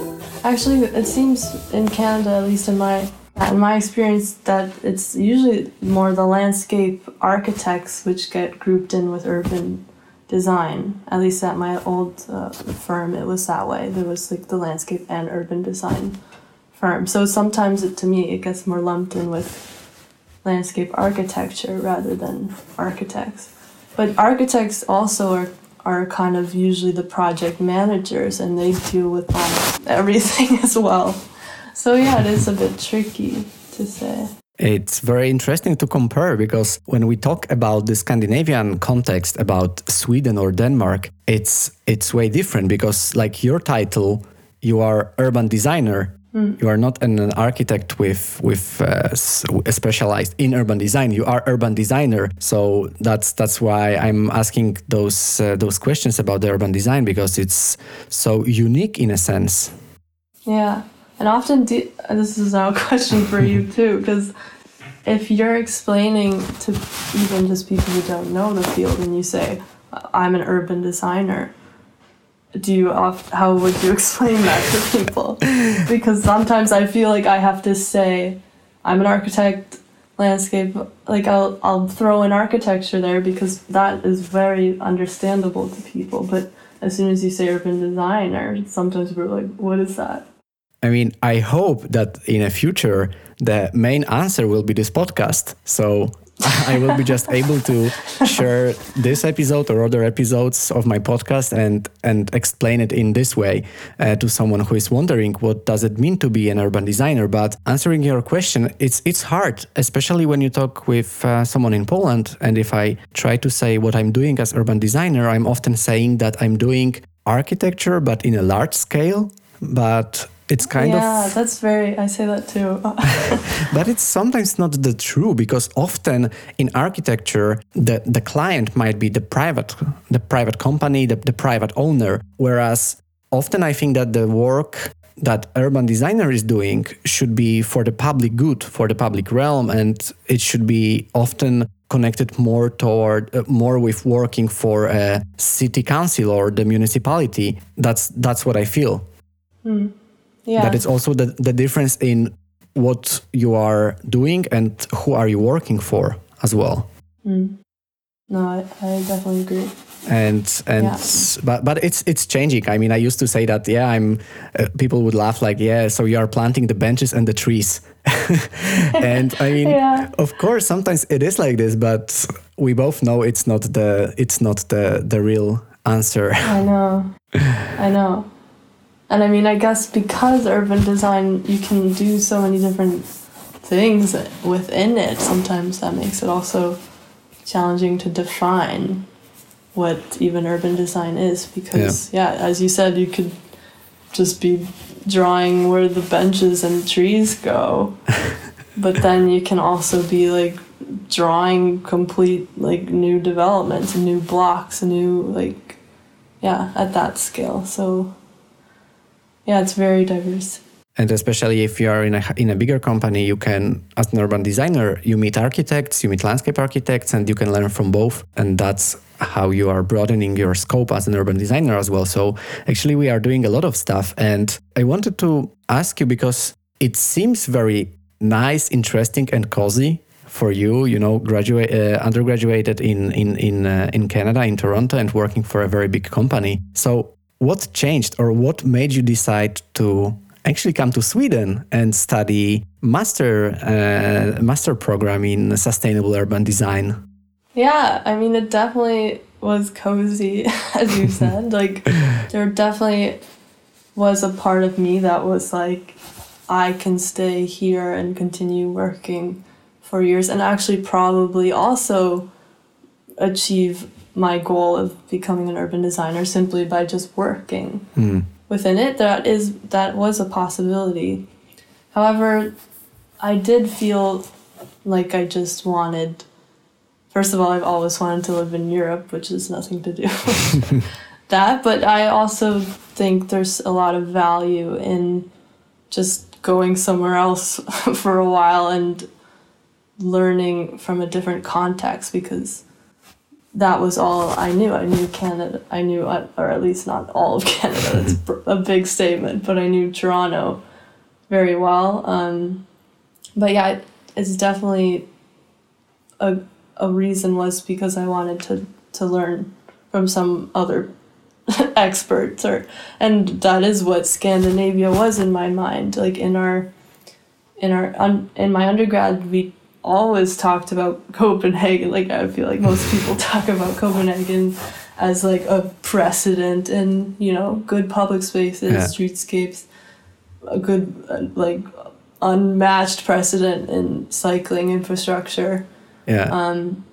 Actually 0.42 0.86
it 0.86 1.06
seems 1.06 1.44
in 1.74 1.86
canada 1.86 2.30
at 2.30 2.44
least 2.44 2.68
in 2.68 2.78
my 2.78 3.06
in 3.40 3.58
my 3.58 3.76
experience, 3.76 4.34
that 4.44 4.72
it's 4.82 5.14
usually 5.14 5.72
more 5.80 6.12
the 6.12 6.26
landscape 6.26 7.08
architects 7.20 8.04
which 8.04 8.30
get 8.30 8.58
grouped 8.58 8.94
in 8.94 9.10
with 9.10 9.26
urban 9.26 9.86
design. 10.28 11.00
At 11.08 11.20
least 11.20 11.44
at 11.44 11.56
my 11.56 11.82
old 11.84 12.24
uh, 12.28 12.50
firm, 12.50 13.14
it 13.14 13.26
was 13.26 13.46
that 13.46 13.68
way. 13.68 13.88
There 13.88 14.04
was 14.04 14.30
like 14.30 14.48
the 14.48 14.56
landscape 14.56 15.06
and 15.08 15.28
urban 15.28 15.62
design 15.62 16.18
firm. 16.72 17.06
So 17.06 17.26
sometimes 17.26 17.82
it, 17.82 17.96
to 17.98 18.06
me, 18.06 18.30
it 18.30 18.38
gets 18.38 18.66
more 18.66 18.80
lumped 18.80 19.14
in 19.14 19.30
with 19.30 19.72
landscape 20.44 20.90
architecture 20.94 21.76
rather 21.78 22.14
than 22.14 22.54
architects. 22.78 23.52
But 23.96 24.18
architects 24.18 24.84
also 24.88 25.32
are 25.32 25.48
are 25.86 26.04
kind 26.04 26.36
of 26.36 26.52
usually 26.52 26.90
the 26.90 27.04
project 27.04 27.60
managers 27.60 28.40
and 28.40 28.58
they 28.58 28.72
deal 28.90 29.08
with 29.08 29.32
almost 29.32 29.86
everything 29.86 30.58
as 30.58 30.76
well. 30.76 31.14
So 31.76 31.94
yeah, 31.94 32.20
it 32.20 32.26
is 32.26 32.48
a 32.48 32.52
bit 32.52 32.78
tricky 32.78 33.44
to 33.72 33.84
say. 33.84 34.26
It's 34.58 35.00
very 35.00 35.28
interesting 35.28 35.76
to 35.76 35.86
compare 35.86 36.34
because 36.38 36.80
when 36.86 37.06
we 37.06 37.16
talk 37.16 37.46
about 37.50 37.84
the 37.84 37.94
Scandinavian 37.94 38.78
context 38.78 39.38
about 39.38 39.82
Sweden 39.90 40.38
or 40.38 40.52
Denmark, 40.52 41.10
it's 41.26 41.70
it's 41.86 42.14
way 42.14 42.30
different 42.30 42.68
because 42.68 43.14
like 43.14 43.44
your 43.44 43.60
title, 43.60 44.24
you 44.62 44.80
are 44.80 45.12
urban 45.18 45.48
designer. 45.48 46.14
Mm. 46.34 46.62
You 46.62 46.68
are 46.68 46.78
not 46.78 47.02
an, 47.02 47.18
an 47.18 47.32
architect 47.32 47.98
with 47.98 48.40
with 48.42 48.80
uh, 48.80 49.14
specialized 49.70 50.34
in 50.38 50.54
urban 50.54 50.78
design. 50.78 51.12
You 51.12 51.26
are 51.26 51.42
urban 51.46 51.74
designer, 51.74 52.30
so 52.38 52.88
that's 53.00 53.34
that's 53.34 53.60
why 53.60 53.96
I'm 53.96 54.30
asking 54.30 54.78
those 54.88 55.40
uh, 55.40 55.56
those 55.56 55.78
questions 55.78 56.18
about 56.18 56.40
the 56.40 56.48
urban 56.48 56.72
design 56.72 57.04
because 57.04 57.38
it's 57.38 57.76
so 58.08 58.46
unique 58.46 58.98
in 58.98 59.10
a 59.10 59.18
sense. 59.18 59.70
Yeah, 60.46 60.82
and 61.18 61.28
often, 61.28 61.64
do, 61.64 61.90
this 62.10 62.38
is 62.38 62.52
now 62.52 62.68
a 62.68 62.74
question 62.78 63.24
for 63.24 63.40
you 63.40 63.70
too, 63.70 64.00
because 64.00 64.32
if 65.06 65.30
you're 65.30 65.56
explaining 65.56 66.40
to 66.60 66.72
even 67.14 67.46
just 67.46 67.68
people 67.68 67.84
who 67.84 68.02
don't 68.08 68.32
know 68.32 68.52
the 68.52 68.62
field 68.70 68.98
and 69.00 69.16
you 69.16 69.22
say, 69.22 69.62
I'm 70.12 70.34
an 70.34 70.42
urban 70.42 70.82
designer, 70.82 71.54
do 72.58 72.74
you 72.74 72.90
off, 72.90 73.30
how 73.30 73.54
would 73.54 73.82
you 73.82 73.92
explain 73.98 74.40
that 74.42 74.72
to 74.72 74.98
people? 74.98 75.34
because 75.88 76.22
sometimes 76.22 76.72
I 76.72 76.86
feel 76.86 77.08
like 77.08 77.26
I 77.26 77.38
have 77.38 77.62
to 77.62 77.74
say, 77.74 78.40
I'm 78.84 79.00
an 79.00 79.06
architect, 79.06 79.78
landscape, 80.18 80.74
like 81.06 81.26
I'll, 81.26 81.58
I'll 81.62 81.88
throw 81.88 82.22
in 82.22 82.32
architecture 82.32 83.00
there 83.00 83.20
because 83.20 83.60
that 83.64 84.04
is 84.04 84.26
very 84.26 84.78
understandable 84.80 85.68
to 85.68 85.82
people. 85.82 86.24
But 86.24 86.50
as 86.80 86.96
soon 86.96 87.10
as 87.10 87.24
you 87.24 87.30
say 87.30 87.48
urban 87.48 87.80
designer, 87.80 88.58
sometimes 88.66 89.14
we're 89.14 89.26
like, 89.26 89.54
what 89.56 89.78
is 89.78 89.96
that? 89.96 90.26
I 90.82 90.90
mean, 90.90 91.12
I 91.22 91.38
hope 91.38 91.82
that 91.90 92.18
in 92.26 92.42
a 92.42 92.50
future 92.50 93.10
the 93.38 93.70
main 93.74 94.04
answer 94.04 94.48
will 94.48 94.62
be 94.62 94.72
this 94.72 94.90
podcast. 94.90 95.54
So 95.64 96.10
I 96.68 96.78
will 96.78 96.94
be 96.96 97.04
just 97.04 97.30
able 97.30 97.60
to 97.60 97.88
share 98.26 98.74
this 98.94 99.24
episode 99.24 99.70
or 99.70 99.84
other 99.84 100.04
episodes 100.04 100.70
of 100.70 100.84
my 100.84 100.98
podcast 100.98 101.52
and 101.56 101.88
and 102.04 102.34
explain 102.34 102.80
it 102.80 102.92
in 102.92 103.14
this 103.14 103.36
way 103.36 103.64
uh, 103.98 104.16
to 104.16 104.28
someone 104.28 104.60
who 104.60 104.74
is 104.74 104.90
wondering 104.90 105.32
what 105.40 105.64
does 105.64 105.82
it 105.82 105.98
mean 105.98 106.18
to 106.18 106.28
be 106.28 106.50
an 106.50 106.58
urban 106.58 106.84
designer. 106.84 107.26
But 107.26 107.56
answering 107.64 108.02
your 108.02 108.20
question, 108.20 108.70
it's 108.78 109.00
it's 109.06 109.22
hard, 109.22 109.66
especially 109.76 110.26
when 110.26 110.42
you 110.42 110.50
talk 110.50 110.86
with 110.86 111.24
uh, 111.24 111.44
someone 111.44 111.72
in 111.72 111.86
Poland. 111.86 112.36
And 112.40 112.58
if 112.58 112.74
I 112.74 112.98
try 113.14 113.38
to 113.38 113.48
say 113.48 113.78
what 113.78 113.94
I'm 113.94 114.12
doing 114.12 114.38
as 114.38 114.52
urban 114.52 114.78
designer, 114.78 115.30
I'm 115.30 115.46
often 115.46 115.74
saying 115.74 116.18
that 116.18 116.36
I'm 116.42 116.58
doing 116.58 116.96
architecture, 117.24 117.98
but 118.00 118.24
in 118.26 118.34
a 118.34 118.42
large 118.42 118.74
scale. 118.74 119.32
But 119.62 120.28
it's 120.48 120.66
kind 120.66 120.92
yeah, 120.92 120.96
of 120.96 121.02
yeah 121.02 121.34
that's 121.34 121.58
very 121.60 121.98
i 121.98 122.06
say 122.06 122.26
that 122.26 122.48
too. 122.48 122.80
But 123.74 123.88
it's 123.88 124.02
sometimes 124.02 124.58
not 124.58 124.82
the 124.82 124.94
true 124.94 125.34
because 125.34 125.68
often 125.76 126.30
in 126.58 126.70
architecture 126.74 127.60
the, 127.72 128.02
the 128.06 128.20
client 128.20 128.76
might 128.76 128.98
be 128.98 129.08
the 129.08 129.20
private 129.20 129.74
the 130.10 130.20
private 130.20 130.58
company 130.58 131.06
the, 131.06 131.16
the 131.16 131.32
private 131.32 131.72
owner. 131.76 132.20
Whereas 132.36 133.02
often 133.32 133.62
i 133.62 133.72
think 133.72 133.96
that 133.96 134.12
the 134.12 134.26
work 134.26 134.92
that 135.16 135.46
urban 135.56 135.86
designer 135.86 136.30
is 136.30 136.42
doing 136.42 136.86
should 137.04 137.34
be 137.34 137.62
for 137.62 137.82
the 137.82 137.92
public 137.92 138.36
good 138.36 138.62
for 138.62 138.86
the 138.86 138.94
public 138.94 139.32
realm 139.32 139.70
and 139.70 140.12
it 140.26 140.40
should 140.40 140.66
be 140.66 141.08
often 141.14 141.66
connected 141.88 142.38
more 142.38 142.70
toward 142.70 143.34
uh, 143.34 143.42
more 143.46 143.78
with 143.78 144.04
working 144.04 144.48
for 144.48 144.86
a 144.86 145.22
city 145.36 145.82
council 145.82 146.30
or 146.30 146.50
the 146.50 146.64
municipality. 146.64 147.58
That's 147.76 148.08
that's 148.08 148.44
what 148.44 148.56
i 148.56 148.64
feel. 148.64 149.06
Mm. 149.64 149.92
Yeah. 150.46 150.62
That 150.62 150.74
it's 150.74 150.86
also 150.86 151.12
the, 151.14 151.26
the 151.38 151.52
difference 151.52 151.96
in 151.96 152.34
what 152.74 153.20
you 153.32 153.54
are 153.54 153.96
doing 154.08 154.46
and 154.52 154.86
who 154.94 155.14
are 155.14 155.28
you 155.28 155.38
working 155.38 155.78
for 155.78 156.16
as 156.42 156.54
well. 156.54 156.88
Mm. 157.26 157.58
No, 158.28 158.40
I, 158.48 158.58
I 158.82 159.02
definitely 159.06 159.42
agree. 159.42 159.70
And 160.08 160.62
and 160.66 160.84
yeah. 160.84 160.98
but 161.44 161.64
but 161.64 161.82
it's 161.82 162.02
it's 162.06 162.26
changing. 162.26 162.68
I 162.68 162.78
mean, 162.78 162.92
I 162.92 162.96
used 162.96 163.18
to 163.18 163.26
say 163.26 163.46
that 163.46 163.66
yeah, 163.66 163.88
I'm. 163.88 164.20
Uh, 164.58 164.66
people 164.78 165.02
would 165.02 165.14
laugh 165.14 165.42
like 165.42 165.58
yeah, 165.58 165.88
so 165.88 166.04
you 166.04 166.18
are 166.18 166.28
planting 166.28 166.68
the 166.68 166.74
benches 166.74 167.12
and 167.12 167.26
the 167.26 167.32
trees. 167.32 167.80
and 168.94 169.34
I 169.40 169.50
mean, 169.50 169.68
yeah. 169.70 170.10
of 170.18 170.36
course, 170.38 170.66
sometimes 170.66 171.06
it 171.10 171.22
is 171.22 171.38
like 171.38 171.56
this, 171.56 171.74
but 171.74 172.26
we 172.56 172.72
both 172.72 173.02
know 173.02 173.22
it's 173.22 173.46
not 173.46 173.62
the 173.62 174.14
it's 174.16 174.40
not 174.40 174.68
the 174.68 175.02
the 175.04 175.20
real 175.20 175.64
answer. 175.84 176.32
I 176.34 176.62
know, 176.62 177.14
I 177.34 177.90
know. 177.90 178.30
And 179.08 179.22
I 179.22 179.28
mean, 179.28 179.46
I 179.46 179.56
guess 179.56 179.88
because 179.88 180.46
urban 180.46 180.84
design, 180.84 181.44
you 181.44 181.58
can 181.58 181.92
do 181.92 182.18
so 182.18 182.42
many 182.42 182.58
different 182.58 183.04
things 183.04 184.14
within 184.44 184.98
it. 184.98 185.18
Sometimes 185.18 185.80
that 185.80 185.94
makes 185.94 186.22
it 186.22 186.28
also 186.28 186.78
challenging 187.44 187.98
to 187.98 188.08
define 188.08 189.06
what 189.74 190.00
even 190.20 190.46
urban 190.46 190.74
design 190.74 191.16
is 191.16 191.46
because 191.46 192.12
yeah. 192.12 192.32
yeah, 192.32 192.44
as 192.44 192.60
you 192.60 192.68
said, 192.68 192.96
you 192.96 193.06
could 193.06 193.30
just 194.12 194.40
be 194.40 194.66
drawing 195.06 195.68
where 195.68 195.88
the 195.88 196.00
benches 196.00 196.64
and 196.64 196.88
trees 196.88 197.38
go. 197.40 197.96
but 198.76 198.96
then 199.02 199.28
you 199.28 199.40
can 199.40 199.60
also 199.60 200.02
be 200.08 200.30
like 200.30 200.58
drawing 201.08 201.80
complete 201.82 202.48
like 202.58 202.88
new 202.88 203.20
developments, 203.20 203.94
and 203.94 204.04
new 204.04 204.20
blocks, 204.20 204.82
and 204.82 204.90
new 204.90 205.22
like 205.22 205.76
yeah, 206.40 206.72
at 206.74 206.92
that 206.94 207.18
scale. 207.18 207.64
So 207.64 208.15
yeah, 209.46 209.60
it's 209.60 209.74
very 209.74 210.04
diverse. 210.04 210.60
And 210.98 211.10
especially 211.10 211.62
if 211.62 211.78
you 211.78 211.90
are 211.90 212.04
in 212.04 212.14
a, 212.14 212.24
in 212.36 212.48
a 212.48 212.54
bigger 212.54 212.78
company, 212.78 213.26
you 213.26 213.36
can, 213.36 213.84
as 213.96 214.12
an 214.12 214.18
urban 214.18 214.42
designer, 214.42 214.98
you 215.02 215.18
meet 215.18 215.36
architects, 215.36 216.02
you 216.02 216.08
meet 216.08 216.24
landscape 216.24 216.58
architects, 216.58 217.12
and 217.12 217.28
you 217.28 217.34
can 217.34 217.52
learn 217.52 217.68
from 217.68 217.90
both. 217.90 218.24
And 218.36 218.56
that's 218.56 218.96
how 219.20 219.50
you 219.50 219.68
are 219.68 219.82
broadening 219.82 220.36
your 220.36 220.54
scope 220.54 220.90
as 220.90 221.06
an 221.06 221.14
urban 221.14 221.36
designer 221.36 221.76
as 221.76 221.90
well. 221.90 222.06
So 222.06 222.36
actually, 222.66 222.96
we 222.96 223.10
are 223.10 223.20
doing 223.20 223.44
a 223.44 223.50
lot 223.50 223.64
of 223.64 223.76
stuff. 223.76 224.14
And 224.16 224.58
I 224.74 224.84
wanted 224.84 225.18
to 225.18 225.50
ask 225.68 226.00
you 226.00 226.06
because 226.06 226.54
it 226.80 226.96
seems 226.96 227.46
very 227.46 227.92
nice, 228.20 228.70
interesting, 228.70 229.28
and 229.32 229.50
cozy 229.50 230.02
for 230.24 230.50
you. 230.50 230.86
You 230.86 230.98
know, 230.98 231.18
graduate, 231.18 231.72
uh, 231.72 231.98
undergraduated 232.02 232.80
in 232.80 233.12
in 233.12 233.36
in 233.36 233.66
uh, 233.66 233.90
in 233.92 234.08
Canada, 234.08 234.44
in 234.44 234.56
Toronto, 234.56 234.96
and 234.96 235.12
working 235.12 235.42
for 235.42 235.62
a 235.62 235.68
very 235.68 235.88
big 235.88 236.04
company. 236.04 236.62
So 236.74 237.15
what 237.38 237.68
changed 237.72 238.14
or 238.18 238.32
what 238.32 238.64
made 238.64 238.92
you 238.92 239.02
decide 239.02 239.60
to 239.74 240.16
actually 240.44 240.72
come 240.72 240.90
to 240.92 241.02
Sweden 241.02 241.64
and 241.72 241.94
study 241.94 242.64
master 242.80 243.58
uh, 243.62 244.40
master 244.42 244.74
program 244.74 245.24
in 245.24 245.56
sustainable 245.56 246.14
urban 246.14 246.44
design? 246.44 247.08
Yeah, 247.54 248.02
I 248.04 248.16
mean 248.16 248.34
it 248.34 248.50
definitely 248.50 249.20
was 249.40 249.70
cozy 249.70 250.46
as 250.74 250.98
you 250.98 251.08
said. 251.20 251.52
like 251.52 251.84
there 252.30 252.46
definitely 252.46 253.20
was 253.94 254.22
a 254.22 254.28
part 254.30 254.62
of 254.62 254.78
me 254.78 254.98
that 255.00 255.24
was 255.24 255.52
like 255.52 255.94
I 256.48 256.74
can 256.74 256.98
stay 256.98 257.44
here 257.44 257.92
and 257.92 258.16
continue 258.16 258.68
working 258.68 259.42
for 259.82 260.02
years 260.02 260.28
and 260.28 260.40
actually 260.40 260.82
probably 260.82 261.50
also 261.50 262.30
achieve 263.18 263.90
my 264.16 264.38
goal 264.38 264.76
of 264.76 265.08
becoming 265.10 265.48
an 265.48 265.56
urban 265.56 265.82
designer 265.82 266.24
simply 266.24 266.64
by 266.64 266.86
just 266.86 267.14
working 267.16 267.86
mm. 267.94 268.24
within 268.48 268.78
it. 268.78 268.96
That 268.96 269.26
is 269.26 269.58
that 269.58 269.94
was 269.94 270.18
a 270.18 270.24
possibility. 270.24 271.28
However, 271.90 272.54
I 273.20 273.36
did 273.36 273.70
feel 273.70 274.26
like 274.84 275.14
I 275.14 275.26
just 275.26 275.66
wanted. 275.66 276.24
First 277.10 277.32
of 277.32 277.40
all, 277.40 277.52
I've 277.52 277.62
always 277.62 278.00
wanted 278.00 278.24
to 278.24 278.32
live 278.32 278.52
in 278.52 278.70
Europe, 278.70 279.12
which 279.12 279.28
has 279.28 279.48
nothing 279.50 279.82
to 279.82 279.92
do 279.92 280.02
with 280.02 280.84
that. 281.28 281.62
But 281.62 281.84
I 281.84 282.08
also 282.08 282.60
think 282.60 283.28
there's 283.28 283.60
a 283.60 283.70
lot 283.70 283.94
of 283.94 284.08
value 284.08 284.76
in 284.76 285.30
just 285.90 286.40
going 286.40 286.76
somewhere 286.76 287.16
else 287.16 287.60
for 287.94 288.18
a 288.18 288.28
while 288.28 288.68
and 288.68 289.08
learning 289.98 290.78
from 290.78 291.00
a 291.00 291.06
different 291.06 291.44
context 291.44 292.12
because 292.12 292.64
that 293.56 293.80
was 293.80 293.96
all 293.96 294.38
I 294.38 294.52
knew. 294.52 294.72
I 294.72 294.84
knew 294.84 295.08
Canada. 295.08 295.62
I 295.70 295.80
knew, 295.82 296.02
or 296.02 296.50
at 296.50 296.62
least 296.62 296.86
not 296.86 297.10
all 297.10 297.36
of 297.36 297.44
Canada. 297.46 298.02
That's 298.02 298.46
a 298.46 298.56
big 298.56 298.86
statement, 298.86 299.44
but 299.44 299.58
I 299.58 299.66
knew 299.66 299.90
Toronto 299.90 300.62
very 301.30 301.56
well. 301.56 302.08
Um, 302.08 302.66
but 303.34 303.52
yeah, 303.52 303.80
it's 304.14 304.36
definitely 304.36 305.08
a 306.20 306.38
a 306.76 306.92
reason 306.92 307.36
was 307.36 307.62
because 307.62 307.96
I 307.96 308.06
wanted 308.06 308.40
to 308.40 308.66
to 308.92 309.06
learn 309.06 309.54
from 309.90 310.06
some 310.06 310.50
other 310.54 310.90
experts, 311.76 312.44
or 312.44 312.66
and 313.00 313.40
that 313.40 313.64
is 313.64 313.82
what 313.82 314.06
Scandinavia 314.06 314.90
was 314.90 315.18
in 315.18 315.32
my 315.32 315.48
mind. 315.48 315.96
Like 315.96 316.18
in 316.18 316.36
our 316.36 316.72
in 317.56 317.72
our 317.72 317.94
un, 317.98 318.28
in 318.36 318.52
my 318.52 318.68
undergrad, 318.68 319.30
we 319.30 319.54
always 319.86 320.36
talked 320.36 320.72
about 320.72 321.12
Copenhagen. 321.12 321.90
Like 321.90 322.10
I 322.10 322.26
feel 322.28 322.48
like 322.48 322.60
most 322.60 322.90
people 322.90 323.16
talk 323.30 323.48
about 323.48 323.76
Copenhagen 323.76 324.56
as 324.98 325.22
like 325.22 325.42
a 325.42 325.74
precedent 325.82 326.68
in 326.68 327.16
you 327.18 327.32
know 327.32 327.62
good 327.66 327.88
public 327.88 328.22
spaces, 328.22 328.72
yeah. 328.72 328.80
streetscapes, 328.80 329.64
a 330.48 330.58
good 330.58 331.04
uh, 331.08 331.22
like 331.34 331.60
unmatched 332.20 333.04
precedent 333.04 333.70
in 333.70 334.10
cycling 334.10 334.70
infrastructure. 334.70 335.66
Yeah. 336.06 336.28
Um, 336.30 336.84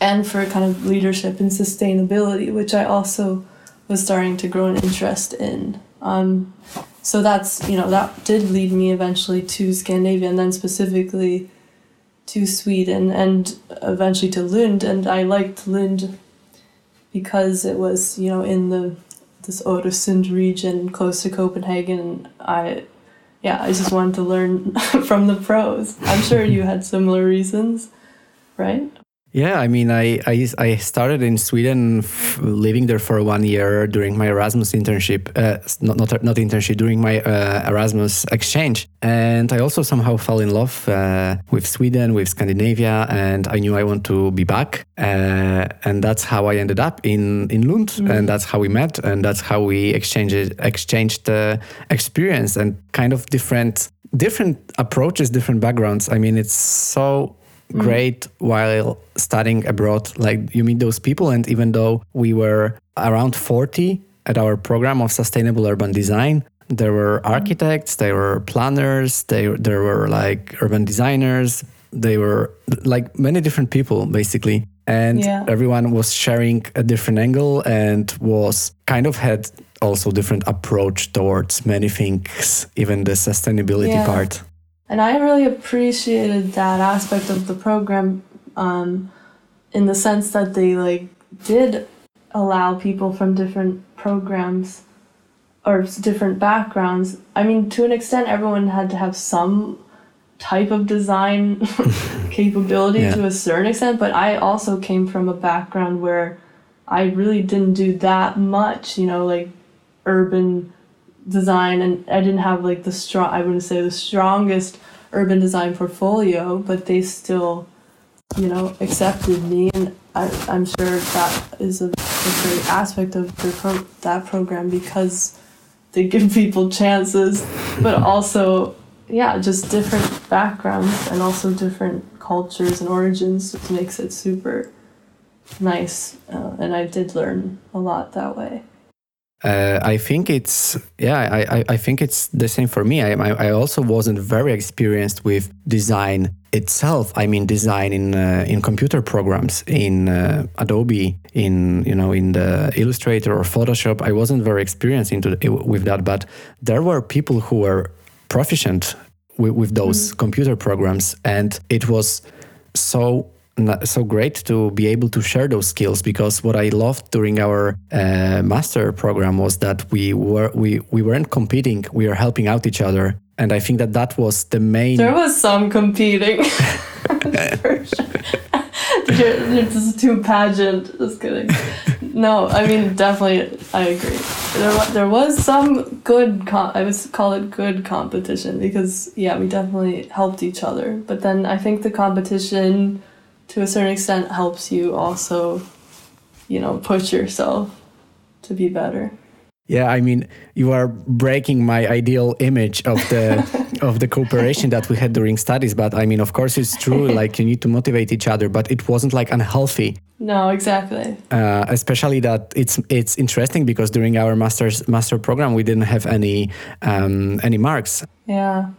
and 0.00 0.26
for 0.26 0.44
kind 0.46 0.64
of 0.64 0.86
leadership 0.86 1.40
and 1.40 1.50
sustainability, 1.50 2.52
which 2.52 2.72
I 2.72 2.84
also 2.84 3.44
was 3.86 4.02
starting 4.02 4.36
to 4.38 4.48
grow 4.48 4.66
an 4.66 4.76
interest 4.76 5.34
in. 5.34 5.78
Um, 6.00 6.54
so 7.02 7.22
that's 7.22 7.68
you 7.68 7.76
know 7.76 7.88
that 7.90 8.24
did 8.24 8.50
lead 8.50 8.72
me 8.72 8.90
eventually 8.90 9.42
to 9.42 9.72
Scandinavia, 9.72 10.28
and 10.28 10.38
then 10.38 10.52
specifically 10.52 11.50
to 12.32 12.46
Sweden 12.46 13.10
and 13.10 13.56
eventually 13.82 14.30
to 14.32 14.42
Lund. 14.42 14.84
And 14.84 15.06
I 15.06 15.22
liked 15.22 15.66
Lund 15.66 16.18
because 17.12 17.64
it 17.64 17.76
was, 17.76 18.18
you 18.18 18.30
know, 18.30 18.42
in 18.42 18.68
the 18.68 18.96
this 19.42 19.62
Öresund 19.62 20.30
region 20.30 20.90
close 20.90 21.22
to 21.22 21.30
Copenhagen. 21.30 22.28
I, 22.40 22.84
yeah, 23.42 23.62
I 23.62 23.68
just 23.68 23.90
wanted 23.90 24.14
to 24.16 24.22
learn 24.22 24.74
from 25.06 25.26
the 25.26 25.36
pros. 25.36 25.96
I'm 26.02 26.22
sure 26.22 26.44
you 26.44 26.62
had 26.62 26.84
similar 26.84 27.24
reasons, 27.24 27.88
right? 28.56 28.90
Yeah, 29.32 29.60
I 29.60 29.68
mean, 29.68 29.92
I, 29.92 30.20
I, 30.26 30.48
I 30.58 30.76
started 30.76 31.22
in 31.22 31.38
Sweden, 31.38 32.02
living 32.40 32.86
there 32.86 32.98
for 32.98 33.22
one 33.22 33.44
year 33.44 33.86
during 33.86 34.18
my 34.18 34.26
Erasmus 34.26 34.72
internship, 34.72 35.30
uh, 35.36 35.58
not, 35.80 35.98
not, 35.98 36.24
not 36.24 36.36
internship, 36.36 36.76
during 36.76 37.00
my 37.00 37.20
uh, 37.20 37.64
Erasmus 37.68 38.24
exchange. 38.32 38.88
And 39.02 39.52
I 39.52 39.60
also 39.60 39.82
somehow 39.82 40.16
fell 40.16 40.40
in 40.40 40.50
love 40.50 40.88
uh, 40.88 41.36
with 41.52 41.64
Sweden, 41.64 42.12
with 42.12 42.28
Scandinavia, 42.28 43.06
and 43.08 43.46
I 43.46 43.60
knew 43.60 43.76
I 43.76 43.84
want 43.84 44.04
to 44.06 44.32
be 44.32 44.42
back. 44.42 44.84
Uh, 44.98 45.68
and 45.84 46.02
that's 46.02 46.24
how 46.24 46.46
I 46.46 46.56
ended 46.56 46.80
up 46.80 47.00
in, 47.04 47.48
in 47.50 47.68
Lund, 47.68 47.90
mm. 47.90 48.10
and 48.10 48.28
that's 48.28 48.44
how 48.44 48.58
we 48.58 48.68
met, 48.68 48.98
and 48.98 49.24
that's 49.24 49.40
how 49.40 49.62
we 49.62 49.90
exchanged, 49.90 50.54
exchanged 50.58 51.26
the 51.26 51.60
experience 51.90 52.56
and 52.56 52.82
kind 52.92 53.12
of 53.12 53.26
different 53.26 53.90
different 54.16 54.58
approaches, 54.76 55.30
different 55.30 55.60
backgrounds. 55.60 56.08
I 56.08 56.18
mean, 56.18 56.36
it's 56.36 56.52
so 56.52 57.36
Mm. 57.72 57.80
great 57.80 58.26
while 58.38 58.98
studying 59.16 59.66
abroad. 59.66 60.10
Like 60.18 60.54
you 60.54 60.64
meet 60.64 60.78
those 60.78 60.98
people, 60.98 61.30
and 61.30 61.48
even 61.48 61.72
though 61.72 62.02
we 62.12 62.32
were 62.32 62.74
around 62.96 63.34
40 63.36 64.00
at 64.26 64.36
our 64.38 64.56
program 64.56 65.00
of 65.00 65.12
sustainable 65.12 65.66
urban 65.66 65.92
design, 65.92 66.44
there 66.68 66.92
were 66.92 67.20
mm. 67.24 67.30
architects, 67.30 67.96
there 67.96 68.14
were 68.14 68.40
planners, 68.40 69.24
they, 69.24 69.46
there 69.46 69.82
were 69.82 70.08
like 70.08 70.54
urban 70.62 70.84
designers, 70.84 71.64
they 71.92 72.18
were 72.18 72.50
like 72.84 73.18
many 73.18 73.40
different 73.40 73.70
people 73.70 74.06
basically. 74.06 74.66
And 74.86 75.20
Yeah. 75.20 75.44
everyone 75.48 75.92
was 75.92 76.12
sharing 76.12 76.64
a 76.74 76.82
different 76.82 77.18
angle 77.18 77.62
and 77.62 78.12
was 78.20 78.72
kind 78.86 79.06
of 79.06 79.16
had 79.16 79.48
also 79.82 80.10
different 80.10 80.42
approach 80.46 81.12
towards 81.12 81.64
many 81.64 81.88
things, 81.88 82.66
even 82.76 83.04
the 83.04 83.12
sustainability 83.12 83.94
Yeah. 83.94 84.06
part. 84.06 84.42
And 84.90 85.00
I 85.00 85.16
really 85.18 85.44
appreciated 85.46 86.52
that 86.54 86.80
aspect 86.80 87.30
of 87.30 87.46
the 87.46 87.54
program 87.54 88.24
um, 88.56 89.12
in 89.72 89.86
the 89.86 89.94
sense 89.94 90.32
that 90.32 90.54
they 90.54 90.74
like 90.76 91.06
did 91.44 91.86
allow 92.32 92.74
people 92.74 93.12
from 93.12 93.36
different 93.36 93.84
programs 93.96 94.82
or 95.64 95.82
different 95.82 96.40
backgrounds. 96.40 97.18
I 97.36 97.44
mean, 97.44 97.70
to 97.70 97.84
an 97.84 97.92
extent, 97.92 98.26
everyone 98.28 98.66
had 98.66 98.90
to 98.90 98.96
have 98.96 99.14
some 99.16 99.78
type 100.40 100.72
of 100.72 100.88
design 100.88 101.60
capability 102.32 103.00
Yeah. 103.00 103.14
to 103.14 103.26
a 103.26 103.30
certain 103.30 103.66
extent, 103.66 104.00
but 104.00 104.12
I 104.12 104.36
also 104.36 104.80
came 104.80 105.06
from 105.06 105.28
a 105.28 105.34
background 105.34 106.02
where 106.02 106.38
I 106.88 107.04
really 107.04 107.42
didn't 107.42 107.74
do 107.74 107.96
that 107.98 108.38
much, 108.38 108.98
you 108.98 109.06
know, 109.06 109.24
like 109.24 109.50
urban 110.04 110.72
design 111.28 111.82
and 111.82 112.08
I 112.08 112.20
didn't 112.20 112.38
have 112.38 112.64
like 112.64 112.84
the 112.84 112.92
strong 112.92 113.30
I 113.30 113.40
wouldn't 113.42 113.62
say 113.62 113.80
the 113.80 113.90
strongest 113.90 114.78
urban 115.12 115.40
design 115.40 115.76
portfolio, 115.76 116.58
but 116.58 116.86
they 116.86 117.02
still, 117.02 117.66
you 118.36 118.48
know, 118.48 118.76
accepted 118.80 119.42
me 119.44 119.70
and 119.74 119.94
I, 120.14 120.28
I'm 120.48 120.64
sure 120.64 120.98
that 120.98 121.56
is 121.58 121.82
a, 121.82 121.86
a 121.86 122.42
great 122.42 122.66
aspect 122.70 123.14
of 123.16 123.36
pro- 123.36 123.86
that 124.02 124.26
program 124.26 124.70
because 124.70 125.38
they 125.92 126.06
give 126.06 126.32
people 126.34 126.70
chances, 126.70 127.46
but 127.82 128.02
also 128.02 128.74
yeah, 129.08 129.38
just 129.38 129.70
different 129.70 130.28
backgrounds 130.30 131.08
and 131.08 131.20
also 131.20 131.52
different 131.52 132.04
cultures 132.20 132.80
and 132.80 132.88
origins 132.88 133.52
which 133.52 133.70
makes 133.70 133.98
it 133.98 134.12
super 134.12 134.70
nice 135.58 136.16
uh, 136.28 136.56
and 136.60 136.76
I 136.76 136.86
did 136.86 137.14
learn 137.16 137.58
a 137.74 137.78
lot 137.78 138.12
that 138.12 138.36
way. 138.36 138.62
Uh, 139.42 139.80
I 139.82 139.96
think 139.96 140.28
it's 140.28 140.78
yeah. 140.98 141.18
I, 141.18 141.58
I, 141.58 141.64
I 141.70 141.76
think 141.78 142.02
it's 142.02 142.28
the 142.28 142.46
same 142.48 142.68
for 142.68 142.84
me. 142.84 143.00
I, 143.00 143.12
I 143.12 143.46
I 143.46 143.50
also 143.52 143.80
wasn't 143.80 144.18
very 144.18 144.52
experienced 144.52 145.24
with 145.24 145.50
design 145.66 146.34
itself. 146.52 147.12
I 147.16 147.26
mean, 147.26 147.46
design 147.46 147.92
in 147.94 148.14
uh, 148.14 148.44
in 148.46 148.60
computer 148.60 149.00
programs, 149.00 149.64
in 149.66 150.10
uh, 150.10 150.46
Adobe, 150.58 151.18
in 151.32 151.84
you 151.84 151.94
know, 151.94 152.12
in 152.12 152.32
the 152.32 152.70
Illustrator 152.76 153.32
or 153.32 153.44
Photoshop. 153.44 154.02
I 154.02 154.12
wasn't 154.12 154.42
very 154.42 154.60
experienced 154.60 155.10
into 155.10 155.36
with 155.50 155.84
that, 155.84 156.04
but 156.04 156.26
there 156.60 156.82
were 156.82 157.00
people 157.00 157.40
who 157.40 157.60
were 157.60 157.90
proficient 158.28 158.94
with, 159.38 159.52
with 159.52 159.74
those 159.74 160.12
computer 160.12 160.54
programs, 160.54 161.16
and 161.24 161.58
it 161.70 161.88
was 161.88 162.20
so 162.74 163.30
so 163.84 164.04
great 164.04 164.34
to 164.44 164.70
be 164.72 164.86
able 164.94 165.08
to 165.10 165.20
share 165.22 165.48
those 165.48 165.66
skills 165.68 166.02
because 166.02 166.44
what 166.44 166.56
I 166.56 166.68
loved 166.70 167.10
during 167.10 167.38
our 167.38 167.76
uh, 167.92 168.42
master 168.44 168.92
program 168.92 169.38
was 169.38 169.58
that 169.58 169.78
we 169.90 170.14
were 170.14 170.50
we 170.54 170.80
we 170.90 171.02
weren't 171.02 171.30
competing 171.30 171.84
we 171.92 172.06
were 172.08 172.18
helping 172.26 172.46
out 172.48 172.66
each 172.66 172.80
other 172.80 173.16
and 173.38 173.52
I 173.52 173.60
think 173.60 173.78
that 173.78 173.92
that 173.92 174.16
was 174.18 174.44
the 174.44 174.60
main 174.60 174.96
There 174.98 175.14
was 175.14 175.34
some 175.40 175.70
competing. 175.70 176.44
For 177.62 177.84
sure. 177.84 178.06
You're, 179.08 179.54
you're 179.54 179.70
just 179.70 179.98
too 179.98 180.22
pageant. 180.22 180.96
Just 180.98 181.20
kidding. 181.20 181.48
No, 182.14 182.48
I 182.48 182.66
mean 182.66 182.94
definitely. 182.94 183.58
I 183.72 183.82
agree. 183.94 184.18
There, 184.60 184.76
wa- 184.76 184.90
there 184.92 185.08
was 185.08 185.38
some 185.42 186.00
good. 186.00 186.46
Com- 186.46 186.72
I 186.74 186.82
would 186.82 186.96
call 187.12 187.32
it 187.32 187.50
good 187.50 187.84
competition 187.84 188.58
because 188.58 189.10
yeah, 189.16 189.38
we 189.38 189.48
definitely 189.48 190.06
helped 190.08 190.42
each 190.42 190.62
other. 190.62 190.88
But 191.06 191.20
then 191.22 191.46
I 191.46 191.56
think 191.56 191.82
the 191.82 191.90
competition, 191.90 193.02
to 193.50 193.62
a 193.62 193.66
certain 193.66 193.92
extent, 193.92 194.30
helps 194.30 194.70
you 194.70 194.94
also, 194.94 195.60
you 196.48 196.60
know, 196.60 196.78
push 196.78 197.12
yourself 197.12 197.68
to 198.42 198.54
be 198.54 198.68
better. 198.68 199.10
Yeah, 199.66 199.86
I 199.88 200.00
mean, 200.00 200.26
you 200.54 200.72
are 200.72 200.88
breaking 200.88 201.64
my 201.64 201.86
ideal 201.86 202.34
image 202.40 202.82
of 202.86 202.98
the 203.08 203.38
of 203.82 204.00
the 204.00 204.08
cooperation 204.08 204.70
that 204.70 204.88
we 204.88 204.96
had 204.96 205.12
during 205.12 205.36
studies. 205.36 205.74
But 205.74 205.94
I 205.94 206.06
mean, 206.06 206.20
of 206.20 206.32
course, 206.32 206.58
it's 206.58 206.76
true. 206.76 207.08
Like 207.20 207.38
you 207.38 207.44
need 207.44 207.60
to 207.62 207.68
motivate 207.68 208.12
each 208.12 208.26
other, 208.26 208.48
but 208.48 208.70
it 208.70 208.88
wasn't 208.88 209.12
like 209.12 209.30
unhealthy. 209.30 209.96
No, 210.18 210.50
exactly. 210.50 211.16
Uh, 211.30 211.64
especially 211.68 212.20
that 212.20 212.52
it's 212.56 212.80
it's 212.88 213.16
interesting 213.16 213.64
because 213.64 213.90
during 213.90 214.16
our 214.16 214.34
master's 214.34 214.86
master 214.88 215.18
program 215.18 215.54
we 215.54 215.62
didn't 215.62 215.88
have 215.94 216.06
any 216.06 216.50
um, 216.82 217.40
any 217.42 217.58
marks. 217.58 218.04
Yeah, 218.26 218.70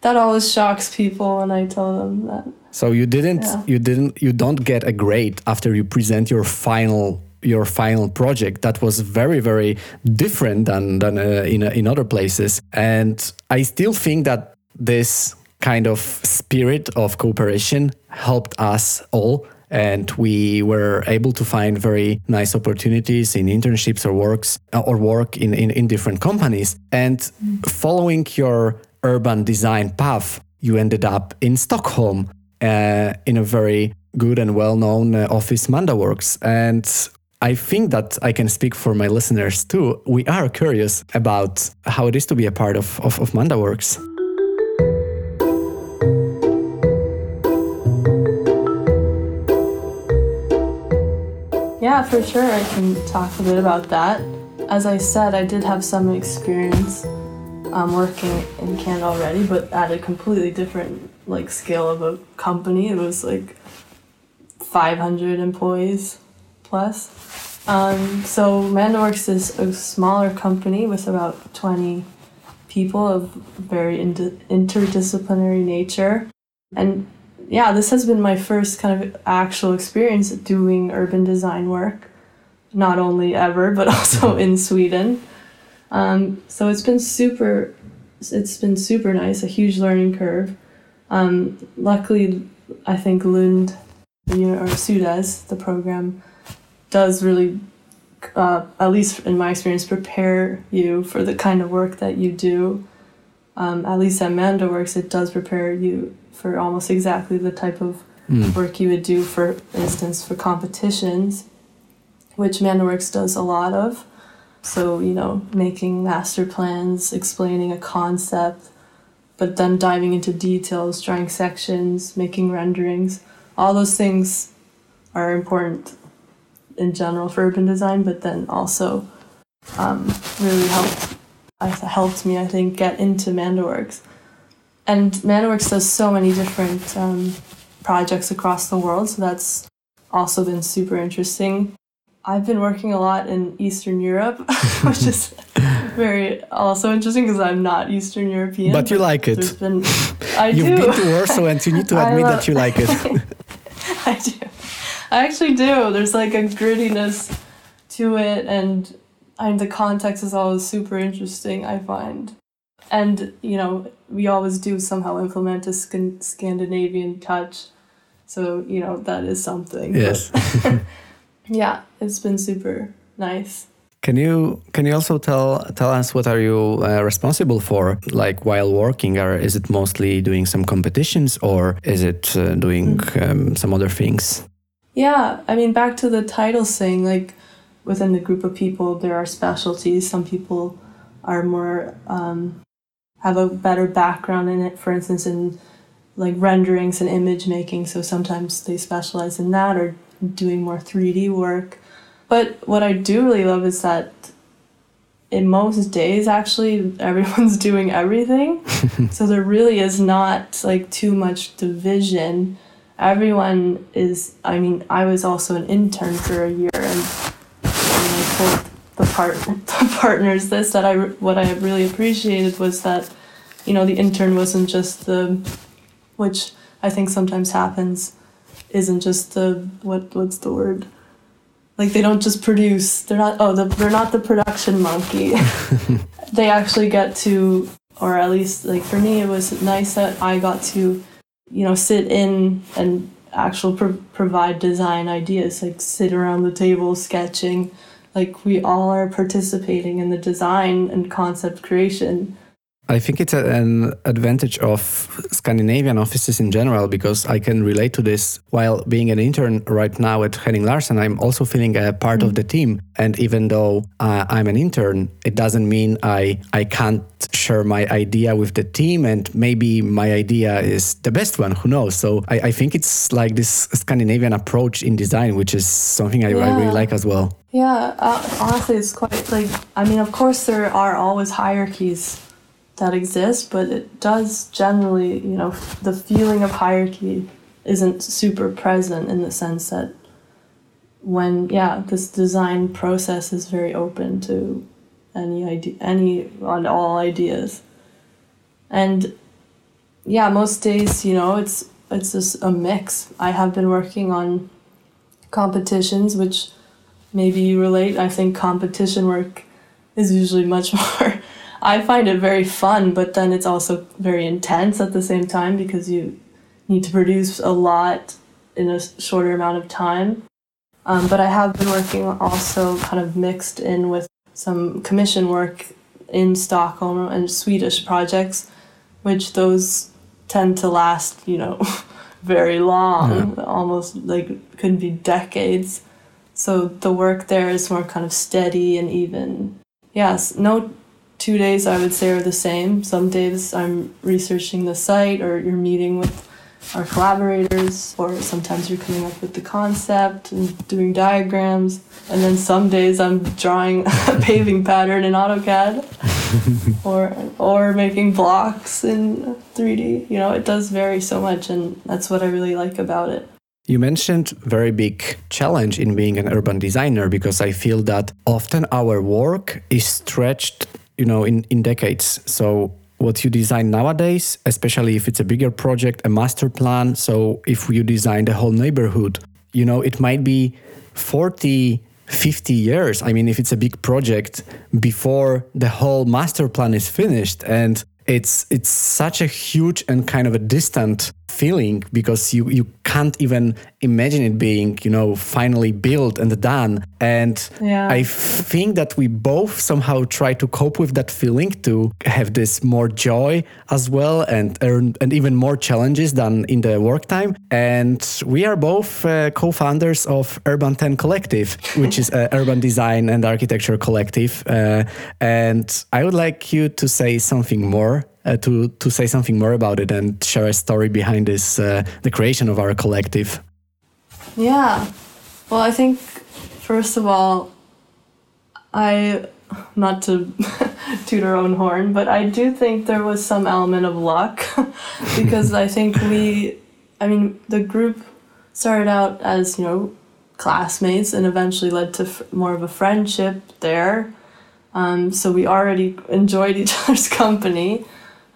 that 0.00 0.16
always 0.16 0.52
shocks 0.52 0.94
people 0.94 1.38
when 1.38 1.50
I 1.50 1.66
tell 1.66 1.98
them 1.98 2.26
that. 2.26 2.59
So 2.70 2.92
you 2.92 3.06
didn't 3.06 3.42
Yeah. 3.42 3.62
you 3.66 3.78
didn't 3.78 4.22
you 4.22 4.32
don't 4.32 4.64
get 4.64 4.84
a 4.84 4.92
grade 4.92 5.40
after 5.46 5.74
you 5.74 5.84
present 5.84 6.30
your 6.30 6.44
final 6.44 7.20
your 7.42 7.64
final 7.64 8.08
project 8.08 8.60
that 8.62 8.80
was 8.82 9.00
very 9.00 9.40
very 9.40 9.76
different 10.04 10.66
than 10.66 10.98
than 10.98 11.18
uh, 11.18 11.44
in 11.54 11.62
uh, 11.62 11.70
in 11.74 11.86
other 11.86 12.04
places. 12.04 12.60
And 12.72 13.16
I 13.50 13.62
still 13.64 13.92
think 13.92 14.24
that 14.24 14.54
this 14.78 15.34
kind 15.60 15.86
of 15.86 15.98
spirit 16.24 16.88
of 16.96 17.16
cooperation 17.18 17.90
helped 18.08 18.54
us 18.58 19.02
all. 19.10 19.46
And 19.72 20.10
we 20.18 20.62
were 20.62 21.04
able 21.06 21.32
to 21.32 21.44
find 21.44 21.78
very 21.78 22.20
nice 22.26 22.56
opportunities 22.56 23.36
in 23.36 23.46
internships 23.46 24.04
or 24.04 24.12
works 24.12 24.58
uh, 24.74 24.80
or 24.80 24.96
work 24.96 25.36
in, 25.36 25.54
in, 25.54 25.70
in 25.70 25.86
different 25.86 26.20
companies. 26.20 26.76
And 26.90 27.20
following 27.66 28.26
your 28.34 28.76
urban 29.04 29.44
design 29.44 29.90
path 29.90 30.40
you 30.60 30.76
ended 30.76 31.04
up 31.04 31.34
in 31.40 31.56
stockholm 31.56 32.28
uh, 32.60 33.14
in 33.26 33.36
a 33.36 33.42
very 33.42 33.94
good 34.16 34.38
and 34.38 34.54
well-known 34.54 35.14
uh, 35.14 35.26
office 35.30 35.66
mandaworks 35.68 36.38
and 36.42 37.08
i 37.42 37.54
think 37.54 37.90
that 37.90 38.18
i 38.22 38.32
can 38.32 38.48
speak 38.48 38.74
for 38.74 38.94
my 38.94 39.06
listeners 39.06 39.64
too 39.64 40.00
we 40.06 40.24
are 40.26 40.48
curious 40.48 41.04
about 41.14 41.70
how 41.84 42.06
it 42.06 42.16
is 42.16 42.26
to 42.26 42.34
be 42.34 42.46
a 42.46 42.52
part 42.52 42.76
of, 42.76 43.00
of, 43.00 43.20
of 43.20 43.30
mandaworks 43.30 43.98
Yeah, 51.80 52.02
for 52.02 52.22
sure. 52.22 52.44
I 52.44 52.62
can 52.74 52.94
talk 53.06 53.36
a 53.40 53.42
bit 53.42 53.58
about 53.58 53.88
that. 53.88 54.20
As 54.68 54.84
I 54.84 54.98
said, 54.98 55.34
I 55.34 55.44
did 55.44 55.64
have 55.64 55.82
some 55.82 56.14
experience 56.14 57.04
um, 57.72 57.94
working 57.94 58.44
in 58.60 58.76
Canada 58.76 59.06
already, 59.06 59.46
but 59.46 59.72
at 59.72 59.90
a 59.90 59.98
completely 59.98 60.50
different 60.50 61.09
like 61.30 61.50
scale 61.50 61.88
of 61.88 62.02
a 62.02 62.18
company. 62.36 62.88
It 62.88 62.96
was 62.96 63.24
like 63.24 63.56
500 64.62 65.40
employees 65.40 66.18
plus. 66.62 67.68
Um, 67.68 68.22
so 68.24 68.62
Mandaworks 68.62 69.28
is 69.28 69.58
a 69.58 69.72
smaller 69.72 70.30
company 70.34 70.86
with 70.86 71.06
about 71.06 71.54
20 71.54 72.04
people 72.68 73.06
of 73.06 73.30
very 73.58 74.00
inter- 74.00 74.30
interdisciplinary 74.48 75.64
nature. 75.64 76.28
And 76.74 77.06
yeah, 77.48 77.72
this 77.72 77.90
has 77.90 78.06
been 78.06 78.20
my 78.20 78.36
first 78.36 78.80
kind 78.80 79.02
of 79.02 79.20
actual 79.26 79.74
experience 79.74 80.30
doing 80.30 80.92
urban 80.92 81.24
design 81.24 81.68
work, 81.68 82.10
not 82.72 82.98
only 82.98 83.34
ever, 83.34 83.72
but 83.72 83.88
also 83.96 84.36
in 84.36 84.56
Sweden. 84.56 85.22
Um, 85.90 86.42
so 86.46 86.68
it's 86.68 86.82
been 86.82 87.00
super, 87.00 87.74
it's 88.20 88.56
been 88.56 88.76
super 88.76 89.12
nice, 89.12 89.42
a 89.42 89.48
huge 89.48 89.78
learning 89.78 90.16
curve. 90.16 90.56
Um, 91.10 91.58
luckily, 91.76 92.48
I 92.86 92.96
think 92.96 93.24
Lund, 93.24 93.76
or 94.30 94.68
Sudes, 94.68 95.42
the 95.44 95.56
program, 95.56 96.22
does 96.90 97.22
really, 97.22 97.58
uh, 98.36 98.66
at 98.78 98.90
least 98.90 99.26
in 99.26 99.36
my 99.36 99.50
experience, 99.50 99.84
prepare 99.84 100.62
you 100.70 101.02
for 101.02 101.22
the 101.22 101.34
kind 101.34 101.60
of 101.62 101.70
work 101.70 101.96
that 101.98 102.16
you 102.16 102.32
do. 102.32 102.86
Um, 103.56 103.84
at 103.84 103.98
least 103.98 104.22
at 104.22 104.32
Mandaworks, 104.32 104.96
it 104.96 105.10
does 105.10 105.30
prepare 105.32 105.72
you 105.72 106.16
for 106.32 106.58
almost 106.58 106.90
exactly 106.90 107.38
the 107.38 107.50
type 107.50 107.80
of 107.80 108.02
Mm. 108.30 108.54
work 108.54 108.78
you 108.78 108.88
would 108.90 109.02
do, 109.02 109.22
for 109.24 109.56
instance, 109.74 110.24
for 110.24 110.36
competitions, 110.36 111.44
which 112.36 112.58
Mandaworks 112.60 113.12
does 113.12 113.34
a 113.34 113.42
lot 113.42 113.72
of. 113.72 114.06
So, 114.62 115.00
you 115.00 115.14
know, 115.14 115.42
making 115.52 116.04
master 116.04 116.46
plans, 116.46 117.12
explaining 117.12 117.72
a 117.72 117.76
concept, 117.76 118.68
but 119.40 119.56
then 119.56 119.78
diving 119.78 120.12
into 120.12 120.34
details, 120.34 121.00
drawing 121.00 121.26
sections, 121.30 122.14
making 122.14 122.52
renderings. 122.52 123.24
All 123.56 123.72
those 123.72 123.96
things 123.96 124.52
are 125.14 125.32
important 125.32 125.96
in 126.76 126.92
general 126.92 127.30
for 127.30 127.46
urban 127.46 127.64
design, 127.64 128.02
but 128.02 128.20
then 128.20 128.44
also 128.50 129.08
um, 129.78 130.12
really 130.40 130.68
helped 130.68 131.16
helped 131.60 132.26
me, 132.26 132.36
I 132.36 132.46
think, 132.46 132.76
get 132.76 133.00
into 133.00 133.30
Mandaworks. 133.30 134.02
And 134.86 135.12
Mandaworks 135.12 135.70
does 135.70 135.90
so 135.90 136.10
many 136.10 136.34
different 136.34 136.94
um, 136.94 137.32
projects 137.82 138.30
across 138.30 138.68
the 138.68 138.78
world. 138.78 139.08
So 139.08 139.22
that's 139.22 139.68
also 140.10 140.44
been 140.44 140.62
super 140.62 140.98
interesting. 140.98 141.74
I've 142.26 142.44
been 142.44 142.60
working 142.60 142.92
a 142.92 143.00
lot 143.00 143.26
in 143.26 143.56
Eastern 143.58 144.02
Europe, 144.02 144.38
which 144.82 145.06
is 145.06 145.34
very 146.00 146.42
also 146.50 146.92
interesting 146.92 147.24
because 147.26 147.40
I'm 147.40 147.62
not 147.62 147.90
Eastern 147.90 148.28
European. 148.30 148.72
But 148.72 148.90
you 148.90 148.98
like 148.98 149.28
it. 149.28 149.58
Been, 149.58 149.84
I 150.36 150.48
You've 150.48 150.66
do. 150.66 150.76
been 150.76 150.94
to 150.94 151.10
Warsaw 151.12 151.46
and 151.46 151.64
you 151.64 151.72
need 151.72 151.88
to 151.88 151.96
admit 152.06 152.24
that 152.24 152.48
you 152.48 152.54
like 152.54 152.74
it. 152.78 152.90
I 154.06 154.14
do. 154.18 154.32
I 155.10 155.24
actually 155.26 155.54
do. 155.54 155.92
There's 155.92 156.14
like 156.14 156.34
a 156.34 156.44
grittiness 156.44 157.18
to 157.96 158.16
it, 158.16 158.46
and 158.46 158.96
I 159.38 159.48
mean, 159.48 159.56
the 159.56 159.66
context 159.66 160.22
is 160.22 160.32
always 160.34 160.66
super 160.66 160.98
interesting, 160.98 161.64
I 161.64 161.78
find. 161.78 162.36
And, 162.90 163.32
you 163.40 163.56
know, 163.56 163.90
we 164.08 164.26
always 164.26 164.58
do 164.58 164.78
somehow 164.80 165.18
implement 165.18 165.66
a 165.66 165.72
sc- 165.72 166.20
Scandinavian 166.20 167.20
touch. 167.20 167.66
So, 168.26 168.64
you 168.68 168.80
know, 168.80 168.96
that 168.98 169.24
is 169.24 169.42
something. 169.42 169.94
Yes. 169.94 170.30
yeah, 171.46 171.82
it's 172.00 172.18
been 172.18 172.38
super 172.38 172.92
nice. 173.16 173.66
Can 174.02 174.16
you 174.16 174.62
can 174.72 174.86
you 174.86 174.94
also 174.94 175.18
tell 175.18 175.58
tell 175.74 175.90
us 175.90 176.14
what 176.14 176.26
are 176.26 176.40
you 176.40 176.82
uh, 176.82 177.02
responsible 177.02 177.60
for 177.60 177.98
like 178.12 178.46
while 178.46 178.72
working 178.72 179.18
or 179.18 179.36
is 179.36 179.56
it 179.56 179.68
mostly 179.68 180.22
doing 180.22 180.46
some 180.46 180.64
competitions 180.64 181.36
or 181.42 181.76
is 181.82 182.02
it 182.02 182.34
uh, 182.34 182.54
doing 182.54 182.98
um, 183.20 183.56
some 183.56 183.74
other 183.74 183.90
things? 183.90 184.48
Yeah, 184.94 185.40
I 185.46 185.54
mean 185.54 185.74
back 185.74 185.98
to 185.98 186.08
the 186.08 186.22
title 186.22 186.64
saying 186.64 187.04
like 187.04 187.34
within 187.84 188.12
the 188.12 188.20
group 188.20 188.42
of 188.42 188.54
people 188.54 188.94
there 188.94 189.14
are 189.14 189.26
specialties. 189.26 190.08
Some 190.08 190.24
people 190.24 190.78
are 191.22 191.42
more 191.42 191.94
um, 192.06 192.62
have 193.18 193.36
a 193.36 193.48
better 193.48 193.86
background 193.86 194.48
in 194.48 194.62
it. 194.62 194.78
For 194.78 194.92
instance, 194.92 195.26
in 195.26 195.58
like 196.16 196.34
renderings 196.38 197.00
and 197.00 197.10
image 197.10 197.46
making. 197.46 197.86
So 197.86 198.02
sometimes 198.02 198.64
they 198.64 198.78
specialize 198.78 199.38
in 199.38 199.50
that 199.50 199.76
or 199.76 199.94
doing 200.34 200.62
more 200.62 200.80
three 200.80 201.12
D 201.12 201.28
work. 201.28 201.78
But 202.30 202.66
what 202.68 202.84
I 202.84 202.92
do 202.92 203.24
really 203.24 203.44
love 203.44 203.66
is 203.66 203.82
that 203.82 204.12
in 205.32 205.48
most 205.48 205.90
days 205.90 206.28
actually 206.28 206.94
everyone's 207.00 207.56
doing 207.68 207.90
everything. 207.90 208.66
so 209.10 209.26
there 209.26 209.42
really 209.42 209.80
is 209.80 210.00
not 210.00 210.62
like 210.62 210.88
too 210.90 211.12
much 211.12 211.56
division. 211.56 212.56
Everyone 213.00 213.84
is 213.94 214.36
I 214.44 214.60
mean, 214.60 214.84
I 214.88 215.06
was 215.06 215.24
also 215.24 215.56
an 215.56 215.66
intern 215.66 216.14
for 216.14 216.44
a 216.44 216.50
year 216.50 216.70
and, 216.72 217.04
and 217.64 218.14
I 218.20 218.34
told 218.38 218.70
the 218.96 219.12
part 219.12 219.34
the 219.66 219.96
partners 220.00 220.50
this 220.50 220.70
that 220.70 220.84
I 220.84 220.96
what 221.18 221.36
I 221.36 221.52
really 221.54 221.84
appreciated 221.84 222.60
was 222.60 222.82
that 222.82 223.12
you 223.64 223.74
know 223.74 223.84
the 223.84 223.94
intern 223.94 224.36
wasn't 224.36 224.68
just 224.68 225.06
the 225.06 225.40
which 226.14 226.52
I 226.80 226.90
think 226.90 227.08
sometimes 227.10 227.50
happens 227.50 228.14
isn't 228.68 229.00
just 229.00 229.34
the 229.34 229.68
what 229.82 230.14
what's 230.14 230.38
the 230.38 230.52
word 230.52 230.86
like 231.80 231.92
they 231.92 232.02
don't 232.02 232.22
just 232.22 232.42
produce 232.42 233.02
they're 233.02 233.18
not 233.18 233.36
oh 233.40 233.52
the, 233.52 233.64
they're 233.76 233.90
not 233.90 234.12
the 234.12 234.20
production 234.20 234.80
monkey. 234.80 235.34
They 236.32 236.48
actually 236.48 236.88
get 236.88 237.16
to 237.26 237.68
or 238.00 238.16
at 238.16 238.30
least 238.30 238.64
like 238.64 238.84
for 238.84 239.00
me 239.00 239.20
it 239.20 239.28
was 239.28 239.60
nice 239.62 239.94
that 239.94 240.22
i 240.22 240.38
got 240.38 240.62
to 240.62 241.02
you 241.50 241.64
know 241.64 241.74
sit 241.74 242.06
in 242.06 242.62
and 242.76 243.10
actual 243.32 243.76
pro- 243.76 243.98
provide 244.12 244.58
design 244.58 245.08
ideas 245.08 245.62
like 245.62 245.80
sit 245.80 246.12
around 246.12 246.42
the 246.42 246.52
table 246.52 246.94
sketching. 246.94 247.70
Like 248.14 248.44
we 248.44 248.60
all 248.62 248.90
are 248.90 249.08
participating 249.08 249.98
in 249.98 250.10
the 250.10 250.18
design 250.18 250.90
and 250.90 251.10
concept 251.10 251.62
creation 251.62 252.36
I 252.90 252.98
think 252.98 253.20
it's 253.20 253.32
a, 253.32 253.46
an 253.46 253.94
advantage 254.04 254.58
of 254.58 254.80
Scandinavian 255.30 255.96
offices 255.96 256.40
in 256.40 256.50
general 256.50 256.88
because 256.88 257.24
I 257.24 257.38
can 257.38 257.62
relate 257.62 257.92
to 257.94 258.02
this 258.02 258.40
while 258.50 258.82
being 258.84 259.12
an 259.12 259.20
intern 259.20 259.62
right 259.68 259.96
now 260.00 260.24
at 260.24 260.34
Henning 260.34 260.64
Larsen. 260.64 260.98
I'm 260.98 261.16
also 261.20 261.44
feeling 261.44 261.76
a 261.76 261.92
part 261.92 262.20
mm. 262.20 262.24
of 262.24 262.34
the 262.34 262.42
team, 262.42 262.82
and 262.96 263.16
even 263.20 263.46
though 263.46 263.84
uh, 264.00 264.26
I'm 264.28 264.48
an 264.48 264.56
intern, 264.56 265.08
it 265.24 265.36
doesn't 265.36 265.68
mean 265.68 265.98
I 266.02 266.40
I 266.52 266.64
can't 266.64 267.04
share 267.32 267.62
my 267.62 267.86
idea 267.86 268.34
with 268.34 268.54
the 268.54 268.64
team, 268.64 269.04
and 269.04 269.32
maybe 269.36 269.82
my 269.82 270.12
idea 270.12 270.58
is 270.58 270.94
the 271.06 271.12
best 271.12 271.38
one. 271.38 271.52
Who 271.52 271.68
knows? 271.68 271.94
So 271.94 272.24
I, 272.26 272.40
I 272.48 272.50
think 272.50 272.74
it's 272.74 273.12
like 273.12 273.36
this 273.36 273.68
Scandinavian 273.72 274.32
approach 274.32 274.82
in 274.82 274.96
design, 274.96 275.36
which 275.36 275.54
is 275.54 275.64
something 275.64 276.24
I, 276.24 276.30
yeah. 276.30 276.44
I 276.44 276.58
really 276.58 276.72
like 276.72 276.92
as 276.92 277.06
well. 277.06 277.38
Yeah, 277.52 277.94
uh, 278.00 278.38
honestly, 278.40 278.76
it's 278.78 278.92
quite 278.92 279.30
like 279.30 279.48
I 279.76 279.84
mean, 279.84 280.00
of 280.00 280.10
course, 280.10 280.46
there 280.46 280.74
are 280.74 280.96
always 280.96 281.30
hierarchies 281.30 282.18
that 282.80 282.94
exist, 282.94 283.50
but 283.50 283.68
it 283.68 284.00
does 284.00 284.50
generally, 284.50 285.18
you 285.18 285.36
know, 285.36 285.50
the 285.82 285.92
feeling 285.92 286.42
of 286.42 286.50
hierarchy 286.50 287.28
isn't 287.64 288.02
super 288.02 288.50
present 288.50 289.08
in 289.08 289.22
the 289.22 289.30
sense 289.30 289.70
that 289.70 289.94
when 291.02 291.48
yeah, 291.48 291.82
this 291.86 292.10
design 292.10 292.68
process 292.68 293.32
is 293.32 293.48
very 293.48 293.72
open 293.72 294.20
to 294.22 294.66
any 295.14 295.44
idea, 295.44 295.74
any 295.80 296.30
on 296.42 296.66
all 296.66 296.98
ideas, 296.98 297.62
and 298.68 299.16
yeah, 300.04 300.28
most 300.28 300.62
days, 300.62 301.04
you 301.04 301.14
know, 301.14 301.36
it's 301.36 301.70
it's 301.90 302.12
just 302.12 302.42
a 302.42 302.50
mix. 302.50 303.12
I 303.18 303.30
have 303.30 303.54
been 303.54 303.68
working 303.68 304.12
on 304.12 304.50
competitions, 305.30 306.16
which 306.16 306.50
maybe 307.12 307.40
you 307.40 307.60
relate. 307.60 307.96
I 307.96 308.08
think 308.08 308.36
competition 308.36 309.06
work 309.06 309.44
is 309.96 310.12
usually 310.12 310.44
much 310.44 310.72
more 311.00 311.19
I 311.62 311.82
find 311.82 312.08
it 312.08 312.18
very 312.18 312.44
fun, 312.44 312.94
but 312.94 313.14
then 313.14 313.32
it's 313.32 313.46
also 313.46 313.86
very 313.98 314.26
intense 314.26 314.80
at 314.80 314.92
the 314.92 315.02
same 315.02 315.26
time 315.26 315.56
because 315.56 315.90
you 315.90 316.18
need 316.68 316.84
to 316.84 316.90
produce 316.90 317.38
a 317.38 317.50
lot 317.50 318.14
in 318.56 318.70
a 318.70 318.80
shorter 318.80 319.32
amount 319.32 319.58
of 319.58 319.68
time. 319.68 320.22
Um, 320.86 321.08
but 321.08 321.20
I 321.20 321.26
have 321.26 321.52
been 321.54 321.68
working 321.68 322.04
also 322.04 322.78
kind 322.78 323.02
of 323.02 323.16
mixed 323.16 323.60
in 323.60 323.90
with 323.90 324.08
some 324.32 324.80
commission 324.82 325.28
work 325.28 325.66
in 326.08 326.34
Stockholm 326.34 327.08
and 327.08 327.30
Swedish 327.30 327.84
projects, 327.84 328.50
which 329.02 329.34
those 329.34 329.90
tend 330.28 330.56
to 330.58 330.68
last, 330.68 331.28
you 331.28 331.36
know, 331.36 331.60
very 332.22 332.58
long, 332.58 333.34
yeah. 333.36 333.44
almost 333.44 333.96
like 333.96 334.56
could 334.56 334.80
be 334.80 334.90
decades. 334.90 335.82
So 336.32 336.68
the 336.68 336.92
work 336.92 337.28
there 337.28 337.50
is 337.50 337.70
more 337.70 337.84
kind 337.84 338.06
of 338.06 338.12
steady 338.12 338.78
and 338.78 338.88
even. 338.88 339.58
Yes, 339.92 340.36
no 340.36 340.72
two 341.20 341.38
days 341.38 341.66
I 341.66 341.78
would 341.78 341.94
say 341.94 342.10
are 342.10 342.22
the 342.22 342.32
same. 342.32 342.82
Some 342.82 343.10
days 343.10 343.54
I'm 343.54 343.94
researching 344.02 344.64
the 344.64 344.74
site 344.74 345.20
or 345.20 345.38
you're 345.38 345.54
meeting 345.54 345.98
with 345.98 346.26
our 346.74 346.84
collaborators, 346.84 347.94
or 347.96 348.14
sometimes 348.20 348.68
you're 348.68 348.78
coming 348.78 349.04
up 349.04 349.20
with 349.22 349.32
the 349.34 349.40
concept 349.40 350.30
and 350.30 350.68
doing 350.68 350.92
diagrams. 350.92 351.80
And 352.10 352.22
then 352.22 352.36
some 352.36 352.68
days 352.68 353.00
I'm 353.00 353.22
drawing 353.44 353.86
a 354.08 354.20
paving 354.20 354.64
pattern 354.64 355.04
in 355.04 355.14
AutoCAD 355.14 356.84
or 356.84 357.16
or 357.38 357.72
making 357.72 358.12
blocks 358.12 358.84
in 358.84 359.36
3D. 359.54 360.10
You 360.10 360.18
know, 360.18 360.32
it 360.32 360.44
does 360.44 360.70
vary 360.70 361.00
so 361.00 361.20
much 361.20 361.50
and 361.50 361.80
that's 361.86 362.10
what 362.10 362.22
I 362.22 362.26
really 362.26 362.56
like 362.56 362.78
about 362.78 363.08
it. 363.08 363.28
You 363.66 363.78
mentioned 363.78 364.30
very 364.30 364.72
big 364.72 365.16
challenge 365.28 365.78
in 365.78 365.94
being 365.94 366.18
an 366.18 366.28
urban 366.28 366.58
designer 366.58 367.08
because 367.08 367.40
I 367.40 367.52
feel 367.52 367.82
that 367.84 368.12
often 368.26 368.66
our 368.72 369.00
work 369.00 369.62
is 369.70 369.86
stretched 369.86 370.66
you 371.00 371.06
know 371.06 371.24
in 371.24 371.44
in 371.50 371.62
decades. 371.62 372.20
So 372.26 372.72
what 372.98 373.24
you 373.24 373.30
design 373.30 373.70
nowadays 373.70 374.38
especially 374.44 374.94
if 374.94 375.08
it's 375.08 375.20
a 375.20 375.24
bigger 375.24 375.50
project 375.50 376.02
a 376.04 376.08
master 376.10 376.50
plan 376.50 376.94
so 376.94 377.40
if 377.46 377.66
you 377.70 377.82
design 377.82 378.26
the 378.26 378.34
whole 378.34 378.52
neighborhood 378.52 379.18
you 379.54 379.64
know 379.64 379.80
it 379.80 379.98
might 379.98 380.22
be 380.22 380.54
40 380.92 381.80
50 382.10 382.52
years. 382.52 383.02
I 383.02 383.12
mean 383.12 383.28
if 383.28 383.38
it's 383.38 383.52
a 383.52 383.56
big 383.56 383.80
project 383.82 384.42
before 384.78 385.46
the 385.54 385.68
whole 385.68 386.04
master 386.04 386.48
plan 386.48 386.74
is 386.74 386.88
finished. 386.88 387.44
And 387.44 387.82
it's 388.06 388.46
it's 388.50 388.68
such 388.68 389.20
a 389.20 389.26
huge 389.26 389.84
and 389.88 390.06
kind 390.06 390.26
of 390.26 390.34
a 390.34 390.38
distant 390.38 391.12
feeling 391.30 391.84
because 391.92 392.34
you 392.34 392.48
you 392.50 392.66
can't 392.84 393.16
even 393.20 393.54
imagine 393.80 394.22
it 394.22 394.36
being 394.38 394.78
you 394.82 394.90
know 394.90 395.14
finally 395.14 395.72
built 395.72 396.18
and 396.18 396.30
done. 396.40 396.84
And 397.00 397.36
yeah. 397.62 397.88
i 397.88 398.02
think 398.52 398.74
that 398.76 398.96
we 398.96 399.06
both 399.06 399.52
somehow 399.60 400.04
try 400.04 400.34
to 400.34 400.46
cope 400.48 400.78
with 400.78 400.92
that 400.94 401.10
feeling 401.10 401.50
to 401.62 401.92
have 402.04 402.34
this 402.34 402.62
more 402.62 402.88
joy 402.88 403.42
as 403.70 403.88
well 403.88 404.22
and 404.22 404.58
earn 404.62 404.94
and 405.00 405.12
even 405.12 405.34
more 405.34 405.56
challenges 405.56 406.12
than 406.12 406.44
in 406.44 406.60
the 406.60 406.78
work 406.80 407.06
time. 407.06 407.36
And 407.50 408.00
we 408.26 408.44
are 408.44 408.56
both 408.56 409.04
uh, 409.04 409.30
co-founders 409.30 410.06
of 410.06 410.40
urban 410.44 410.74
10 410.74 410.96
collective 410.96 411.56
which 411.76 411.98
is 411.98 412.10
an 412.10 412.28
urban 412.32 412.60
design 412.60 413.08
and 413.08 413.24
architecture 413.24 413.78
collective. 413.78 414.42
Uh, 414.46 414.84
and 415.20 415.84
i 415.92 416.04
would 416.04 416.14
like 416.14 416.52
you 416.52 416.68
to 416.68 416.88
say 416.88 417.18
something 417.18 417.62
more 417.62 418.04
uh, 418.24 418.36
to 418.38 418.68
to 418.68 418.90
say 418.90 419.06
something 419.06 419.38
more 419.38 419.52
about 419.52 419.80
it 419.80 419.90
and 419.90 420.22
share 420.22 420.46
a 420.46 420.52
story 420.52 420.88
behind 420.88 421.26
this 421.26 421.58
uh, 421.58 421.82
the 422.02 422.10
creation 422.10 422.48
of 422.48 422.58
our 422.58 422.74
collective. 422.74 423.42
Yeah, 424.36 424.86
well, 425.50 425.60
I 425.60 425.70
think 425.70 425.98
first 425.98 426.96
of 426.96 427.06
all, 427.06 427.50
I 428.72 429.26
not 429.74 430.02
to 430.02 430.32
toot 431.06 431.22
our 431.24 431.34
own 431.34 431.54
horn, 431.54 431.92
but 431.92 432.08
I 432.08 432.28
do 432.28 432.52
think 432.52 432.86
there 432.86 433.02
was 433.02 433.24
some 433.24 433.46
element 433.46 433.84
of 433.86 433.96
luck 433.96 434.44
because 435.16 435.52
I 435.52 435.66
think 435.66 435.96
we 436.02 436.60
I 437.00 437.08
mean, 437.08 437.40
the 437.48 437.60
group 437.60 438.04
started 438.52 438.88
out 438.88 439.20
as, 439.22 439.58
you 439.58 439.64
know, 439.64 439.96
classmates 440.36 441.12
and 441.12 441.26
eventually 441.26 441.70
led 441.70 441.94
to 441.94 442.08
more 442.30 442.52
of 442.52 442.62
a 442.62 442.68
friendship 442.68 443.42
there. 443.60 444.12
Um, 444.74 445.12
so 445.12 445.32
we 445.32 445.46
already 445.46 445.98
enjoyed 446.08 446.56
each 446.56 446.74
other's 446.82 447.08
company. 447.08 447.84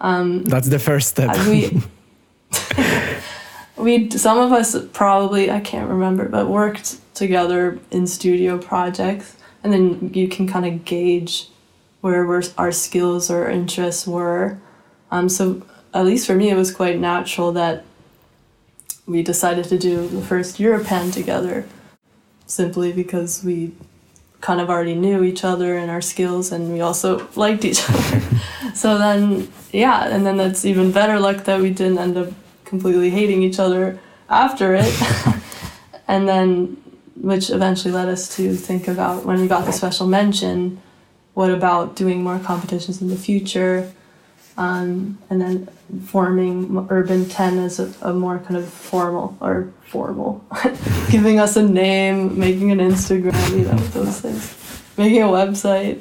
Um, 0.05 0.43
That's 0.43 0.69
the 0.69 0.77
first 0.77 1.09
step. 1.09 1.35
we, 1.47 1.81
we, 3.83 4.11
some 4.11 4.37
of 4.37 4.51
us 4.51 4.75
probably, 4.93 5.49
I 5.49 5.59
can't 5.59 5.89
remember, 5.89 6.29
but 6.29 6.47
worked 6.47 6.99
together 7.15 7.79
in 7.89 8.05
studio 8.05 8.59
projects. 8.59 9.35
And 9.63 9.73
then 9.73 10.13
you 10.13 10.27
can 10.27 10.47
kind 10.47 10.63
of 10.67 10.85
gauge 10.85 11.49
where 12.01 12.23
we're, 12.23 12.43
our 12.55 12.71
skills 12.71 13.31
or 13.31 13.49
interests 13.49 14.05
were. 14.05 14.59
Um, 15.09 15.27
so 15.27 15.65
at 15.91 16.05
least 16.05 16.27
for 16.27 16.35
me, 16.35 16.51
it 16.51 16.55
was 16.55 16.71
quite 16.71 16.99
natural 16.99 17.51
that 17.53 17.83
we 19.07 19.23
decided 19.23 19.65
to 19.65 19.79
do 19.79 20.07
the 20.07 20.21
first 20.21 20.59
Europan 20.59 21.11
together 21.11 21.67
simply 22.45 22.91
because 22.91 23.43
we 23.43 23.71
kind 24.39 24.61
of 24.61 24.69
already 24.69 24.93
knew 24.93 25.23
each 25.23 25.43
other 25.43 25.75
and 25.75 25.89
our 25.89 26.01
skills 26.01 26.51
and 26.51 26.71
we 26.71 26.79
also 26.79 27.27
liked 27.35 27.65
each 27.65 27.89
other. 27.89 28.21
so 28.73 28.97
then, 28.97 29.47
yeah, 29.71 30.07
and 30.07 30.25
then 30.25 30.37
that's 30.37 30.65
even 30.65 30.91
better 30.91 31.19
luck 31.19 31.45
that 31.45 31.61
we 31.61 31.69
didn't 31.69 31.97
end 31.97 32.17
up 32.17 32.29
completely 32.65 33.09
hating 33.09 33.43
each 33.43 33.59
other 33.59 33.99
after 34.29 34.75
it. 34.75 34.93
and 36.07 36.27
then, 36.27 36.81
which 37.15 37.49
eventually 37.49 37.93
led 37.93 38.09
us 38.09 38.35
to 38.35 38.55
think 38.55 38.87
about 38.87 39.25
when 39.25 39.39
we 39.39 39.47
got 39.47 39.65
the 39.65 39.71
special 39.71 40.07
mention, 40.07 40.81
what 41.33 41.51
about 41.51 41.95
doing 41.95 42.23
more 42.23 42.39
competitions 42.39 43.01
in 43.01 43.09
the 43.09 43.17
future? 43.17 43.91
Um, 44.57 45.17
and 45.29 45.41
then 45.41 45.67
forming 46.05 46.87
Urban 46.89 47.27
10 47.27 47.59
as 47.59 47.79
a, 47.79 47.93
a 48.01 48.13
more 48.13 48.39
kind 48.39 48.55
of 48.55 48.67
formal 48.67 49.37
or 49.41 49.71
formal, 49.87 50.45
giving 51.09 51.39
us 51.39 51.57
a 51.57 51.63
name, 51.63 52.39
making 52.39 52.71
an 52.71 52.79
Instagram, 52.79 53.49
you 53.51 53.65
know, 53.65 53.77
those 53.89 54.21
things, 54.21 54.83
making 54.97 55.21
a 55.21 55.27
website. 55.27 55.99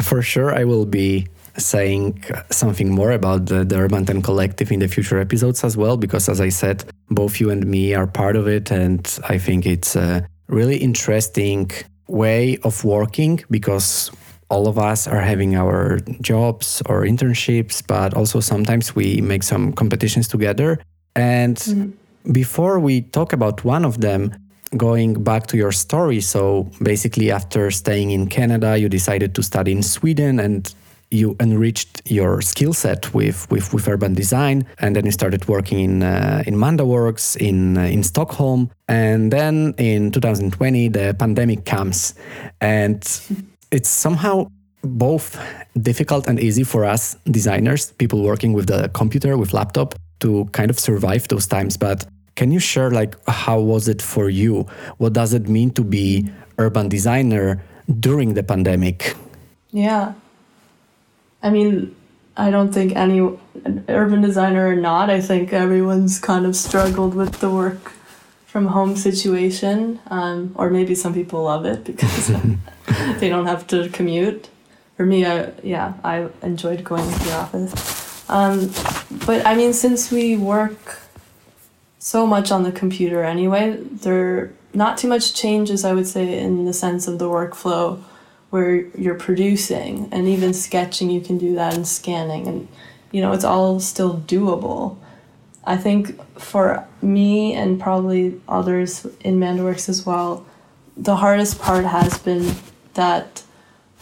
For 0.00 0.22
sure, 0.22 0.54
I 0.54 0.64
will 0.64 0.86
be 0.86 1.26
saying 1.58 2.24
something 2.50 2.90
more 2.90 3.12
about 3.12 3.46
the, 3.46 3.64
the 3.64 3.76
Urban 3.76 4.04
10 4.04 4.22
Collective 4.22 4.70
in 4.70 4.80
the 4.80 4.88
future 4.88 5.18
episodes 5.20 5.64
as 5.64 5.76
well, 5.76 5.96
because 5.96 6.28
as 6.28 6.40
I 6.40 6.50
said, 6.50 6.84
both 7.10 7.40
you 7.40 7.50
and 7.50 7.66
me 7.66 7.94
are 7.94 8.06
part 8.06 8.36
of 8.36 8.46
it. 8.46 8.70
And 8.70 9.06
I 9.28 9.38
think 9.38 9.66
it's 9.66 9.96
a 9.96 10.26
really 10.48 10.76
interesting 10.76 11.70
way 12.08 12.58
of 12.62 12.84
working 12.84 13.42
because 13.50 14.10
all 14.48 14.68
of 14.68 14.78
us 14.78 15.08
are 15.08 15.20
having 15.20 15.56
our 15.56 15.98
jobs 16.20 16.82
or 16.86 17.02
internships, 17.02 17.84
but 17.86 18.14
also 18.14 18.40
sometimes 18.40 18.94
we 18.94 19.20
make 19.20 19.42
some 19.42 19.72
competitions 19.72 20.28
together. 20.28 20.78
And 21.16 21.56
mm-hmm. 21.56 22.32
before 22.32 22.78
we 22.78 23.02
talk 23.02 23.32
about 23.32 23.64
one 23.64 23.84
of 23.84 24.00
them, 24.00 24.34
going 24.76 25.22
back 25.22 25.46
to 25.48 25.56
your 25.56 25.72
story, 25.72 26.20
so 26.20 26.70
basically 26.82 27.30
after 27.30 27.70
staying 27.70 28.10
in 28.10 28.28
Canada, 28.28 28.76
you 28.76 28.88
decided 28.88 29.34
to 29.34 29.42
study 29.42 29.72
in 29.72 29.82
Sweden 29.82 30.38
and 30.38 30.72
you 31.10 31.36
enriched 31.40 32.02
your 32.10 32.40
skill 32.42 32.72
set 32.72 33.14
with, 33.14 33.50
with, 33.50 33.72
with 33.72 33.88
urban 33.88 34.14
design, 34.14 34.66
and 34.78 34.96
then 34.96 35.04
you 35.04 35.12
started 35.12 35.46
working 35.48 35.78
in 35.80 36.02
uh, 36.02 36.42
in 36.46 36.56
MandaWorks 36.56 37.36
in 37.36 37.78
uh, 37.78 37.82
in 37.82 38.02
Stockholm, 38.02 38.70
and 38.88 39.32
then 39.32 39.74
in 39.78 40.10
2020 40.10 40.88
the 40.88 41.14
pandemic 41.18 41.64
comes, 41.64 42.14
and 42.60 43.02
it's 43.70 43.88
somehow 43.88 44.46
both 44.82 45.38
difficult 45.80 46.26
and 46.28 46.38
easy 46.40 46.64
for 46.64 46.84
us 46.84 47.16
designers, 47.30 47.92
people 47.92 48.22
working 48.22 48.52
with 48.52 48.66
the 48.66 48.88
computer, 48.94 49.36
with 49.36 49.52
laptop, 49.52 49.94
to 50.20 50.44
kind 50.52 50.70
of 50.70 50.78
survive 50.78 51.28
those 51.28 51.46
times. 51.46 51.76
But 51.76 52.06
can 52.36 52.52
you 52.52 52.60
share 52.60 52.90
like 52.90 53.16
how 53.28 53.60
was 53.60 53.88
it 53.88 54.02
for 54.02 54.28
you? 54.28 54.66
What 54.98 55.12
does 55.12 55.32
it 55.32 55.48
mean 55.48 55.70
to 55.72 55.84
be 55.84 56.30
urban 56.58 56.88
designer 56.88 57.62
during 58.00 58.34
the 58.34 58.42
pandemic? 58.42 59.14
Yeah. 59.70 60.14
I 61.46 61.50
mean, 61.50 61.94
I 62.36 62.50
don't 62.50 62.72
think 62.72 62.96
any 62.96 63.20
urban 63.88 64.20
designer 64.20 64.66
or 64.66 64.74
not, 64.74 65.10
I 65.10 65.20
think 65.20 65.52
everyone's 65.52 66.18
kind 66.18 66.44
of 66.44 66.56
struggled 66.56 67.14
with 67.14 67.38
the 67.38 67.48
work 67.48 67.92
from 68.46 68.66
home 68.66 68.96
situation, 68.96 70.00
um, 70.08 70.52
or 70.56 70.70
maybe 70.70 70.96
some 70.96 71.14
people 71.14 71.44
love 71.44 71.64
it 71.64 71.84
because 71.84 72.26
they 73.20 73.28
don't 73.28 73.46
have 73.46 73.64
to 73.68 73.88
commute. 73.90 74.48
For 74.96 75.06
me, 75.06 75.24
I, 75.24 75.52
yeah, 75.62 75.94
I 76.02 76.28
enjoyed 76.42 76.82
going 76.82 77.08
to 77.08 77.18
the 77.20 77.34
office. 77.34 78.28
Um, 78.28 78.72
but 79.24 79.46
I 79.46 79.54
mean, 79.54 79.72
since 79.72 80.10
we 80.10 80.36
work 80.36 80.98
so 82.00 82.26
much 82.26 82.50
on 82.50 82.64
the 82.64 82.72
computer 82.72 83.22
anyway, 83.22 83.78
there 83.80 84.52
not 84.74 84.98
too 84.98 85.06
much 85.06 85.32
changes, 85.32 85.84
I 85.84 85.92
would 85.92 86.08
say, 86.08 86.40
in 86.40 86.64
the 86.64 86.72
sense 86.72 87.06
of 87.06 87.20
the 87.20 87.26
workflow 87.26 88.02
where 88.50 88.86
you're 88.96 89.16
producing 89.16 90.08
and 90.12 90.28
even 90.28 90.54
sketching, 90.54 91.10
you 91.10 91.20
can 91.20 91.38
do 91.38 91.54
that 91.54 91.74
and 91.74 91.86
scanning, 91.86 92.46
and 92.46 92.68
you 93.10 93.20
know, 93.20 93.32
it's 93.32 93.44
all 93.44 93.80
still 93.80 94.18
doable. 94.26 94.96
I 95.64 95.76
think 95.76 96.20
for 96.38 96.86
me 97.02 97.52
and 97.54 97.80
probably 97.80 98.40
others 98.48 99.04
in 99.20 99.40
MandaWorks 99.40 99.88
as 99.88 100.06
well, 100.06 100.46
the 100.96 101.16
hardest 101.16 101.58
part 101.60 101.84
has 101.84 102.18
been 102.18 102.54
that 102.94 103.42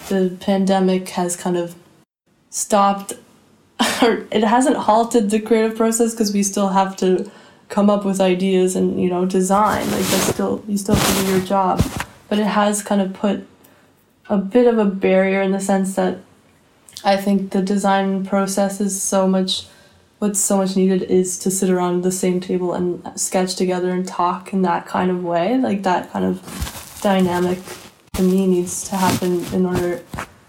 the 0.08 0.36
pandemic 0.40 1.08
has 1.10 1.36
kind 1.36 1.56
of 1.56 1.74
stopped, 2.50 3.14
or 4.02 4.26
it 4.30 4.44
hasn't 4.44 4.76
halted 4.76 5.30
the 5.30 5.40
creative 5.40 5.76
process 5.76 6.12
because 6.12 6.32
we 6.32 6.42
still 6.42 6.68
have 6.68 6.96
to 6.96 7.30
come 7.68 7.88
up 7.88 8.04
with 8.04 8.20
ideas 8.20 8.76
and 8.76 9.00
you 9.00 9.08
know 9.08 9.24
design 9.24 9.84
like 9.90 10.04
that's 10.06 10.28
still 10.28 10.62
you 10.68 10.76
still 10.76 10.94
have 10.94 11.16
to 11.16 11.24
do 11.24 11.30
your 11.30 11.40
job 11.40 11.82
but 12.28 12.38
it 12.38 12.44
has 12.44 12.82
kind 12.82 13.00
of 13.00 13.12
put 13.14 13.46
a 14.28 14.38
bit 14.38 14.66
of 14.66 14.78
a 14.78 14.84
barrier 14.84 15.42
in 15.42 15.52
the 15.52 15.60
sense 15.60 15.94
that 15.96 16.18
i 17.04 17.16
think 17.16 17.52
the 17.52 17.62
design 17.62 18.24
process 18.24 18.80
is 18.80 19.00
so 19.00 19.26
much 19.28 19.66
what's 20.18 20.40
so 20.40 20.56
much 20.56 20.74
needed 20.74 21.02
is 21.02 21.38
to 21.38 21.50
sit 21.50 21.68
around 21.68 22.02
the 22.02 22.10
same 22.12 22.40
table 22.40 22.72
and 22.72 23.02
sketch 23.14 23.56
together 23.56 23.90
and 23.90 24.08
talk 24.08 24.54
in 24.54 24.62
that 24.62 24.86
kind 24.86 25.10
of 25.10 25.22
way. 25.22 25.58
Like 25.58 25.82
that 25.82 26.10
kind 26.12 26.24
of 26.24 26.98
dynamic 27.02 27.58
to 28.14 28.22
me 28.22 28.46
needs 28.46 28.88
to 28.88 28.96
happen 28.96 29.44
in 29.52 29.66
order 29.66 30.02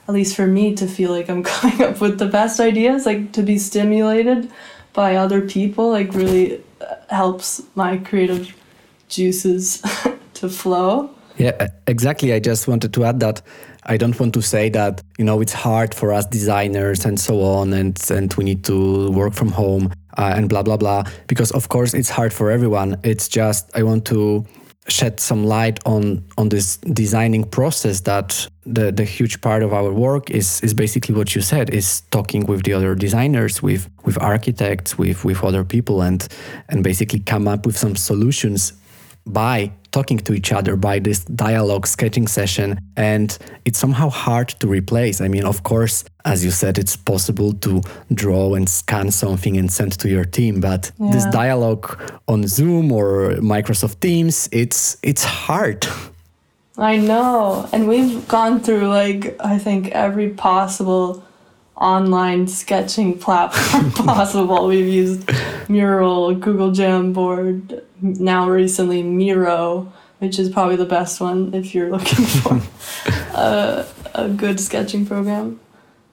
at 0.07 0.13
least 0.13 0.36
for 0.36 0.45
me 0.45 0.73
to 0.76 0.88
feel 0.88 1.11
like 1.11 1.30
i'm 1.30 1.43
coming 1.53 1.82
up 1.82 1.99
with 1.99 2.19
the 2.19 2.28
best 2.28 2.59
ideas 2.59 3.05
like 3.05 3.34
to 3.34 3.41
be 3.41 3.57
stimulated 3.57 4.49
by 4.93 5.15
other 5.15 5.41
people 5.41 5.89
like 5.89 6.13
really 6.13 6.63
uh, 6.80 6.95
helps 7.09 7.63
my 7.73 7.97
creative 7.97 8.55
juices 9.09 9.84
to 10.36 10.47
flow 10.47 11.09
yeah 11.38 11.67
exactly 11.88 12.33
i 12.33 12.39
just 12.39 12.67
wanted 12.67 12.93
to 12.93 13.03
add 13.05 13.19
that 13.19 13.41
I 13.88 13.97
don't 13.97 14.19
want 14.19 14.33
to 14.33 14.41
say 14.41 14.69
that 14.69 15.01
you 15.17 15.25
know 15.25 15.41
it's 15.41 15.53
hard 15.53 15.93
for 15.93 16.11
us 16.11 16.25
designers 16.25 17.05
and 17.05 17.19
so 17.19 17.41
on, 17.43 17.73
and 17.73 17.99
and 18.09 18.33
we 18.33 18.43
need 18.43 18.63
to 18.65 19.11
work 19.11 19.33
from 19.33 19.51
home 19.51 19.93
uh, 20.17 20.33
and 20.36 20.49
blah 20.49 20.63
blah 20.63 20.77
blah. 20.77 21.03
Because 21.27 21.51
of 21.51 21.69
course 21.69 21.93
it's 21.93 22.09
hard 22.09 22.33
for 22.33 22.49
everyone. 22.49 22.97
It's 23.03 23.27
just 23.27 23.69
I 23.75 23.83
want 23.83 24.05
to 24.05 24.45
shed 24.88 25.19
some 25.19 25.43
light 25.45 25.79
on 25.86 26.23
on 26.38 26.49
this 26.49 26.77
designing 26.77 27.43
process 27.43 28.01
that 28.01 28.47
the 28.65 28.91
the 28.91 29.03
huge 29.03 29.41
part 29.41 29.63
of 29.63 29.73
our 29.73 29.91
work 29.91 30.29
is 30.29 30.61
is 30.61 30.73
basically 30.73 31.13
what 31.13 31.36
you 31.36 31.41
said 31.41 31.69
is 31.69 32.01
talking 32.11 32.45
with 32.45 32.63
the 32.63 32.73
other 32.73 32.95
designers 32.95 33.61
with 33.61 33.89
with 34.03 34.17
architects 34.21 34.97
with 34.97 35.25
with 35.25 35.43
other 35.43 35.63
people 35.63 36.01
and 36.01 36.27
and 36.69 36.83
basically 36.83 37.19
come 37.19 37.47
up 37.47 37.65
with 37.65 37.77
some 37.77 37.95
solutions 37.95 38.73
by 39.26 39.71
talking 39.91 40.17
to 40.17 40.34
each 40.34 40.51
other 40.51 40.76
by 40.76 40.99
this 40.99 41.23
dialogue 41.23 41.88
sketching 41.88 42.28
session 42.28 42.78
and 42.97 43.38
it's 43.63 43.80
somehow 43.80 44.09
hard 44.09 44.49
to 44.49 44.67
replace 44.67 45.21
i 45.21 45.28
mean 45.28 45.45
of 45.45 45.63
course 45.63 46.03
as 46.26 46.43
you 46.43 46.51
said 46.51 46.78
it's 46.78 46.95
possible 46.95 47.53
to 47.53 47.82
draw 48.13 48.53
and 48.53 48.69
scan 48.69 49.09
something 49.09 49.57
and 49.57 49.71
send 49.71 49.97
to 49.97 50.09
your 50.09 50.26
team 50.26 50.59
but 50.59 50.91
yeah. 50.99 51.11
this 51.11 51.26
dialogue 51.28 51.88
on 52.28 52.45
zoom 52.45 52.91
or 52.91 53.32
microsoft 53.39 53.99
teams 53.99 54.49
it's 54.51 54.97
it's 55.01 55.23
hard 55.23 55.88
i 56.78 56.97
know 56.97 57.67
and 57.71 57.88
we've 57.88 58.28
gone 58.28 58.59
through 58.59 58.88
like 58.88 59.36
i 59.39 59.57
think 59.57 59.88
every 59.89 60.30
possible 60.30 61.23
online 61.78 62.47
sketching 62.47 63.17
platform 63.19 63.91
possible. 64.07 64.67
We've 64.67 64.88
used 64.88 65.30
Mural, 65.67 66.34
Google 66.36 66.71
Jamboard, 66.71 67.84
now 68.02 68.50
recently 68.50 69.04
Miro, 69.04 69.91
which 70.20 70.39
is 70.39 70.50
probably 70.50 70.76
the 70.76 70.86
best 70.86 71.22
one 71.22 71.54
if 71.54 71.74
you're 71.74 71.89
looking 71.96 72.26
for 72.26 72.62
a, 73.34 73.86
a 74.14 74.30
good 74.30 74.60
sketching 74.60 75.06
program. 75.06 75.60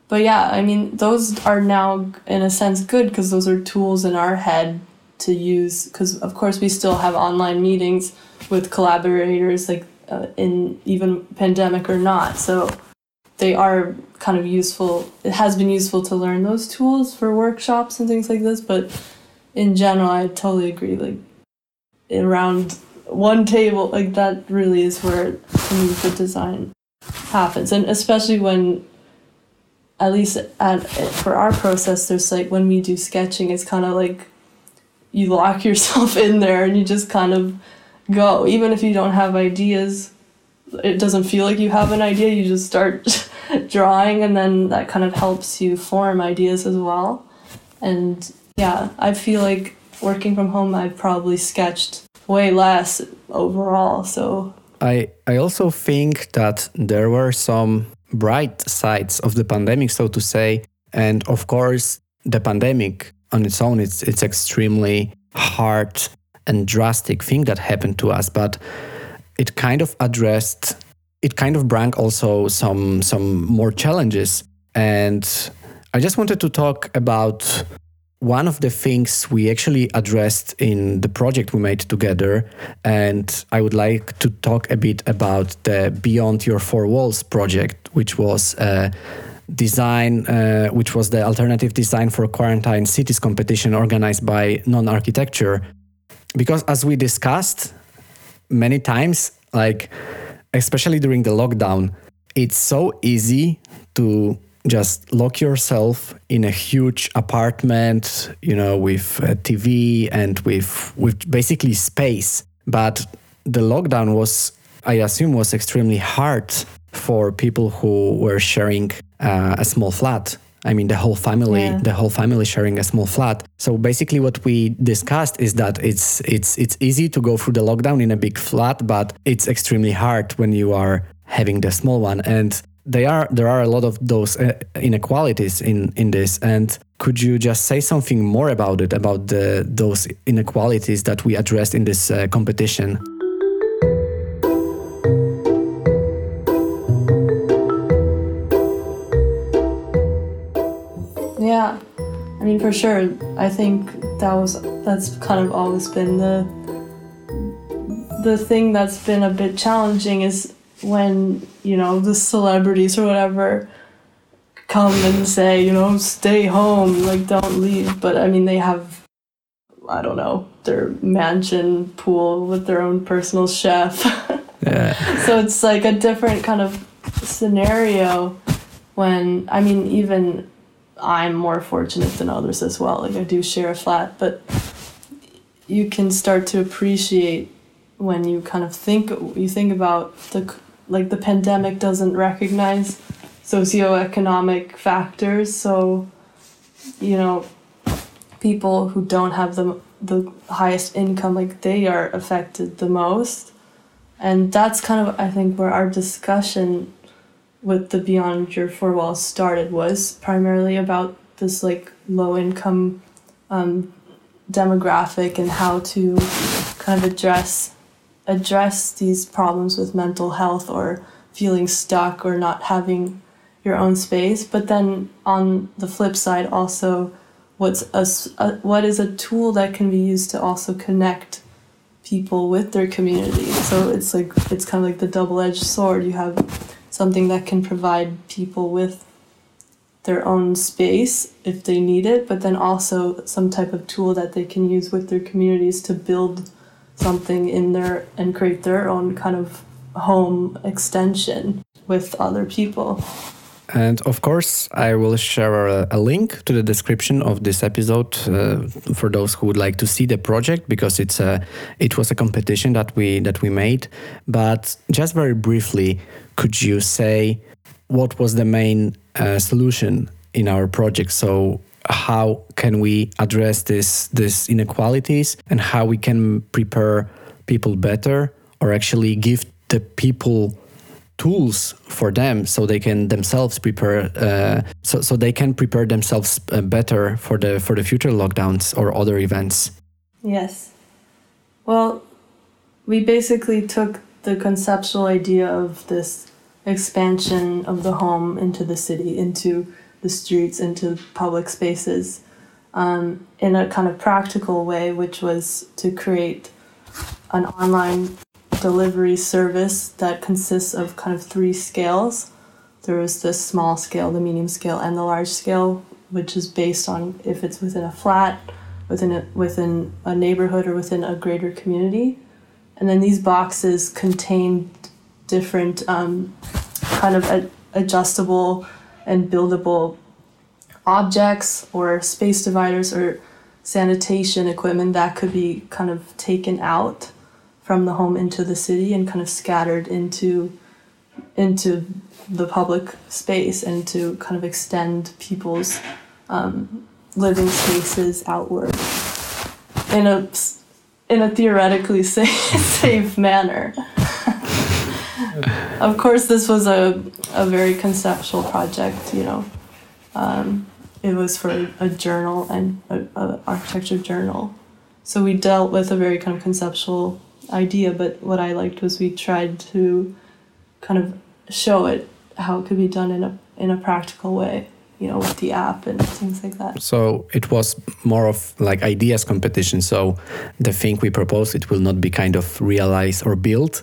But 0.09 0.23
yeah, 0.23 0.51
I 0.51 0.61
mean, 0.61 0.97
those 0.97 1.43
are 1.47 1.61
now 1.61 2.13
in 2.27 2.43
a 2.43 2.51
sense 2.51 2.85
good 2.85 3.09
because 3.09 3.31
those 3.31 3.49
are 3.49 3.59
tools 3.59 4.05
in 4.05 4.15
our 4.15 4.37
head 4.37 4.81
to 5.21 5.33
use. 5.33 5.87
Because 5.87 6.19
of 6.21 6.35
course, 6.35 6.61
we 6.61 6.69
still 6.69 6.97
have 6.97 7.15
online 7.15 7.63
meetings 7.63 8.13
with 8.51 8.71
collaborators, 8.71 9.69
like 9.69 9.87
uh, 10.09 10.27
in 10.37 10.81
even 10.85 11.25
pandemic 11.37 11.89
or 11.89 11.97
not. 11.97 12.37
So 12.37 12.69
they 13.39 13.55
are 13.55 13.95
kind 14.19 14.39
of 14.39 14.47
useful. 14.47 15.11
It 15.25 15.33
has 15.33 15.57
been 15.57 15.71
useful 15.71 16.03
to 16.03 16.15
learn 16.15 16.43
those 16.43 16.69
tools 16.69 17.15
for 17.15 17.35
workshops 17.35 17.99
and 17.99 18.09
things 18.09 18.29
like 18.29 18.43
this, 18.43 18.61
but 18.61 18.91
in 19.55 19.75
general, 19.77 20.11
I 20.11 20.29
totally 20.29 20.71
agree. 20.71 20.97
Like 20.97 21.17
around 22.13 22.79
one 23.07 23.45
table, 23.45 23.89
like 23.89 24.15
that 24.15 24.45
really 24.49 24.83
is 24.83 25.03
where 25.03 25.33
the 25.33 26.15
design 26.17 26.73
happens, 27.31 27.73
and 27.73 27.85
especially 27.87 28.39
when, 28.39 28.87
at 30.01 30.13
least 30.13 30.39
at 30.61 30.89
for 30.89 31.35
our 31.35 31.53
process, 31.53 32.09
there's 32.09 32.31
like 32.33 32.51
when 32.51 32.69
we 32.69 32.81
do 32.81 32.97
sketching, 32.97 33.51
it's 33.51 33.65
kind 33.65 33.85
of 33.85 33.93
like 33.93 34.27
you 35.13 35.29
lock 35.29 35.65
yourself 35.69 36.17
in 36.17 36.41
there 36.41 36.65
and 36.65 36.77
you 36.77 36.85
just 36.85 37.11
kind 37.11 37.33
of 37.33 37.57
go, 38.11 38.47
even 38.47 38.73
if 38.73 38.83
you 38.83 38.93
don't 38.93 39.13
have 39.13 39.37
ideas. 39.37 40.11
It 40.83 40.99
doesn't 40.99 41.25
feel 41.25 41.45
like 41.45 41.59
you 41.59 41.69
have 41.69 41.93
an 41.93 42.01
idea. 42.01 42.29
You 42.31 42.45
just 42.45 42.67
start 42.67 43.31
drawing, 43.69 44.23
and 44.23 44.35
then 44.35 44.71
that 44.71 44.89
kind 44.89 45.05
of 45.05 45.13
helps 45.13 45.61
you 45.61 45.77
form 45.77 46.19
ideas 46.21 46.67
as 46.67 46.77
well. 46.77 47.27
And 47.83 48.33
yeah, 48.57 48.89
I 48.99 49.13
feel 49.13 49.43
like 49.43 49.77
working 50.03 50.35
from 50.35 50.49
home, 50.49 50.75
I've 50.75 50.97
probably 50.97 51.37
sketched 51.37 52.03
way 52.27 52.51
less 52.51 53.03
overall. 53.31 54.05
So 54.05 54.55
I 54.81 55.09
I 55.27 55.37
also 55.37 55.71
think 55.71 56.33
that 56.33 56.69
there 56.75 57.09
were 57.11 57.33
some 57.33 57.87
bright 58.13 58.61
sides 58.69 59.21
of 59.21 59.35
the 59.35 59.45
pandemic, 59.45 59.91
so 59.91 60.09
to 60.09 60.21
say, 60.21 60.65
and 60.93 61.27
of 61.29 61.47
course 61.47 62.01
the 62.25 62.41
pandemic 62.41 63.13
on 63.33 63.45
its 63.45 63.61
own 63.61 63.81
it's 63.81 64.03
it's 64.03 64.23
extremely 64.23 65.13
hard 65.35 66.09
and 66.47 66.67
drastic 66.67 67.23
thing 67.23 67.45
that 67.45 67.59
happened 67.59 67.99
to 67.99 68.11
us, 68.11 68.29
but 68.29 68.59
it 69.39 69.55
kind 69.55 69.83
of 69.83 69.97
addressed 70.01 70.77
it 71.23 71.37
kind 71.37 71.57
of 71.57 71.69
brought 71.69 71.95
also 71.95 72.49
some 72.49 73.03
some 73.03 73.45
more 73.47 73.73
challenges 73.73 74.45
and 74.75 75.51
I 75.95 76.01
just 76.01 76.17
wanted 76.17 76.41
to 76.41 76.49
talk 76.49 76.91
about 76.97 77.65
one 78.23 78.47
of 78.47 78.61
the 78.61 78.71
things 78.71 79.29
we 79.33 79.51
actually 79.51 79.91
addressed 79.95 80.55
in 80.61 81.01
the 81.01 81.09
project 81.09 81.53
we 81.53 81.59
made 81.59 81.81
together, 81.81 82.49
and 82.85 83.45
I 83.51 83.61
would 83.61 83.75
like 83.75 84.17
to 84.21 84.31
talk 84.31 84.71
a 84.71 84.77
bit 84.77 85.03
about 85.09 85.57
the 85.65 85.91
Beyond 86.01 86.47
Your 86.47 86.61
Four 86.61 86.87
Walls 86.87 87.25
project, 87.25 87.91
which 87.95 88.19
was 88.19 88.55
a 88.59 88.93
design, 89.53 90.25
uh, 90.29 90.69
which 90.69 90.95
was 90.95 91.11
the 91.11 91.25
alternative 91.25 91.75
design 91.75 92.11
for 92.11 92.29
quarantine 92.29 92.87
cities 92.87 93.19
competition 93.19 93.75
organized 93.75 94.25
by 94.25 94.63
Non 94.67 94.87
Architecture. 94.87 95.61
Because 96.37 96.63
as 96.69 96.85
we 96.85 96.95
discussed 96.95 97.75
many 98.49 98.79
times, 98.79 99.33
like 99.53 99.91
especially 100.55 101.01
during 101.01 101.25
the 101.25 101.31
lockdown, 101.31 101.93
it's 102.37 102.57
so 102.57 102.93
easy 103.03 103.59
to 103.97 104.39
just 104.67 105.13
lock 105.13 105.41
yourself 105.41 106.15
in 106.29 106.45
a 106.45 106.51
huge 106.51 107.11
apartment, 107.15 108.35
you 108.43 108.55
know, 108.55 108.77
with 108.77 109.19
a 109.23 109.35
TV 109.35 110.09
and 110.13 110.39
with 110.41 110.93
with 110.97 111.31
basically 111.31 111.75
space. 111.75 112.45
But 112.67 113.05
the 113.45 113.61
lockdown 113.61 114.15
was, 114.15 114.53
I 114.85 114.95
assume, 114.95 115.33
was 115.33 115.53
extremely 115.53 115.97
hard 115.97 116.53
for 116.93 117.33
people 117.33 117.71
who 117.71 118.19
were 118.19 118.39
sharing 118.39 118.93
uh, 119.21 119.57
a 119.59 119.65
small 119.65 119.91
flat. 119.91 120.37
I 120.65 120.75
mean, 120.75 120.87
the 120.87 120.97
whole 120.97 121.17
family, 121.17 121.65
yeah. 121.65 121.81
the 121.83 121.93
whole 121.93 122.11
family 122.11 122.45
sharing 122.45 122.79
a 122.79 122.85
small 122.85 123.07
flat. 123.07 123.43
So 123.59 123.77
basically, 123.77 124.21
what 124.21 124.45
we 124.45 124.77
discussed 124.83 125.41
is 125.41 125.55
that 125.55 125.83
it's 125.83 126.21
it's 126.21 126.57
it's 126.57 126.77
easy 126.79 127.09
to 127.09 127.21
go 127.21 127.37
through 127.37 127.55
the 127.55 127.63
lockdown 127.63 128.01
in 128.01 128.13
a 128.13 128.17
big 128.17 128.39
flat, 128.39 128.87
but 128.87 129.13
it's 129.25 129.49
extremely 129.49 129.91
hard 129.91 130.33
when 130.35 130.53
you 130.53 130.73
are 130.73 131.05
having 131.25 131.63
the 131.63 131.73
small 131.73 132.01
one. 132.01 132.21
And 132.21 132.63
they 132.85 133.07
are 133.07 133.29
there 133.31 133.49
are 133.49 133.63
a 133.63 133.69
lot 133.69 133.85
of 133.85 133.99
those 134.01 134.37
uh, 134.37 134.59
inequalities 134.75 135.61
in 135.61 135.93
in 135.97 136.11
this. 136.11 136.39
And 136.39 136.77
could 136.99 137.23
you 137.23 137.39
just 137.39 137.67
say 137.67 137.81
something 137.81 138.25
more 138.25 138.51
about 138.51 138.81
it 138.81 138.93
about 138.93 139.29
the 139.29 139.65
those 139.67 140.09
inequalities 140.27 141.05
that 141.05 141.25
we 141.25 141.37
addressed 141.37 141.75
in 141.75 141.85
this 141.85 142.11
uh, 142.11 142.27
competition? 142.29 142.99
Yeah. 151.39 151.79
I 152.41 152.45
mean 152.45 152.59
for 152.59 152.73
sure. 152.73 153.09
I 153.39 153.49
think 153.49 153.87
that 154.19 154.35
was 154.35 154.61
that's 154.85 155.17
kind 155.19 155.47
of 155.47 155.53
always 155.53 155.89
been 155.89 156.19
the 156.19 156.45
the 158.25 158.37
thing 158.39 158.73
that's 158.73 159.05
been 159.07 159.23
a 159.23 159.31
bit 159.31 159.57
challenging 159.57 160.23
is 160.23 160.55
when 160.83 161.47
you 161.63 161.77
know 161.77 162.01
the 162.01 162.15
celebrities 162.15 162.99
or 162.99 163.07
whatever 163.07 163.69
come 164.69 164.93
and 164.93 165.29
say 165.29 165.63
you 165.65 165.73
know 165.73 165.97
stay 165.99 166.47
home 166.47 167.03
like 167.03 167.27
don't 167.27 167.61
leave. 167.61 168.01
But 168.01 168.17
i 168.17 168.27
mean 168.27 168.45
they 168.47 168.59
have 168.59 169.07
i 169.89 170.01
don't 170.03 170.17
know 170.17 170.49
their 170.65 170.89
mansion 171.03 171.89
pool 171.97 172.47
with 172.47 172.67
their 172.67 172.81
own 172.83 173.05
personal 173.05 173.47
chef. 173.47 174.05
Yeah. 174.65 174.95
so 175.27 175.41
it's 175.41 175.65
like 175.65 175.85
a 175.85 175.91
different 175.91 176.45
kind 176.45 176.61
of 176.61 176.87
scenario 177.25 178.41
when 178.95 179.49
i 179.51 179.61
mean 179.61 179.89
even 179.89 180.49
i'm 181.01 181.35
more 181.35 181.61
fortunate 181.61 182.13
than 182.13 182.29
others 182.29 182.63
as 182.63 182.79
well. 182.79 183.01
Like 183.01 183.17
i 183.17 183.25
do 183.25 183.43
share 183.43 183.71
a 183.71 183.75
flat 183.75 184.21
but 184.21 184.41
you 185.67 185.91
can 185.91 186.13
start 186.13 186.47
to 186.49 186.61
appreciate 186.61 187.51
when 187.99 188.23
you 188.29 188.41
kind 188.41 188.63
of 188.63 188.73
think 188.75 189.11
you 189.37 189.49
think 189.49 189.73
about 189.73 190.17
the 190.31 190.55
like 190.93 191.09
the 191.09 191.17
pandemic 191.17 191.79
doesn't 191.79 192.17
recognize 192.17 193.01
socioeconomic 193.45 194.77
factors 194.77 195.55
so 195.55 196.09
you 197.01 197.17
know 197.17 197.45
people 198.41 198.89
who 198.91 199.05
don't 199.05 199.33
have 199.33 199.57
the 199.57 199.81
the 200.01 200.33
highest 200.51 200.97
income 200.97 201.35
like 201.35 201.61
they 201.61 201.87
are 201.87 202.11
affected 202.11 202.79
the 202.79 202.89
most. 202.89 203.53
And 204.19 204.53
that's 204.53 204.81
kind 204.81 205.01
of 205.09 205.19
i 205.19 205.29
think 205.31 205.59
where 205.59 205.73
our 205.73 205.89
discussion 205.91 206.93
with 207.63 207.91
the 207.91 207.99
beyond 207.99 208.55
your 208.57 208.69
four 208.69 208.93
walls 208.93 209.25
started 209.25 209.73
was 209.73 210.13
primarily 210.27 210.77
about 210.77 211.17
this 211.39 211.63
like 211.63 211.93
low 212.09 212.37
income 212.37 213.03
um, 213.51 213.93
demographic 214.51 215.39
and 215.39 215.51
how 215.51 215.81
to 215.81 216.17
kind 216.79 217.03
of 217.03 217.13
address 217.13 217.75
address 218.27 218.93
these 218.93 219.25
problems 219.27 219.77
with 219.77 219.95
mental 219.95 220.33
health 220.33 220.71
or 220.71 221.05
feeling 221.33 221.67
stuck 221.67 222.25
or 222.25 222.39
not 222.39 222.65
having 222.65 223.21
your 223.65 223.77
own 223.77 223.97
space. 223.97 224.45
But 224.45 224.69
then 224.69 225.11
on 225.25 225.71
the 225.79 225.89
flip 225.89 226.17
side 226.17 226.47
also 226.47 227.13
what's 227.59 227.83
a, 227.95 228.07
a, 228.43 228.57
what 228.59 228.85
is 228.85 228.99
a 228.99 229.15
tool 229.15 229.53
that 229.53 229.75
can 229.75 229.91
be 229.91 229.99
used 229.99 230.31
to 230.31 230.41
also 230.41 230.75
connect 230.75 231.43
people 232.05 232.51
with 232.51 232.73
their 232.73 232.87
community? 232.87 233.47
So 233.47 233.91
it's 233.91 234.15
like 234.15 234.33
it's 234.51 234.65
kind 234.65 234.85
of 234.85 234.91
like 234.91 234.99
the 234.99 235.07
double-edged 235.07 235.63
sword. 235.63 236.05
You 236.05 236.13
have 236.13 236.77
something 236.91 237.29
that 237.29 237.47
can 237.47 237.63
provide 237.63 238.29
people 238.29 238.71
with 238.71 239.05
their 240.05 240.27
own 240.27 240.57
space 240.57 241.33
if 241.45 241.63
they 241.63 241.81
need 241.81 242.05
it 242.05 242.27
but 242.27 242.41
then 242.41 242.57
also 242.57 243.25
some 243.25 243.49
type 243.49 243.73
of 243.73 243.87
tool 243.87 244.13
that 244.13 244.33
they 244.33 244.45
can 244.45 244.69
use 244.69 244.91
with 244.91 245.09
their 245.09 245.21
communities 245.21 245.81
to 245.81 245.95
build 245.95 246.51
something 247.03 247.49
in 247.49 247.73
there 247.73 248.07
and 248.17 248.35
create 248.35 248.63
their 248.63 248.89
own 248.89 249.15
kind 249.15 249.37
of 249.37 249.65
home 249.95 250.59
extension 250.65 251.65
with 251.89 252.15
other 252.21 252.45
people. 252.45 253.03
And 253.75 254.01
of 254.03 254.21
course, 254.21 254.69
I 254.73 254.95
will 254.95 255.17
share 255.17 255.67
a, 255.67 255.87
a, 255.91 255.99
link 255.99 256.45
to 256.45 256.53
the 256.53 256.63
description 256.63 257.23
of 257.23 257.43
this 257.43 257.63
episode 257.63 258.17
uh, 258.29 258.69
for 258.95 259.09
those 259.09 259.35
who 259.35 259.47
would 259.47 259.57
like 259.57 259.77
to 259.77 259.87
see 259.87 260.05
the 260.05 260.19
project 260.19 260.69
because 260.69 261.01
it's 261.01 261.21
a 261.21 261.41
it 261.79 261.97
was 261.97 262.11
a 262.11 262.15
competition 262.15 262.75
that 262.75 262.95
we 262.97 263.21
that 263.21 263.41
we 263.41 263.49
made. 263.49 263.89
But 264.29 264.77
just 264.91 265.15
very 265.15 265.35
briefly, 265.35 266.01
could 266.37 266.61
you 266.61 266.81
say 266.81 267.41
what 267.87 268.19
was 268.19 268.35
the 268.35 268.45
main 268.45 268.95
uh, 269.15 269.39
solution 269.39 270.11
in 270.35 270.49
our 270.49 270.69
project? 270.69 271.11
So 271.13 271.61
how 271.89 272.45
can 272.57 272.81
we 272.81 273.11
address 273.19 273.63
this 273.65 274.09
these 274.09 274.49
inequalities 274.49 275.37
and 275.49 275.61
how 275.61 275.85
we 275.85 275.97
can 275.97 276.41
prepare 276.53 277.09
people 277.47 277.77
better 277.77 278.33
or 278.61 278.73
actually 278.73 279.17
give 279.17 279.45
the 279.69 279.81
people 279.81 280.57
tools 281.19 281.75
for 281.83 282.11
them 282.11 282.47
so 282.47 282.67
they 282.67 282.81
can 282.81 283.09
themselves 283.09 283.59
prepare 283.59 284.11
uh, 284.17 284.63
so, 284.83 285.01
so 285.01 285.17
they 285.17 285.33
can 285.33 285.55
prepare 285.55 285.87
themselves 285.87 286.41
uh, 286.51 286.61
better 286.61 287.17
for 287.17 287.39
the 287.39 287.61
for 287.61 287.77
the 287.77 287.85
future 287.85 288.11
lockdowns 288.11 288.77
or 288.77 288.95
other 288.97 289.19
events. 289.19 289.71
Yes. 290.23 290.73
Well 291.65 292.03
we 292.87 293.05
basically 293.05 293.67
took 293.67 294.01
the 294.23 294.37
conceptual 294.37 295.07
idea 295.07 295.49
of 295.49 295.87
this 295.89 296.31
expansion 296.65 297.65
of 297.67 297.83
the 297.83 297.95
home 297.95 298.39
into 298.39 298.65
the 298.65 298.77
city 298.77 299.19
into 299.19 299.67
the 300.03 300.09
streets 300.09 300.61
into 300.61 300.99
public 301.15 301.49
spaces 301.49 302.21
um, 302.75 303.27
in 303.39 303.57
a 303.57 303.69
kind 303.69 303.89
of 303.89 303.99
practical 303.99 304.65
way, 304.65 304.93
which 304.93 305.23
was 305.23 305.69
to 305.77 305.91
create 305.91 306.51
an 307.31 307.47
online 307.47 308.17
delivery 308.61 309.17
service 309.17 309.89
that 309.89 310.23
consists 310.23 310.75
of 310.75 310.97
kind 310.97 311.15
of 311.15 311.23
three 311.23 311.53
scales. 311.53 312.31
There 312.83 313.01
is 313.01 313.23
the 313.23 313.33
small 313.33 313.77
scale, 313.77 314.11
the 314.11 314.21
medium 314.21 314.49
scale, 314.49 314.79
and 314.79 314.97
the 314.97 315.03
large 315.03 315.29
scale, 315.29 315.85
which 316.11 316.37
is 316.37 316.49
based 316.49 316.89
on 316.89 317.21
if 317.25 317.45
it's 317.45 317.61
within 317.61 317.85
a 317.85 317.93
flat, 317.93 318.41
within 318.89 319.13
a, 319.13 319.27
within 319.35 319.93
a 320.05 320.15
neighborhood 320.15 320.67
or 320.67 320.75
within 320.75 321.05
a 321.05 321.15
greater 321.15 321.51
community, 321.53 322.19
and 322.77 322.89
then 322.89 323.01
these 323.01 323.21
boxes 323.21 323.89
contain 323.89 324.71
different 325.29 325.89
um, 325.89 326.35
kind 326.83 327.15
of 327.15 327.51
adjustable 327.75 328.67
and 329.07 329.31
buildable 329.31 329.97
objects 330.87 331.69
or 331.73 332.01
space 332.01 332.45
dividers 332.45 332.93
or 332.93 333.21
sanitation 333.63 334.49
equipment 334.49 334.93
that 334.93 335.15
could 335.15 335.33
be 335.33 335.63
kind 335.71 335.91
of 335.91 336.17
taken 336.17 336.59
out 336.61 337.13
from 337.63 337.85
the 337.85 337.95
home 337.95 338.17
into 338.17 338.45
the 338.45 338.57
city 338.57 338.93
and 338.93 339.07
kind 339.07 339.21
of 339.21 339.29
scattered 339.29 339.87
into 339.87 340.59
into 341.37 341.85
the 342.29 342.47
public 342.47 342.97
space 343.09 343.63
and 343.63 343.87
to 343.87 344.17
kind 344.17 344.37
of 344.37 344.45
extend 344.45 345.13
people's 345.19 345.81
um, 346.29 346.87
living 347.17 347.49
spaces 347.49 348.25
outward 348.27 348.75
in 349.93 350.07
a 350.07 350.29
in 351.09 351.23
a 351.23 351.29
theoretically 351.31 352.03
safe, 352.17 352.29
safe 352.29 353.19
manner. 353.19 353.75
of 355.81 355.97
course, 355.97 356.27
this 356.27 356.49
was 356.49 356.67
a, 356.67 357.03
a 357.35 357.47
very 357.47 357.75
conceptual 357.75 358.43
project, 358.43 359.15
you 359.15 359.25
know. 359.25 359.45
Um, 360.15 360.67
it 361.03 361.15
was 361.15 361.37
for 361.37 361.71
a 361.81 361.89
journal 361.89 362.47
and 362.51 362.81
a, 362.89 363.07
a 363.17 363.41
architecture 363.47 363.99
journal. 363.99 364.55
So 365.05 365.25
we 365.25 365.35
dealt 365.35 365.73
with 365.73 365.91
a 365.91 365.97
very 365.97 366.19
kind 366.19 366.37
of 366.37 366.43
conceptual 366.43 367.21
idea, 367.51 367.93
but 367.93 368.23
what 368.23 368.39
I 368.39 368.53
liked 368.53 368.83
was 368.83 369.01
we 369.01 369.11
tried 369.11 369.59
to 369.61 370.15
kind 370.81 371.03
of 371.03 371.19
show 371.53 371.87
it 371.87 372.09
how 372.39 372.61
it 372.61 372.67
could 372.67 372.77
be 372.77 372.89
done 372.89 373.11
in 373.11 373.25
a 373.25 373.39
in 373.57 373.71
a 373.71 373.77
practical 373.77 374.35
way 374.35 374.69
you 375.03 375.09
know 375.09 375.19
with 375.19 375.37
the 375.39 375.53
app 375.53 375.87
and 375.87 376.01
things 376.19 376.43
like 376.45 376.57
that. 376.59 376.81
So 376.81 377.27
it 377.35 377.51
was 377.51 377.77
more 378.05 378.27
of 378.29 378.55
like 378.61 378.83
ideas 378.83 379.25
competition. 379.25 379.83
So 379.83 380.17
the 380.61 380.73
thing 380.73 380.99
we 381.03 381.11
propose 381.11 381.55
it 381.55 381.71
will 381.71 381.81
not 381.81 382.01
be 382.01 382.11
kind 382.11 382.37
of 382.37 382.61
realized 382.61 383.27
or 383.27 383.37
built. 383.37 383.83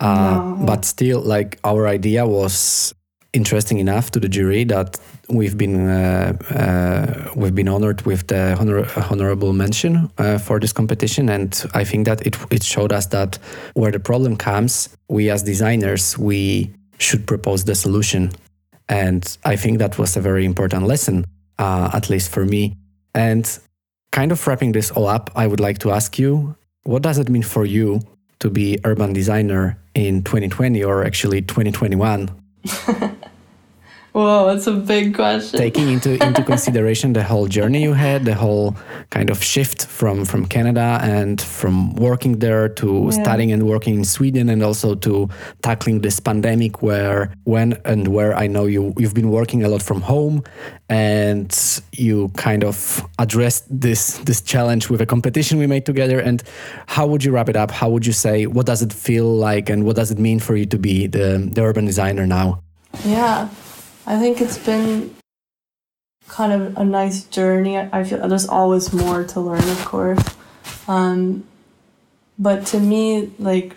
Uh, 0.00 0.54
no. 0.58 0.66
but 0.66 0.84
still 0.84 1.20
like 1.20 1.58
our 1.64 1.88
idea 1.88 2.24
was 2.24 2.94
interesting 3.32 3.78
enough 3.78 4.10
to 4.12 4.20
the 4.20 4.28
jury 4.28 4.64
that 4.64 4.96
we've 5.28 5.56
been 5.58 5.88
uh, 5.88 6.32
uh, 6.50 7.32
we've 7.34 7.54
been 7.54 7.68
honored 7.68 8.02
with 8.02 8.26
the 8.28 8.56
honor 8.58 8.86
honorable 9.10 9.52
mention 9.52 10.10
uh, 10.18 10.38
for 10.38 10.60
this 10.60 10.72
competition, 10.72 11.28
and 11.28 11.64
I 11.74 11.84
think 11.84 12.06
that 12.06 12.26
it 12.26 12.36
it 12.50 12.62
showed 12.62 12.92
us 12.92 13.06
that 13.06 13.38
where 13.74 13.90
the 13.90 14.00
problem 14.00 14.36
comes, 14.36 14.88
we 15.08 15.30
as 15.30 15.42
designers 15.42 16.18
we 16.18 16.70
should 16.98 17.26
propose 17.26 17.64
the 17.64 17.74
solution, 17.74 18.30
and 18.88 19.38
I 19.44 19.56
think 19.56 19.78
that 19.78 19.98
was 19.98 20.16
a 20.16 20.20
very 20.20 20.44
important 20.44 20.86
lesson, 20.86 21.24
uh, 21.58 21.90
at 21.92 22.08
least 22.08 22.30
for 22.30 22.44
me. 22.44 22.76
And 23.14 23.58
kind 24.12 24.32
of 24.32 24.46
wrapping 24.46 24.72
this 24.72 24.90
all 24.90 25.06
up, 25.06 25.30
I 25.34 25.46
would 25.46 25.60
like 25.60 25.78
to 25.78 25.90
ask 25.90 26.18
you, 26.18 26.56
what 26.84 27.02
does 27.02 27.18
it 27.18 27.28
mean 27.28 27.42
for 27.42 27.66
you 27.66 28.00
to 28.38 28.50
be 28.50 28.78
urban 28.84 29.12
designer 29.12 29.78
in 29.94 30.22
2020 30.24 30.82
or 30.84 31.04
actually 31.04 31.42
2021? 31.42 32.30
Whoa, 34.12 34.46
that's 34.46 34.66
a 34.66 34.72
big 34.72 35.14
question. 35.14 35.58
Taking 35.58 35.88
into 35.90 36.22
into 36.26 36.42
consideration 36.42 37.12
the 37.12 37.22
whole 37.22 37.46
journey 37.46 37.82
you 37.82 37.92
had, 37.92 38.24
the 38.24 38.34
whole 38.34 38.74
kind 39.10 39.30
of 39.30 39.42
shift 39.42 39.86
from 39.86 40.24
from 40.24 40.46
Canada 40.46 40.98
and 41.02 41.40
from 41.40 41.94
working 41.96 42.38
there 42.38 42.68
to 42.70 43.04
yeah. 43.04 43.22
studying 43.22 43.52
and 43.52 43.64
working 43.64 43.94
in 43.94 44.04
Sweden, 44.04 44.48
and 44.48 44.62
also 44.62 44.94
to 44.94 45.28
tackling 45.62 46.00
this 46.00 46.20
pandemic, 46.20 46.82
where 46.82 47.32
when 47.44 47.78
and 47.84 48.08
where 48.08 48.34
I 48.34 48.46
know 48.46 48.66
you 48.66 48.94
you've 48.96 49.14
been 49.14 49.30
working 49.30 49.62
a 49.62 49.68
lot 49.68 49.82
from 49.82 50.00
home, 50.00 50.42
and 50.88 51.54
you 51.92 52.28
kind 52.30 52.64
of 52.64 53.06
addressed 53.18 53.66
this 53.68 54.18
this 54.18 54.40
challenge 54.40 54.88
with 54.88 55.02
a 55.02 55.06
competition 55.06 55.58
we 55.58 55.66
made 55.66 55.84
together. 55.84 56.18
And 56.18 56.42
how 56.86 57.06
would 57.06 57.24
you 57.24 57.30
wrap 57.30 57.50
it 57.50 57.56
up? 57.56 57.70
How 57.70 57.90
would 57.90 58.06
you 58.06 58.14
say 58.14 58.46
what 58.46 58.64
does 58.64 58.80
it 58.80 58.92
feel 58.92 59.36
like, 59.36 59.68
and 59.68 59.84
what 59.84 59.96
does 59.96 60.10
it 60.10 60.18
mean 60.18 60.40
for 60.40 60.56
you 60.56 60.64
to 60.66 60.78
be 60.78 61.06
the 61.06 61.50
the 61.52 61.62
urban 61.62 61.84
designer 61.84 62.26
now? 62.26 62.62
Yeah. 63.04 63.48
I 64.08 64.18
think 64.18 64.40
it's 64.40 64.56
been 64.56 65.14
kind 66.28 66.50
of 66.50 66.78
a 66.78 66.84
nice 66.84 67.24
journey. 67.24 67.76
I 67.76 68.04
feel 68.04 68.26
there's 68.26 68.48
always 68.48 68.90
more 68.90 69.22
to 69.22 69.38
learn, 69.38 69.68
of 69.68 69.84
course. 69.84 70.24
Um, 70.88 71.44
but 72.38 72.64
to 72.68 72.80
me, 72.80 73.30
like 73.38 73.76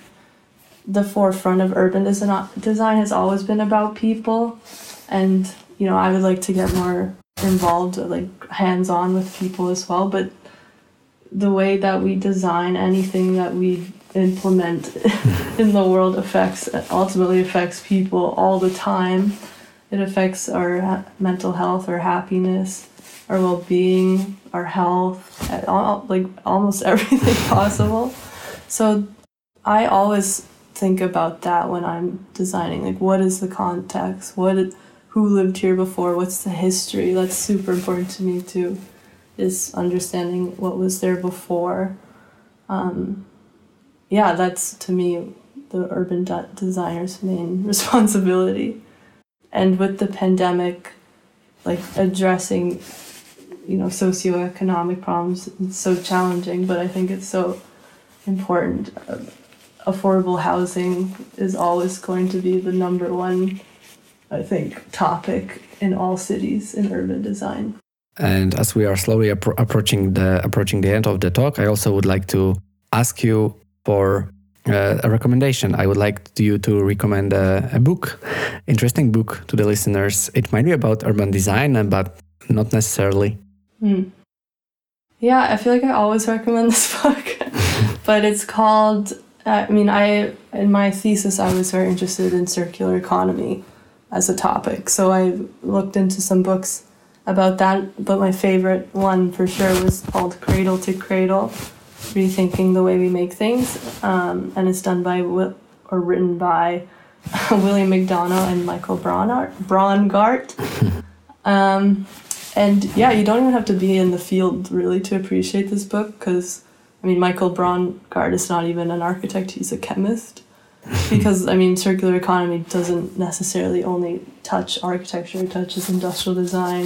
the 0.87 1.03
forefront 1.03 1.59
of 1.59 1.75
urban 1.75 2.05
design 2.05 2.97
has 2.97 3.11
always 3.11 3.43
been 3.43 3.59
about 3.59 3.95
people, 3.95 4.57
and 5.09 5.53
you 5.77 5.85
know 5.85 5.97
I 5.97 6.13
would 6.13 6.21
like 6.21 6.39
to 6.43 6.53
get 6.53 6.73
more 6.75 7.13
involved, 7.43 7.97
like 7.97 8.47
hands 8.47 8.89
on 8.89 9.13
with 9.13 9.37
people 9.37 9.67
as 9.67 9.89
well. 9.89 10.07
But 10.07 10.31
the 11.29 11.51
way 11.51 11.75
that 11.75 12.01
we 12.01 12.15
design 12.15 12.77
anything 12.77 13.35
that 13.35 13.53
we 13.53 13.91
implement 14.15 14.95
in 15.59 15.73
the 15.73 15.83
world 15.85 16.15
affects 16.15 16.69
ultimately 16.89 17.41
affects 17.41 17.85
people 17.85 18.31
all 18.37 18.59
the 18.59 18.69
time 18.69 19.33
it 19.91 19.99
affects 19.99 20.47
our 20.47 21.05
mental 21.19 21.51
health, 21.51 21.89
our 21.89 21.99
happiness, 21.99 22.87
our 23.27 23.39
well 23.39 23.57
being, 23.57 24.37
our 24.53 24.63
health, 24.63 25.67
all, 25.67 26.05
like 26.07 26.25
almost 26.45 26.81
everything 26.85 27.35
possible. 27.49 28.13
So 28.67 29.07
I 29.65 29.85
always 29.85 30.41
think 30.73 31.01
about 31.01 31.41
that 31.41 31.69
when 31.69 31.83
I'm 31.83 32.25
designing. 32.33 32.83
Like, 32.85 33.01
what 33.01 33.19
is 33.19 33.41
the 33.41 33.49
context? 33.49 34.37
What, 34.37 34.73
who 35.09 35.27
lived 35.27 35.57
here 35.57 35.75
before? 35.75 36.15
What's 36.15 36.43
the 36.43 36.49
history? 36.49 37.13
That's 37.13 37.35
super 37.35 37.73
important 37.73 38.09
to 38.11 38.23
me 38.23 38.41
too. 38.41 38.79
Is 39.37 39.73
understanding 39.73 40.55
what 40.57 40.77
was 40.77 41.01
there 41.01 41.17
before. 41.17 41.97
Um, 42.69 43.25
yeah, 44.09 44.33
that's 44.33 44.73
to 44.75 44.91
me 44.91 45.33
the 45.69 45.87
urban 45.89 46.23
de- 46.23 46.49
designer's 46.53 47.21
main 47.23 47.63
responsibility 47.67 48.81
and 49.51 49.79
with 49.79 49.99
the 49.99 50.07
pandemic 50.07 50.91
like 51.65 51.79
addressing 51.95 52.81
you 53.67 53.77
know 53.77 53.87
socioeconomic 53.87 55.01
problems 55.01 55.47
is 55.47 55.77
so 55.77 55.95
challenging 56.01 56.65
but 56.65 56.79
i 56.79 56.87
think 56.87 57.11
it's 57.11 57.27
so 57.27 57.61
important. 58.27 58.93
Affordable 59.87 60.39
housing 60.39 61.15
is 61.37 61.55
always 61.55 61.97
going 61.97 62.29
to 62.29 62.37
be 62.37 62.59
the 62.59 62.71
number 62.71 63.13
one 63.13 63.59
i 64.29 64.43
think 64.43 64.91
topic 64.91 65.61
in 65.79 65.93
all 65.93 66.17
cities 66.17 66.73
in 66.73 66.93
urban 66.93 67.21
design. 67.21 67.75
And 68.17 68.53
as 68.55 68.75
we 68.75 68.85
are 68.85 68.95
slowly 68.95 69.29
appro- 69.29 69.59
approaching 69.59 70.13
the 70.13 70.41
approaching 70.43 70.81
the 70.81 70.93
end 70.93 71.07
of 71.07 71.19
the 71.19 71.31
talk 71.31 71.57
i 71.59 71.65
also 71.65 71.93
would 71.93 72.05
like 72.05 72.27
to 72.27 72.55
ask 72.93 73.23
you 73.23 73.55
for 73.85 74.29
uh, 74.67 74.99
a 75.03 75.09
recommendation. 75.09 75.75
I 75.75 75.87
would 75.87 75.97
like 75.97 76.29
you 76.37 76.57
to 76.59 76.83
recommend 76.83 77.33
a, 77.33 77.69
a, 77.73 77.79
book, 77.79 78.19
interesting 78.67 79.11
book 79.11 79.43
to 79.47 79.55
the 79.55 79.65
listeners. 79.65 80.29
It 80.33 80.51
might 80.51 80.65
be 80.65 80.71
about 80.71 81.03
urban 81.03 81.31
design, 81.31 81.89
but 81.89 82.17
not 82.49 82.71
necessarily. 82.73 83.37
Hmm. 83.79 84.03
Yeah, 85.19 85.47
I 85.51 85.57
feel 85.57 85.73
like 85.73 85.83
I 85.83 85.91
always 85.91 86.27
recommend 86.37 86.71
this 86.71 87.01
book, 87.01 87.37
but 88.05 88.25
it's 88.25 88.45
called. 88.45 89.13
I 89.45 89.67
mean, 89.69 89.89
I 89.89 90.33
in 90.53 90.71
my 90.71 90.91
thesis 90.91 91.39
I 91.39 91.51
was 91.53 91.71
very 91.71 91.89
interested 91.89 92.31
in 92.33 92.45
circular 92.45 92.95
economy 92.95 93.63
as 94.11 94.29
a 94.29 94.35
topic, 94.35 94.89
so 94.89 95.11
I 95.11 95.39
looked 95.63 95.95
into 95.95 96.21
some 96.21 96.43
books 96.43 96.83
about 97.25 97.57
that. 97.57 98.03
But 98.03 98.19
my 98.19 98.31
favorite 98.31 98.89
one 98.93 99.31
for 99.31 99.47
sure 99.47 99.83
was 99.83 100.01
called 100.01 100.39
Cradle 100.41 100.77
to 100.79 100.93
Cradle 100.93 101.51
rethinking 102.13 102.73
the 102.73 102.83
way 102.83 102.97
we 102.97 103.09
make 103.09 103.33
things, 103.33 104.03
um, 104.03 104.51
and 104.55 104.67
it's 104.67 104.81
done 104.81 105.03
by 105.03 105.21
or 105.21 105.99
written 105.99 106.37
by 106.37 106.87
William 107.51 107.89
McDonough 107.89 108.51
and 108.51 108.65
Michael 108.65 108.97
Braunart, 108.97 109.51
Braungart. 109.63 111.03
um, 111.45 112.07
and 112.55 112.85
yeah, 112.95 113.11
you 113.11 113.23
don't 113.23 113.39
even 113.39 113.53
have 113.53 113.65
to 113.65 113.73
be 113.73 113.97
in 113.97 114.11
the 114.11 114.19
field 114.19 114.71
really 114.71 114.99
to 115.01 115.15
appreciate 115.15 115.69
this 115.69 115.83
book 115.83 116.19
because, 116.19 116.63
I 117.03 117.07
mean, 117.07 117.19
Michael 117.19 117.53
Braungart 117.53 118.33
is 118.33 118.49
not 118.49 118.65
even 118.65 118.91
an 118.91 119.01
architect; 119.01 119.51
he's 119.51 119.71
a 119.71 119.77
chemist. 119.77 120.43
because 121.11 121.47
I 121.47 121.55
mean, 121.55 121.77
circular 121.77 122.15
economy 122.15 122.65
doesn't 122.67 123.17
necessarily 123.17 123.83
only 123.83 124.25
touch 124.41 124.81
architecture; 124.83 125.39
it 125.39 125.51
touches 125.51 125.89
industrial 125.89 126.35
design, 126.35 126.85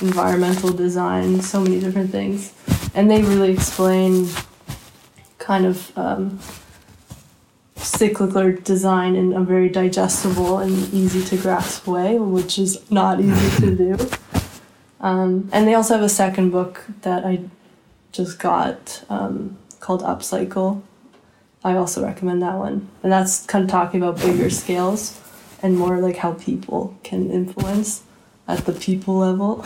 environmental 0.00 0.72
design, 0.72 1.42
so 1.42 1.60
many 1.60 1.80
different 1.80 2.10
things, 2.10 2.52
and 2.94 3.10
they 3.10 3.22
really 3.22 3.52
explain 3.52 4.28
kind 5.42 5.66
of 5.66 5.96
um, 5.98 6.38
cyclical 7.76 8.52
design 8.62 9.16
in 9.16 9.32
a 9.32 9.40
very 9.40 9.68
digestible 9.68 10.58
and 10.58 10.72
easy 10.94 11.24
to 11.24 11.36
grasp 11.36 11.86
way, 11.86 12.18
which 12.18 12.58
is 12.58 12.90
not 12.90 13.20
easy 13.20 13.60
to 13.60 13.76
do. 13.96 14.10
Um, 15.00 15.50
and 15.52 15.66
they 15.66 15.74
also 15.74 15.94
have 15.94 16.02
a 16.04 16.08
second 16.08 16.50
book 16.50 16.84
that 17.02 17.26
I 17.26 17.40
just 18.12 18.38
got 18.38 19.04
um, 19.10 19.58
called 19.80 20.02
Upcycle. 20.02 20.82
I 21.64 21.74
also 21.74 22.04
recommend 22.04 22.40
that 22.42 22.56
one. 22.56 22.88
And 23.02 23.10
that's 23.10 23.44
kind 23.46 23.64
of 23.64 23.70
talking 23.70 24.02
about 24.02 24.20
bigger 24.20 24.48
scales 24.48 25.20
and 25.60 25.76
more 25.76 25.98
like 25.98 26.16
how 26.16 26.34
people 26.34 26.96
can 27.02 27.30
influence 27.30 28.02
at 28.46 28.64
the 28.64 28.72
people 28.72 29.16
level. 29.16 29.64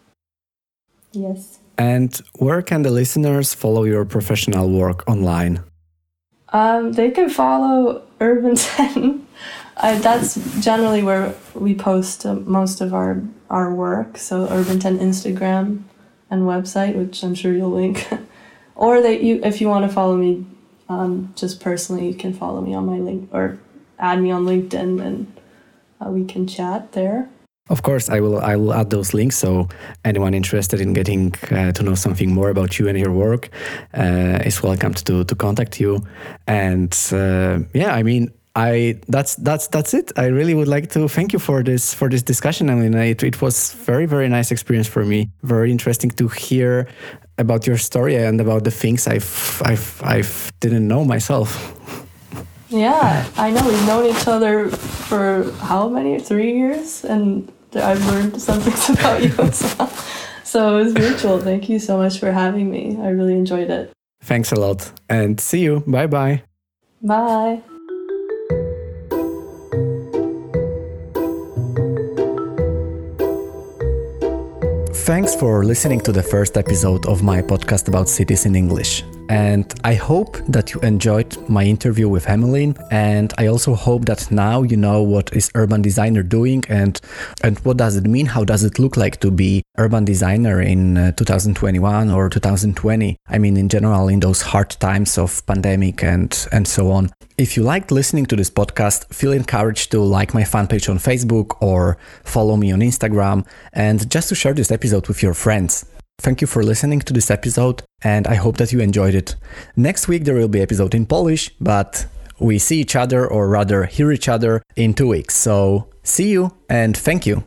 yes. 1.12 1.58
And 1.76 2.14
where 2.38 2.62
can 2.62 2.82
the 2.82 2.90
listeners 2.90 3.54
follow 3.54 3.84
your 3.84 4.04
professional 4.04 4.70
work 4.70 5.08
online? 5.08 5.62
Um, 6.50 6.92
they 6.92 7.10
can 7.10 7.28
follow 7.28 8.06
Urban 8.20 8.54
10. 8.56 9.26
I, 9.76 9.98
that's 9.98 10.36
generally 10.64 11.02
where 11.02 11.34
we 11.54 11.74
post 11.74 12.24
uh, 12.24 12.34
most 12.34 12.80
of 12.80 12.94
our, 12.94 13.22
our 13.50 13.74
work. 13.74 14.18
So 14.18 14.46
Urban 14.48 14.78
10 14.78 14.98
Instagram 14.98 15.82
and 16.30 16.42
website, 16.42 16.94
which 16.94 17.22
I'm 17.24 17.34
sure 17.34 17.52
you'll 17.52 17.70
link. 17.70 18.08
or 18.76 19.02
that 19.02 19.22
you, 19.22 19.40
if 19.42 19.60
you 19.60 19.68
want 19.68 19.84
to 19.88 19.92
follow 19.92 20.16
me 20.16 20.46
um, 20.88 21.32
just 21.36 21.60
personally, 21.60 22.06
you 22.06 22.14
can 22.14 22.32
follow 22.32 22.60
me 22.60 22.74
on 22.74 22.86
my 22.86 22.98
link 22.98 23.28
or 23.32 23.58
add 23.98 24.20
me 24.20 24.30
on 24.30 24.44
LinkedIn 24.44 25.04
and 25.04 25.40
uh, 26.00 26.10
we 26.10 26.24
can 26.24 26.46
chat 26.46 26.92
there. 26.92 27.28
Of 27.70 27.82
course, 27.82 28.10
I 28.10 28.20
will. 28.20 28.40
I 28.40 28.56
will 28.56 28.74
add 28.74 28.90
those 28.90 29.14
links 29.14 29.36
so 29.36 29.68
anyone 30.04 30.34
interested 30.34 30.80
in 30.80 30.92
getting 30.92 31.34
uh, 31.50 31.72
to 31.72 31.82
know 31.82 31.94
something 31.94 32.30
more 32.30 32.50
about 32.50 32.78
you 32.78 32.88
and 32.88 32.98
your 32.98 33.10
work 33.10 33.48
uh, 33.96 34.38
is 34.44 34.62
welcome 34.62 34.92
to 34.92 35.24
to 35.24 35.34
contact 35.34 35.80
you. 35.80 36.02
And 36.46 36.94
uh, 37.10 37.60
yeah, 37.72 37.94
I 37.94 38.02
mean, 38.02 38.30
I 38.54 39.00
that's 39.08 39.36
that's 39.36 39.68
that's 39.68 39.94
it. 39.94 40.12
I 40.16 40.26
really 40.26 40.52
would 40.52 40.68
like 40.68 40.90
to 40.90 41.08
thank 41.08 41.32
you 41.32 41.38
for 41.38 41.62
this 41.62 41.94
for 41.94 42.10
this 42.10 42.22
discussion. 42.22 42.68
I 42.68 42.74
mean, 42.74 42.94
it, 42.94 43.22
it 43.22 43.40
was 43.40 43.72
very 43.86 44.04
very 44.04 44.28
nice 44.28 44.50
experience 44.50 44.86
for 44.86 45.04
me. 45.06 45.30
Very 45.42 45.70
interesting 45.70 46.10
to 46.10 46.28
hear 46.28 46.86
about 47.38 47.66
your 47.66 47.78
story 47.78 48.16
and 48.16 48.40
about 48.40 48.64
the 48.64 48.70
things 48.70 49.06
I've 49.06 49.62
I've 49.64 50.02
I've 50.04 50.52
didn't 50.60 50.86
know 50.86 51.02
myself. 51.04 51.72
Yeah, 52.68 53.24
I 53.36 53.50
know 53.50 53.66
we've 53.66 53.86
known 53.86 54.06
each 54.06 54.26
other 54.26 54.68
for 54.68 55.50
how 55.60 55.88
many? 55.88 56.18
Three 56.18 56.56
years, 56.56 57.04
and 57.04 57.48
I've 57.76 58.04
learned 58.06 58.40
some 58.40 58.60
things 58.60 58.88
about 58.98 59.22
you 59.22 59.34
as 59.38 59.76
well. 59.78 59.88
So 60.44 60.78
it 60.78 60.84
was 60.84 60.94
mutual. 60.94 61.40
Thank 61.40 61.68
you 61.68 61.78
so 61.78 61.96
much 61.96 62.18
for 62.18 62.30
having 62.30 62.70
me. 62.70 62.98
I 63.00 63.08
really 63.08 63.34
enjoyed 63.34 63.70
it. 63.70 63.92
Thanks 64.22 64.52
a 64.52 64.56
lot, 64.56 64.92
and 65.08 65.40
see 65.40 65.60
you. 65.60 65.82
Bye 65.86 66.06
bye. 66.06 66.42
Bye. 67.02 67.62
Thanks 75.04 75.34
for 75.34 75.64
listening 75.64 76.00
to 76.00 76.12
the 76.12 76.22
first 76.22 76.56
episode 76.56 77.04
of 77.04 77.22
my 77.22 77.42
podcast 77.42 77.88
about 77.88 78.08
cities 78.08 78.46
in 78.46 78.56
English. 78.56 79.04
And 79.28 79.72
I 79.84 79.94
hope 79.94 80.36
that 80.48 80.74
you 80.74 80.80
enjoyed 80.80 81.36
my 81.48 81.64
interview 81.64 82.08
with 82.08 82.28
Emmeline. 82.28 82.76
And 82.90 83.32
I 83.38 83.46
also 83.46 83.74
hope 83.74 84.04
that 84.04 84.30
now 84.30 84.62
you 84.62 84.76
know 84.76 85.02
what 85.02 85.32
is 85.32 85.50
urban 85.54 85.82
designer 85.82 86.22
doing 86.22 86.64
and 86.68 87.00
and 87.42 87.58
what 87.60 87.78
does 87.78 87.96
it 87.96 88.04
mean? 88.04 88.26
How 88.26 88.44
does 88.44 88.64
it 88.64 88.78
look 88.78 88.96
like 88.96 89.20
to 89.20 89.30
be 89.30 89.62
urban 89.78 90.04
designer 90.04 90.60
in 90.60 90.98
uh, 90.98 91.12
2021 91.12 92.10
or 92.10 92.28
2020? 92.28 93.16
I 93.28 93.38
mean, 93.38 93.56
in 93.56 93.68
general, 93.68 94.08
in 94.08 94.20
those 94.20 94.42
hard 94.42 94.70
times 94.70 95.16
of 95.18 95.44
pandemic 95.46 96.02
and 96.02 96.46
and 96.52 96.68
so 96.68 96.90
on. 96.90 97.10
If 97.38 97.56
you 97.56 97.62
liked 97.62 97.90
listening 97.90 98.26
to 98.26 98.36
this 98.36 98.50
podcast, 98.50 99.12
feel 99.12 99.32
encouraged 99.32 99.90
to 99.92 100.00
like 100.00 100.34
my 100.34 100.44
fan 100.44 100.66
page 100.66 100.88
on 100.88 100.98
Facebook 100.98 101.56
or 101.60 101.96
follow 102.22 102.56
me 102.56 102.72
on 102.72 102.80
Instagram 102.80 103.46
and 103.72 104.08
just 104.10 104.28
to 104.28 104.34
share 104.34 104.54
this 104.54 104.70
episode 104.70 105.08
with 105.08 105.22
your 105.22 105.34
friends. 105.34 105.86
Thank 106.18 106.40
you 106.40 106.46
for 106.46 106.62
listening 106.62 107.00
to 107.00 107.12
this 107.12 107.30
episode, 107.30 107.82
and 108.02 108.26
I 108.26 108.36
hope 108.36 108.56
that 108.56 108.72
you 108.72 108.80
enjoyed 108.80 109.14
it. 109.14 109.36
Next 109.76 110.08
week 110.08 110.24
there 110.24 110.34
will 110.34 110.48
be 110.48 110.62
episode 110.62 110.94
in 110.94 111.06
Polish, 111.06 111.50
but 111.60 112.06
we 112.38 112.58
see 112.58 112.80
each 112.80 112.96
other, 112.96 113.26
or 113.26 113.48
rather 113.48 113.84
hear 113.84 114.10
each 114.10 114.28
other, 114.28 114.62
in 114.76 114.94
two 114.94 115.08
weeks. 115.08 115.34
So 115.36 115.88
see 116.02 116.30
you 116.30 116.54
and 116.68 116.96
thank 116.96 117.26
you. 117.26 117.44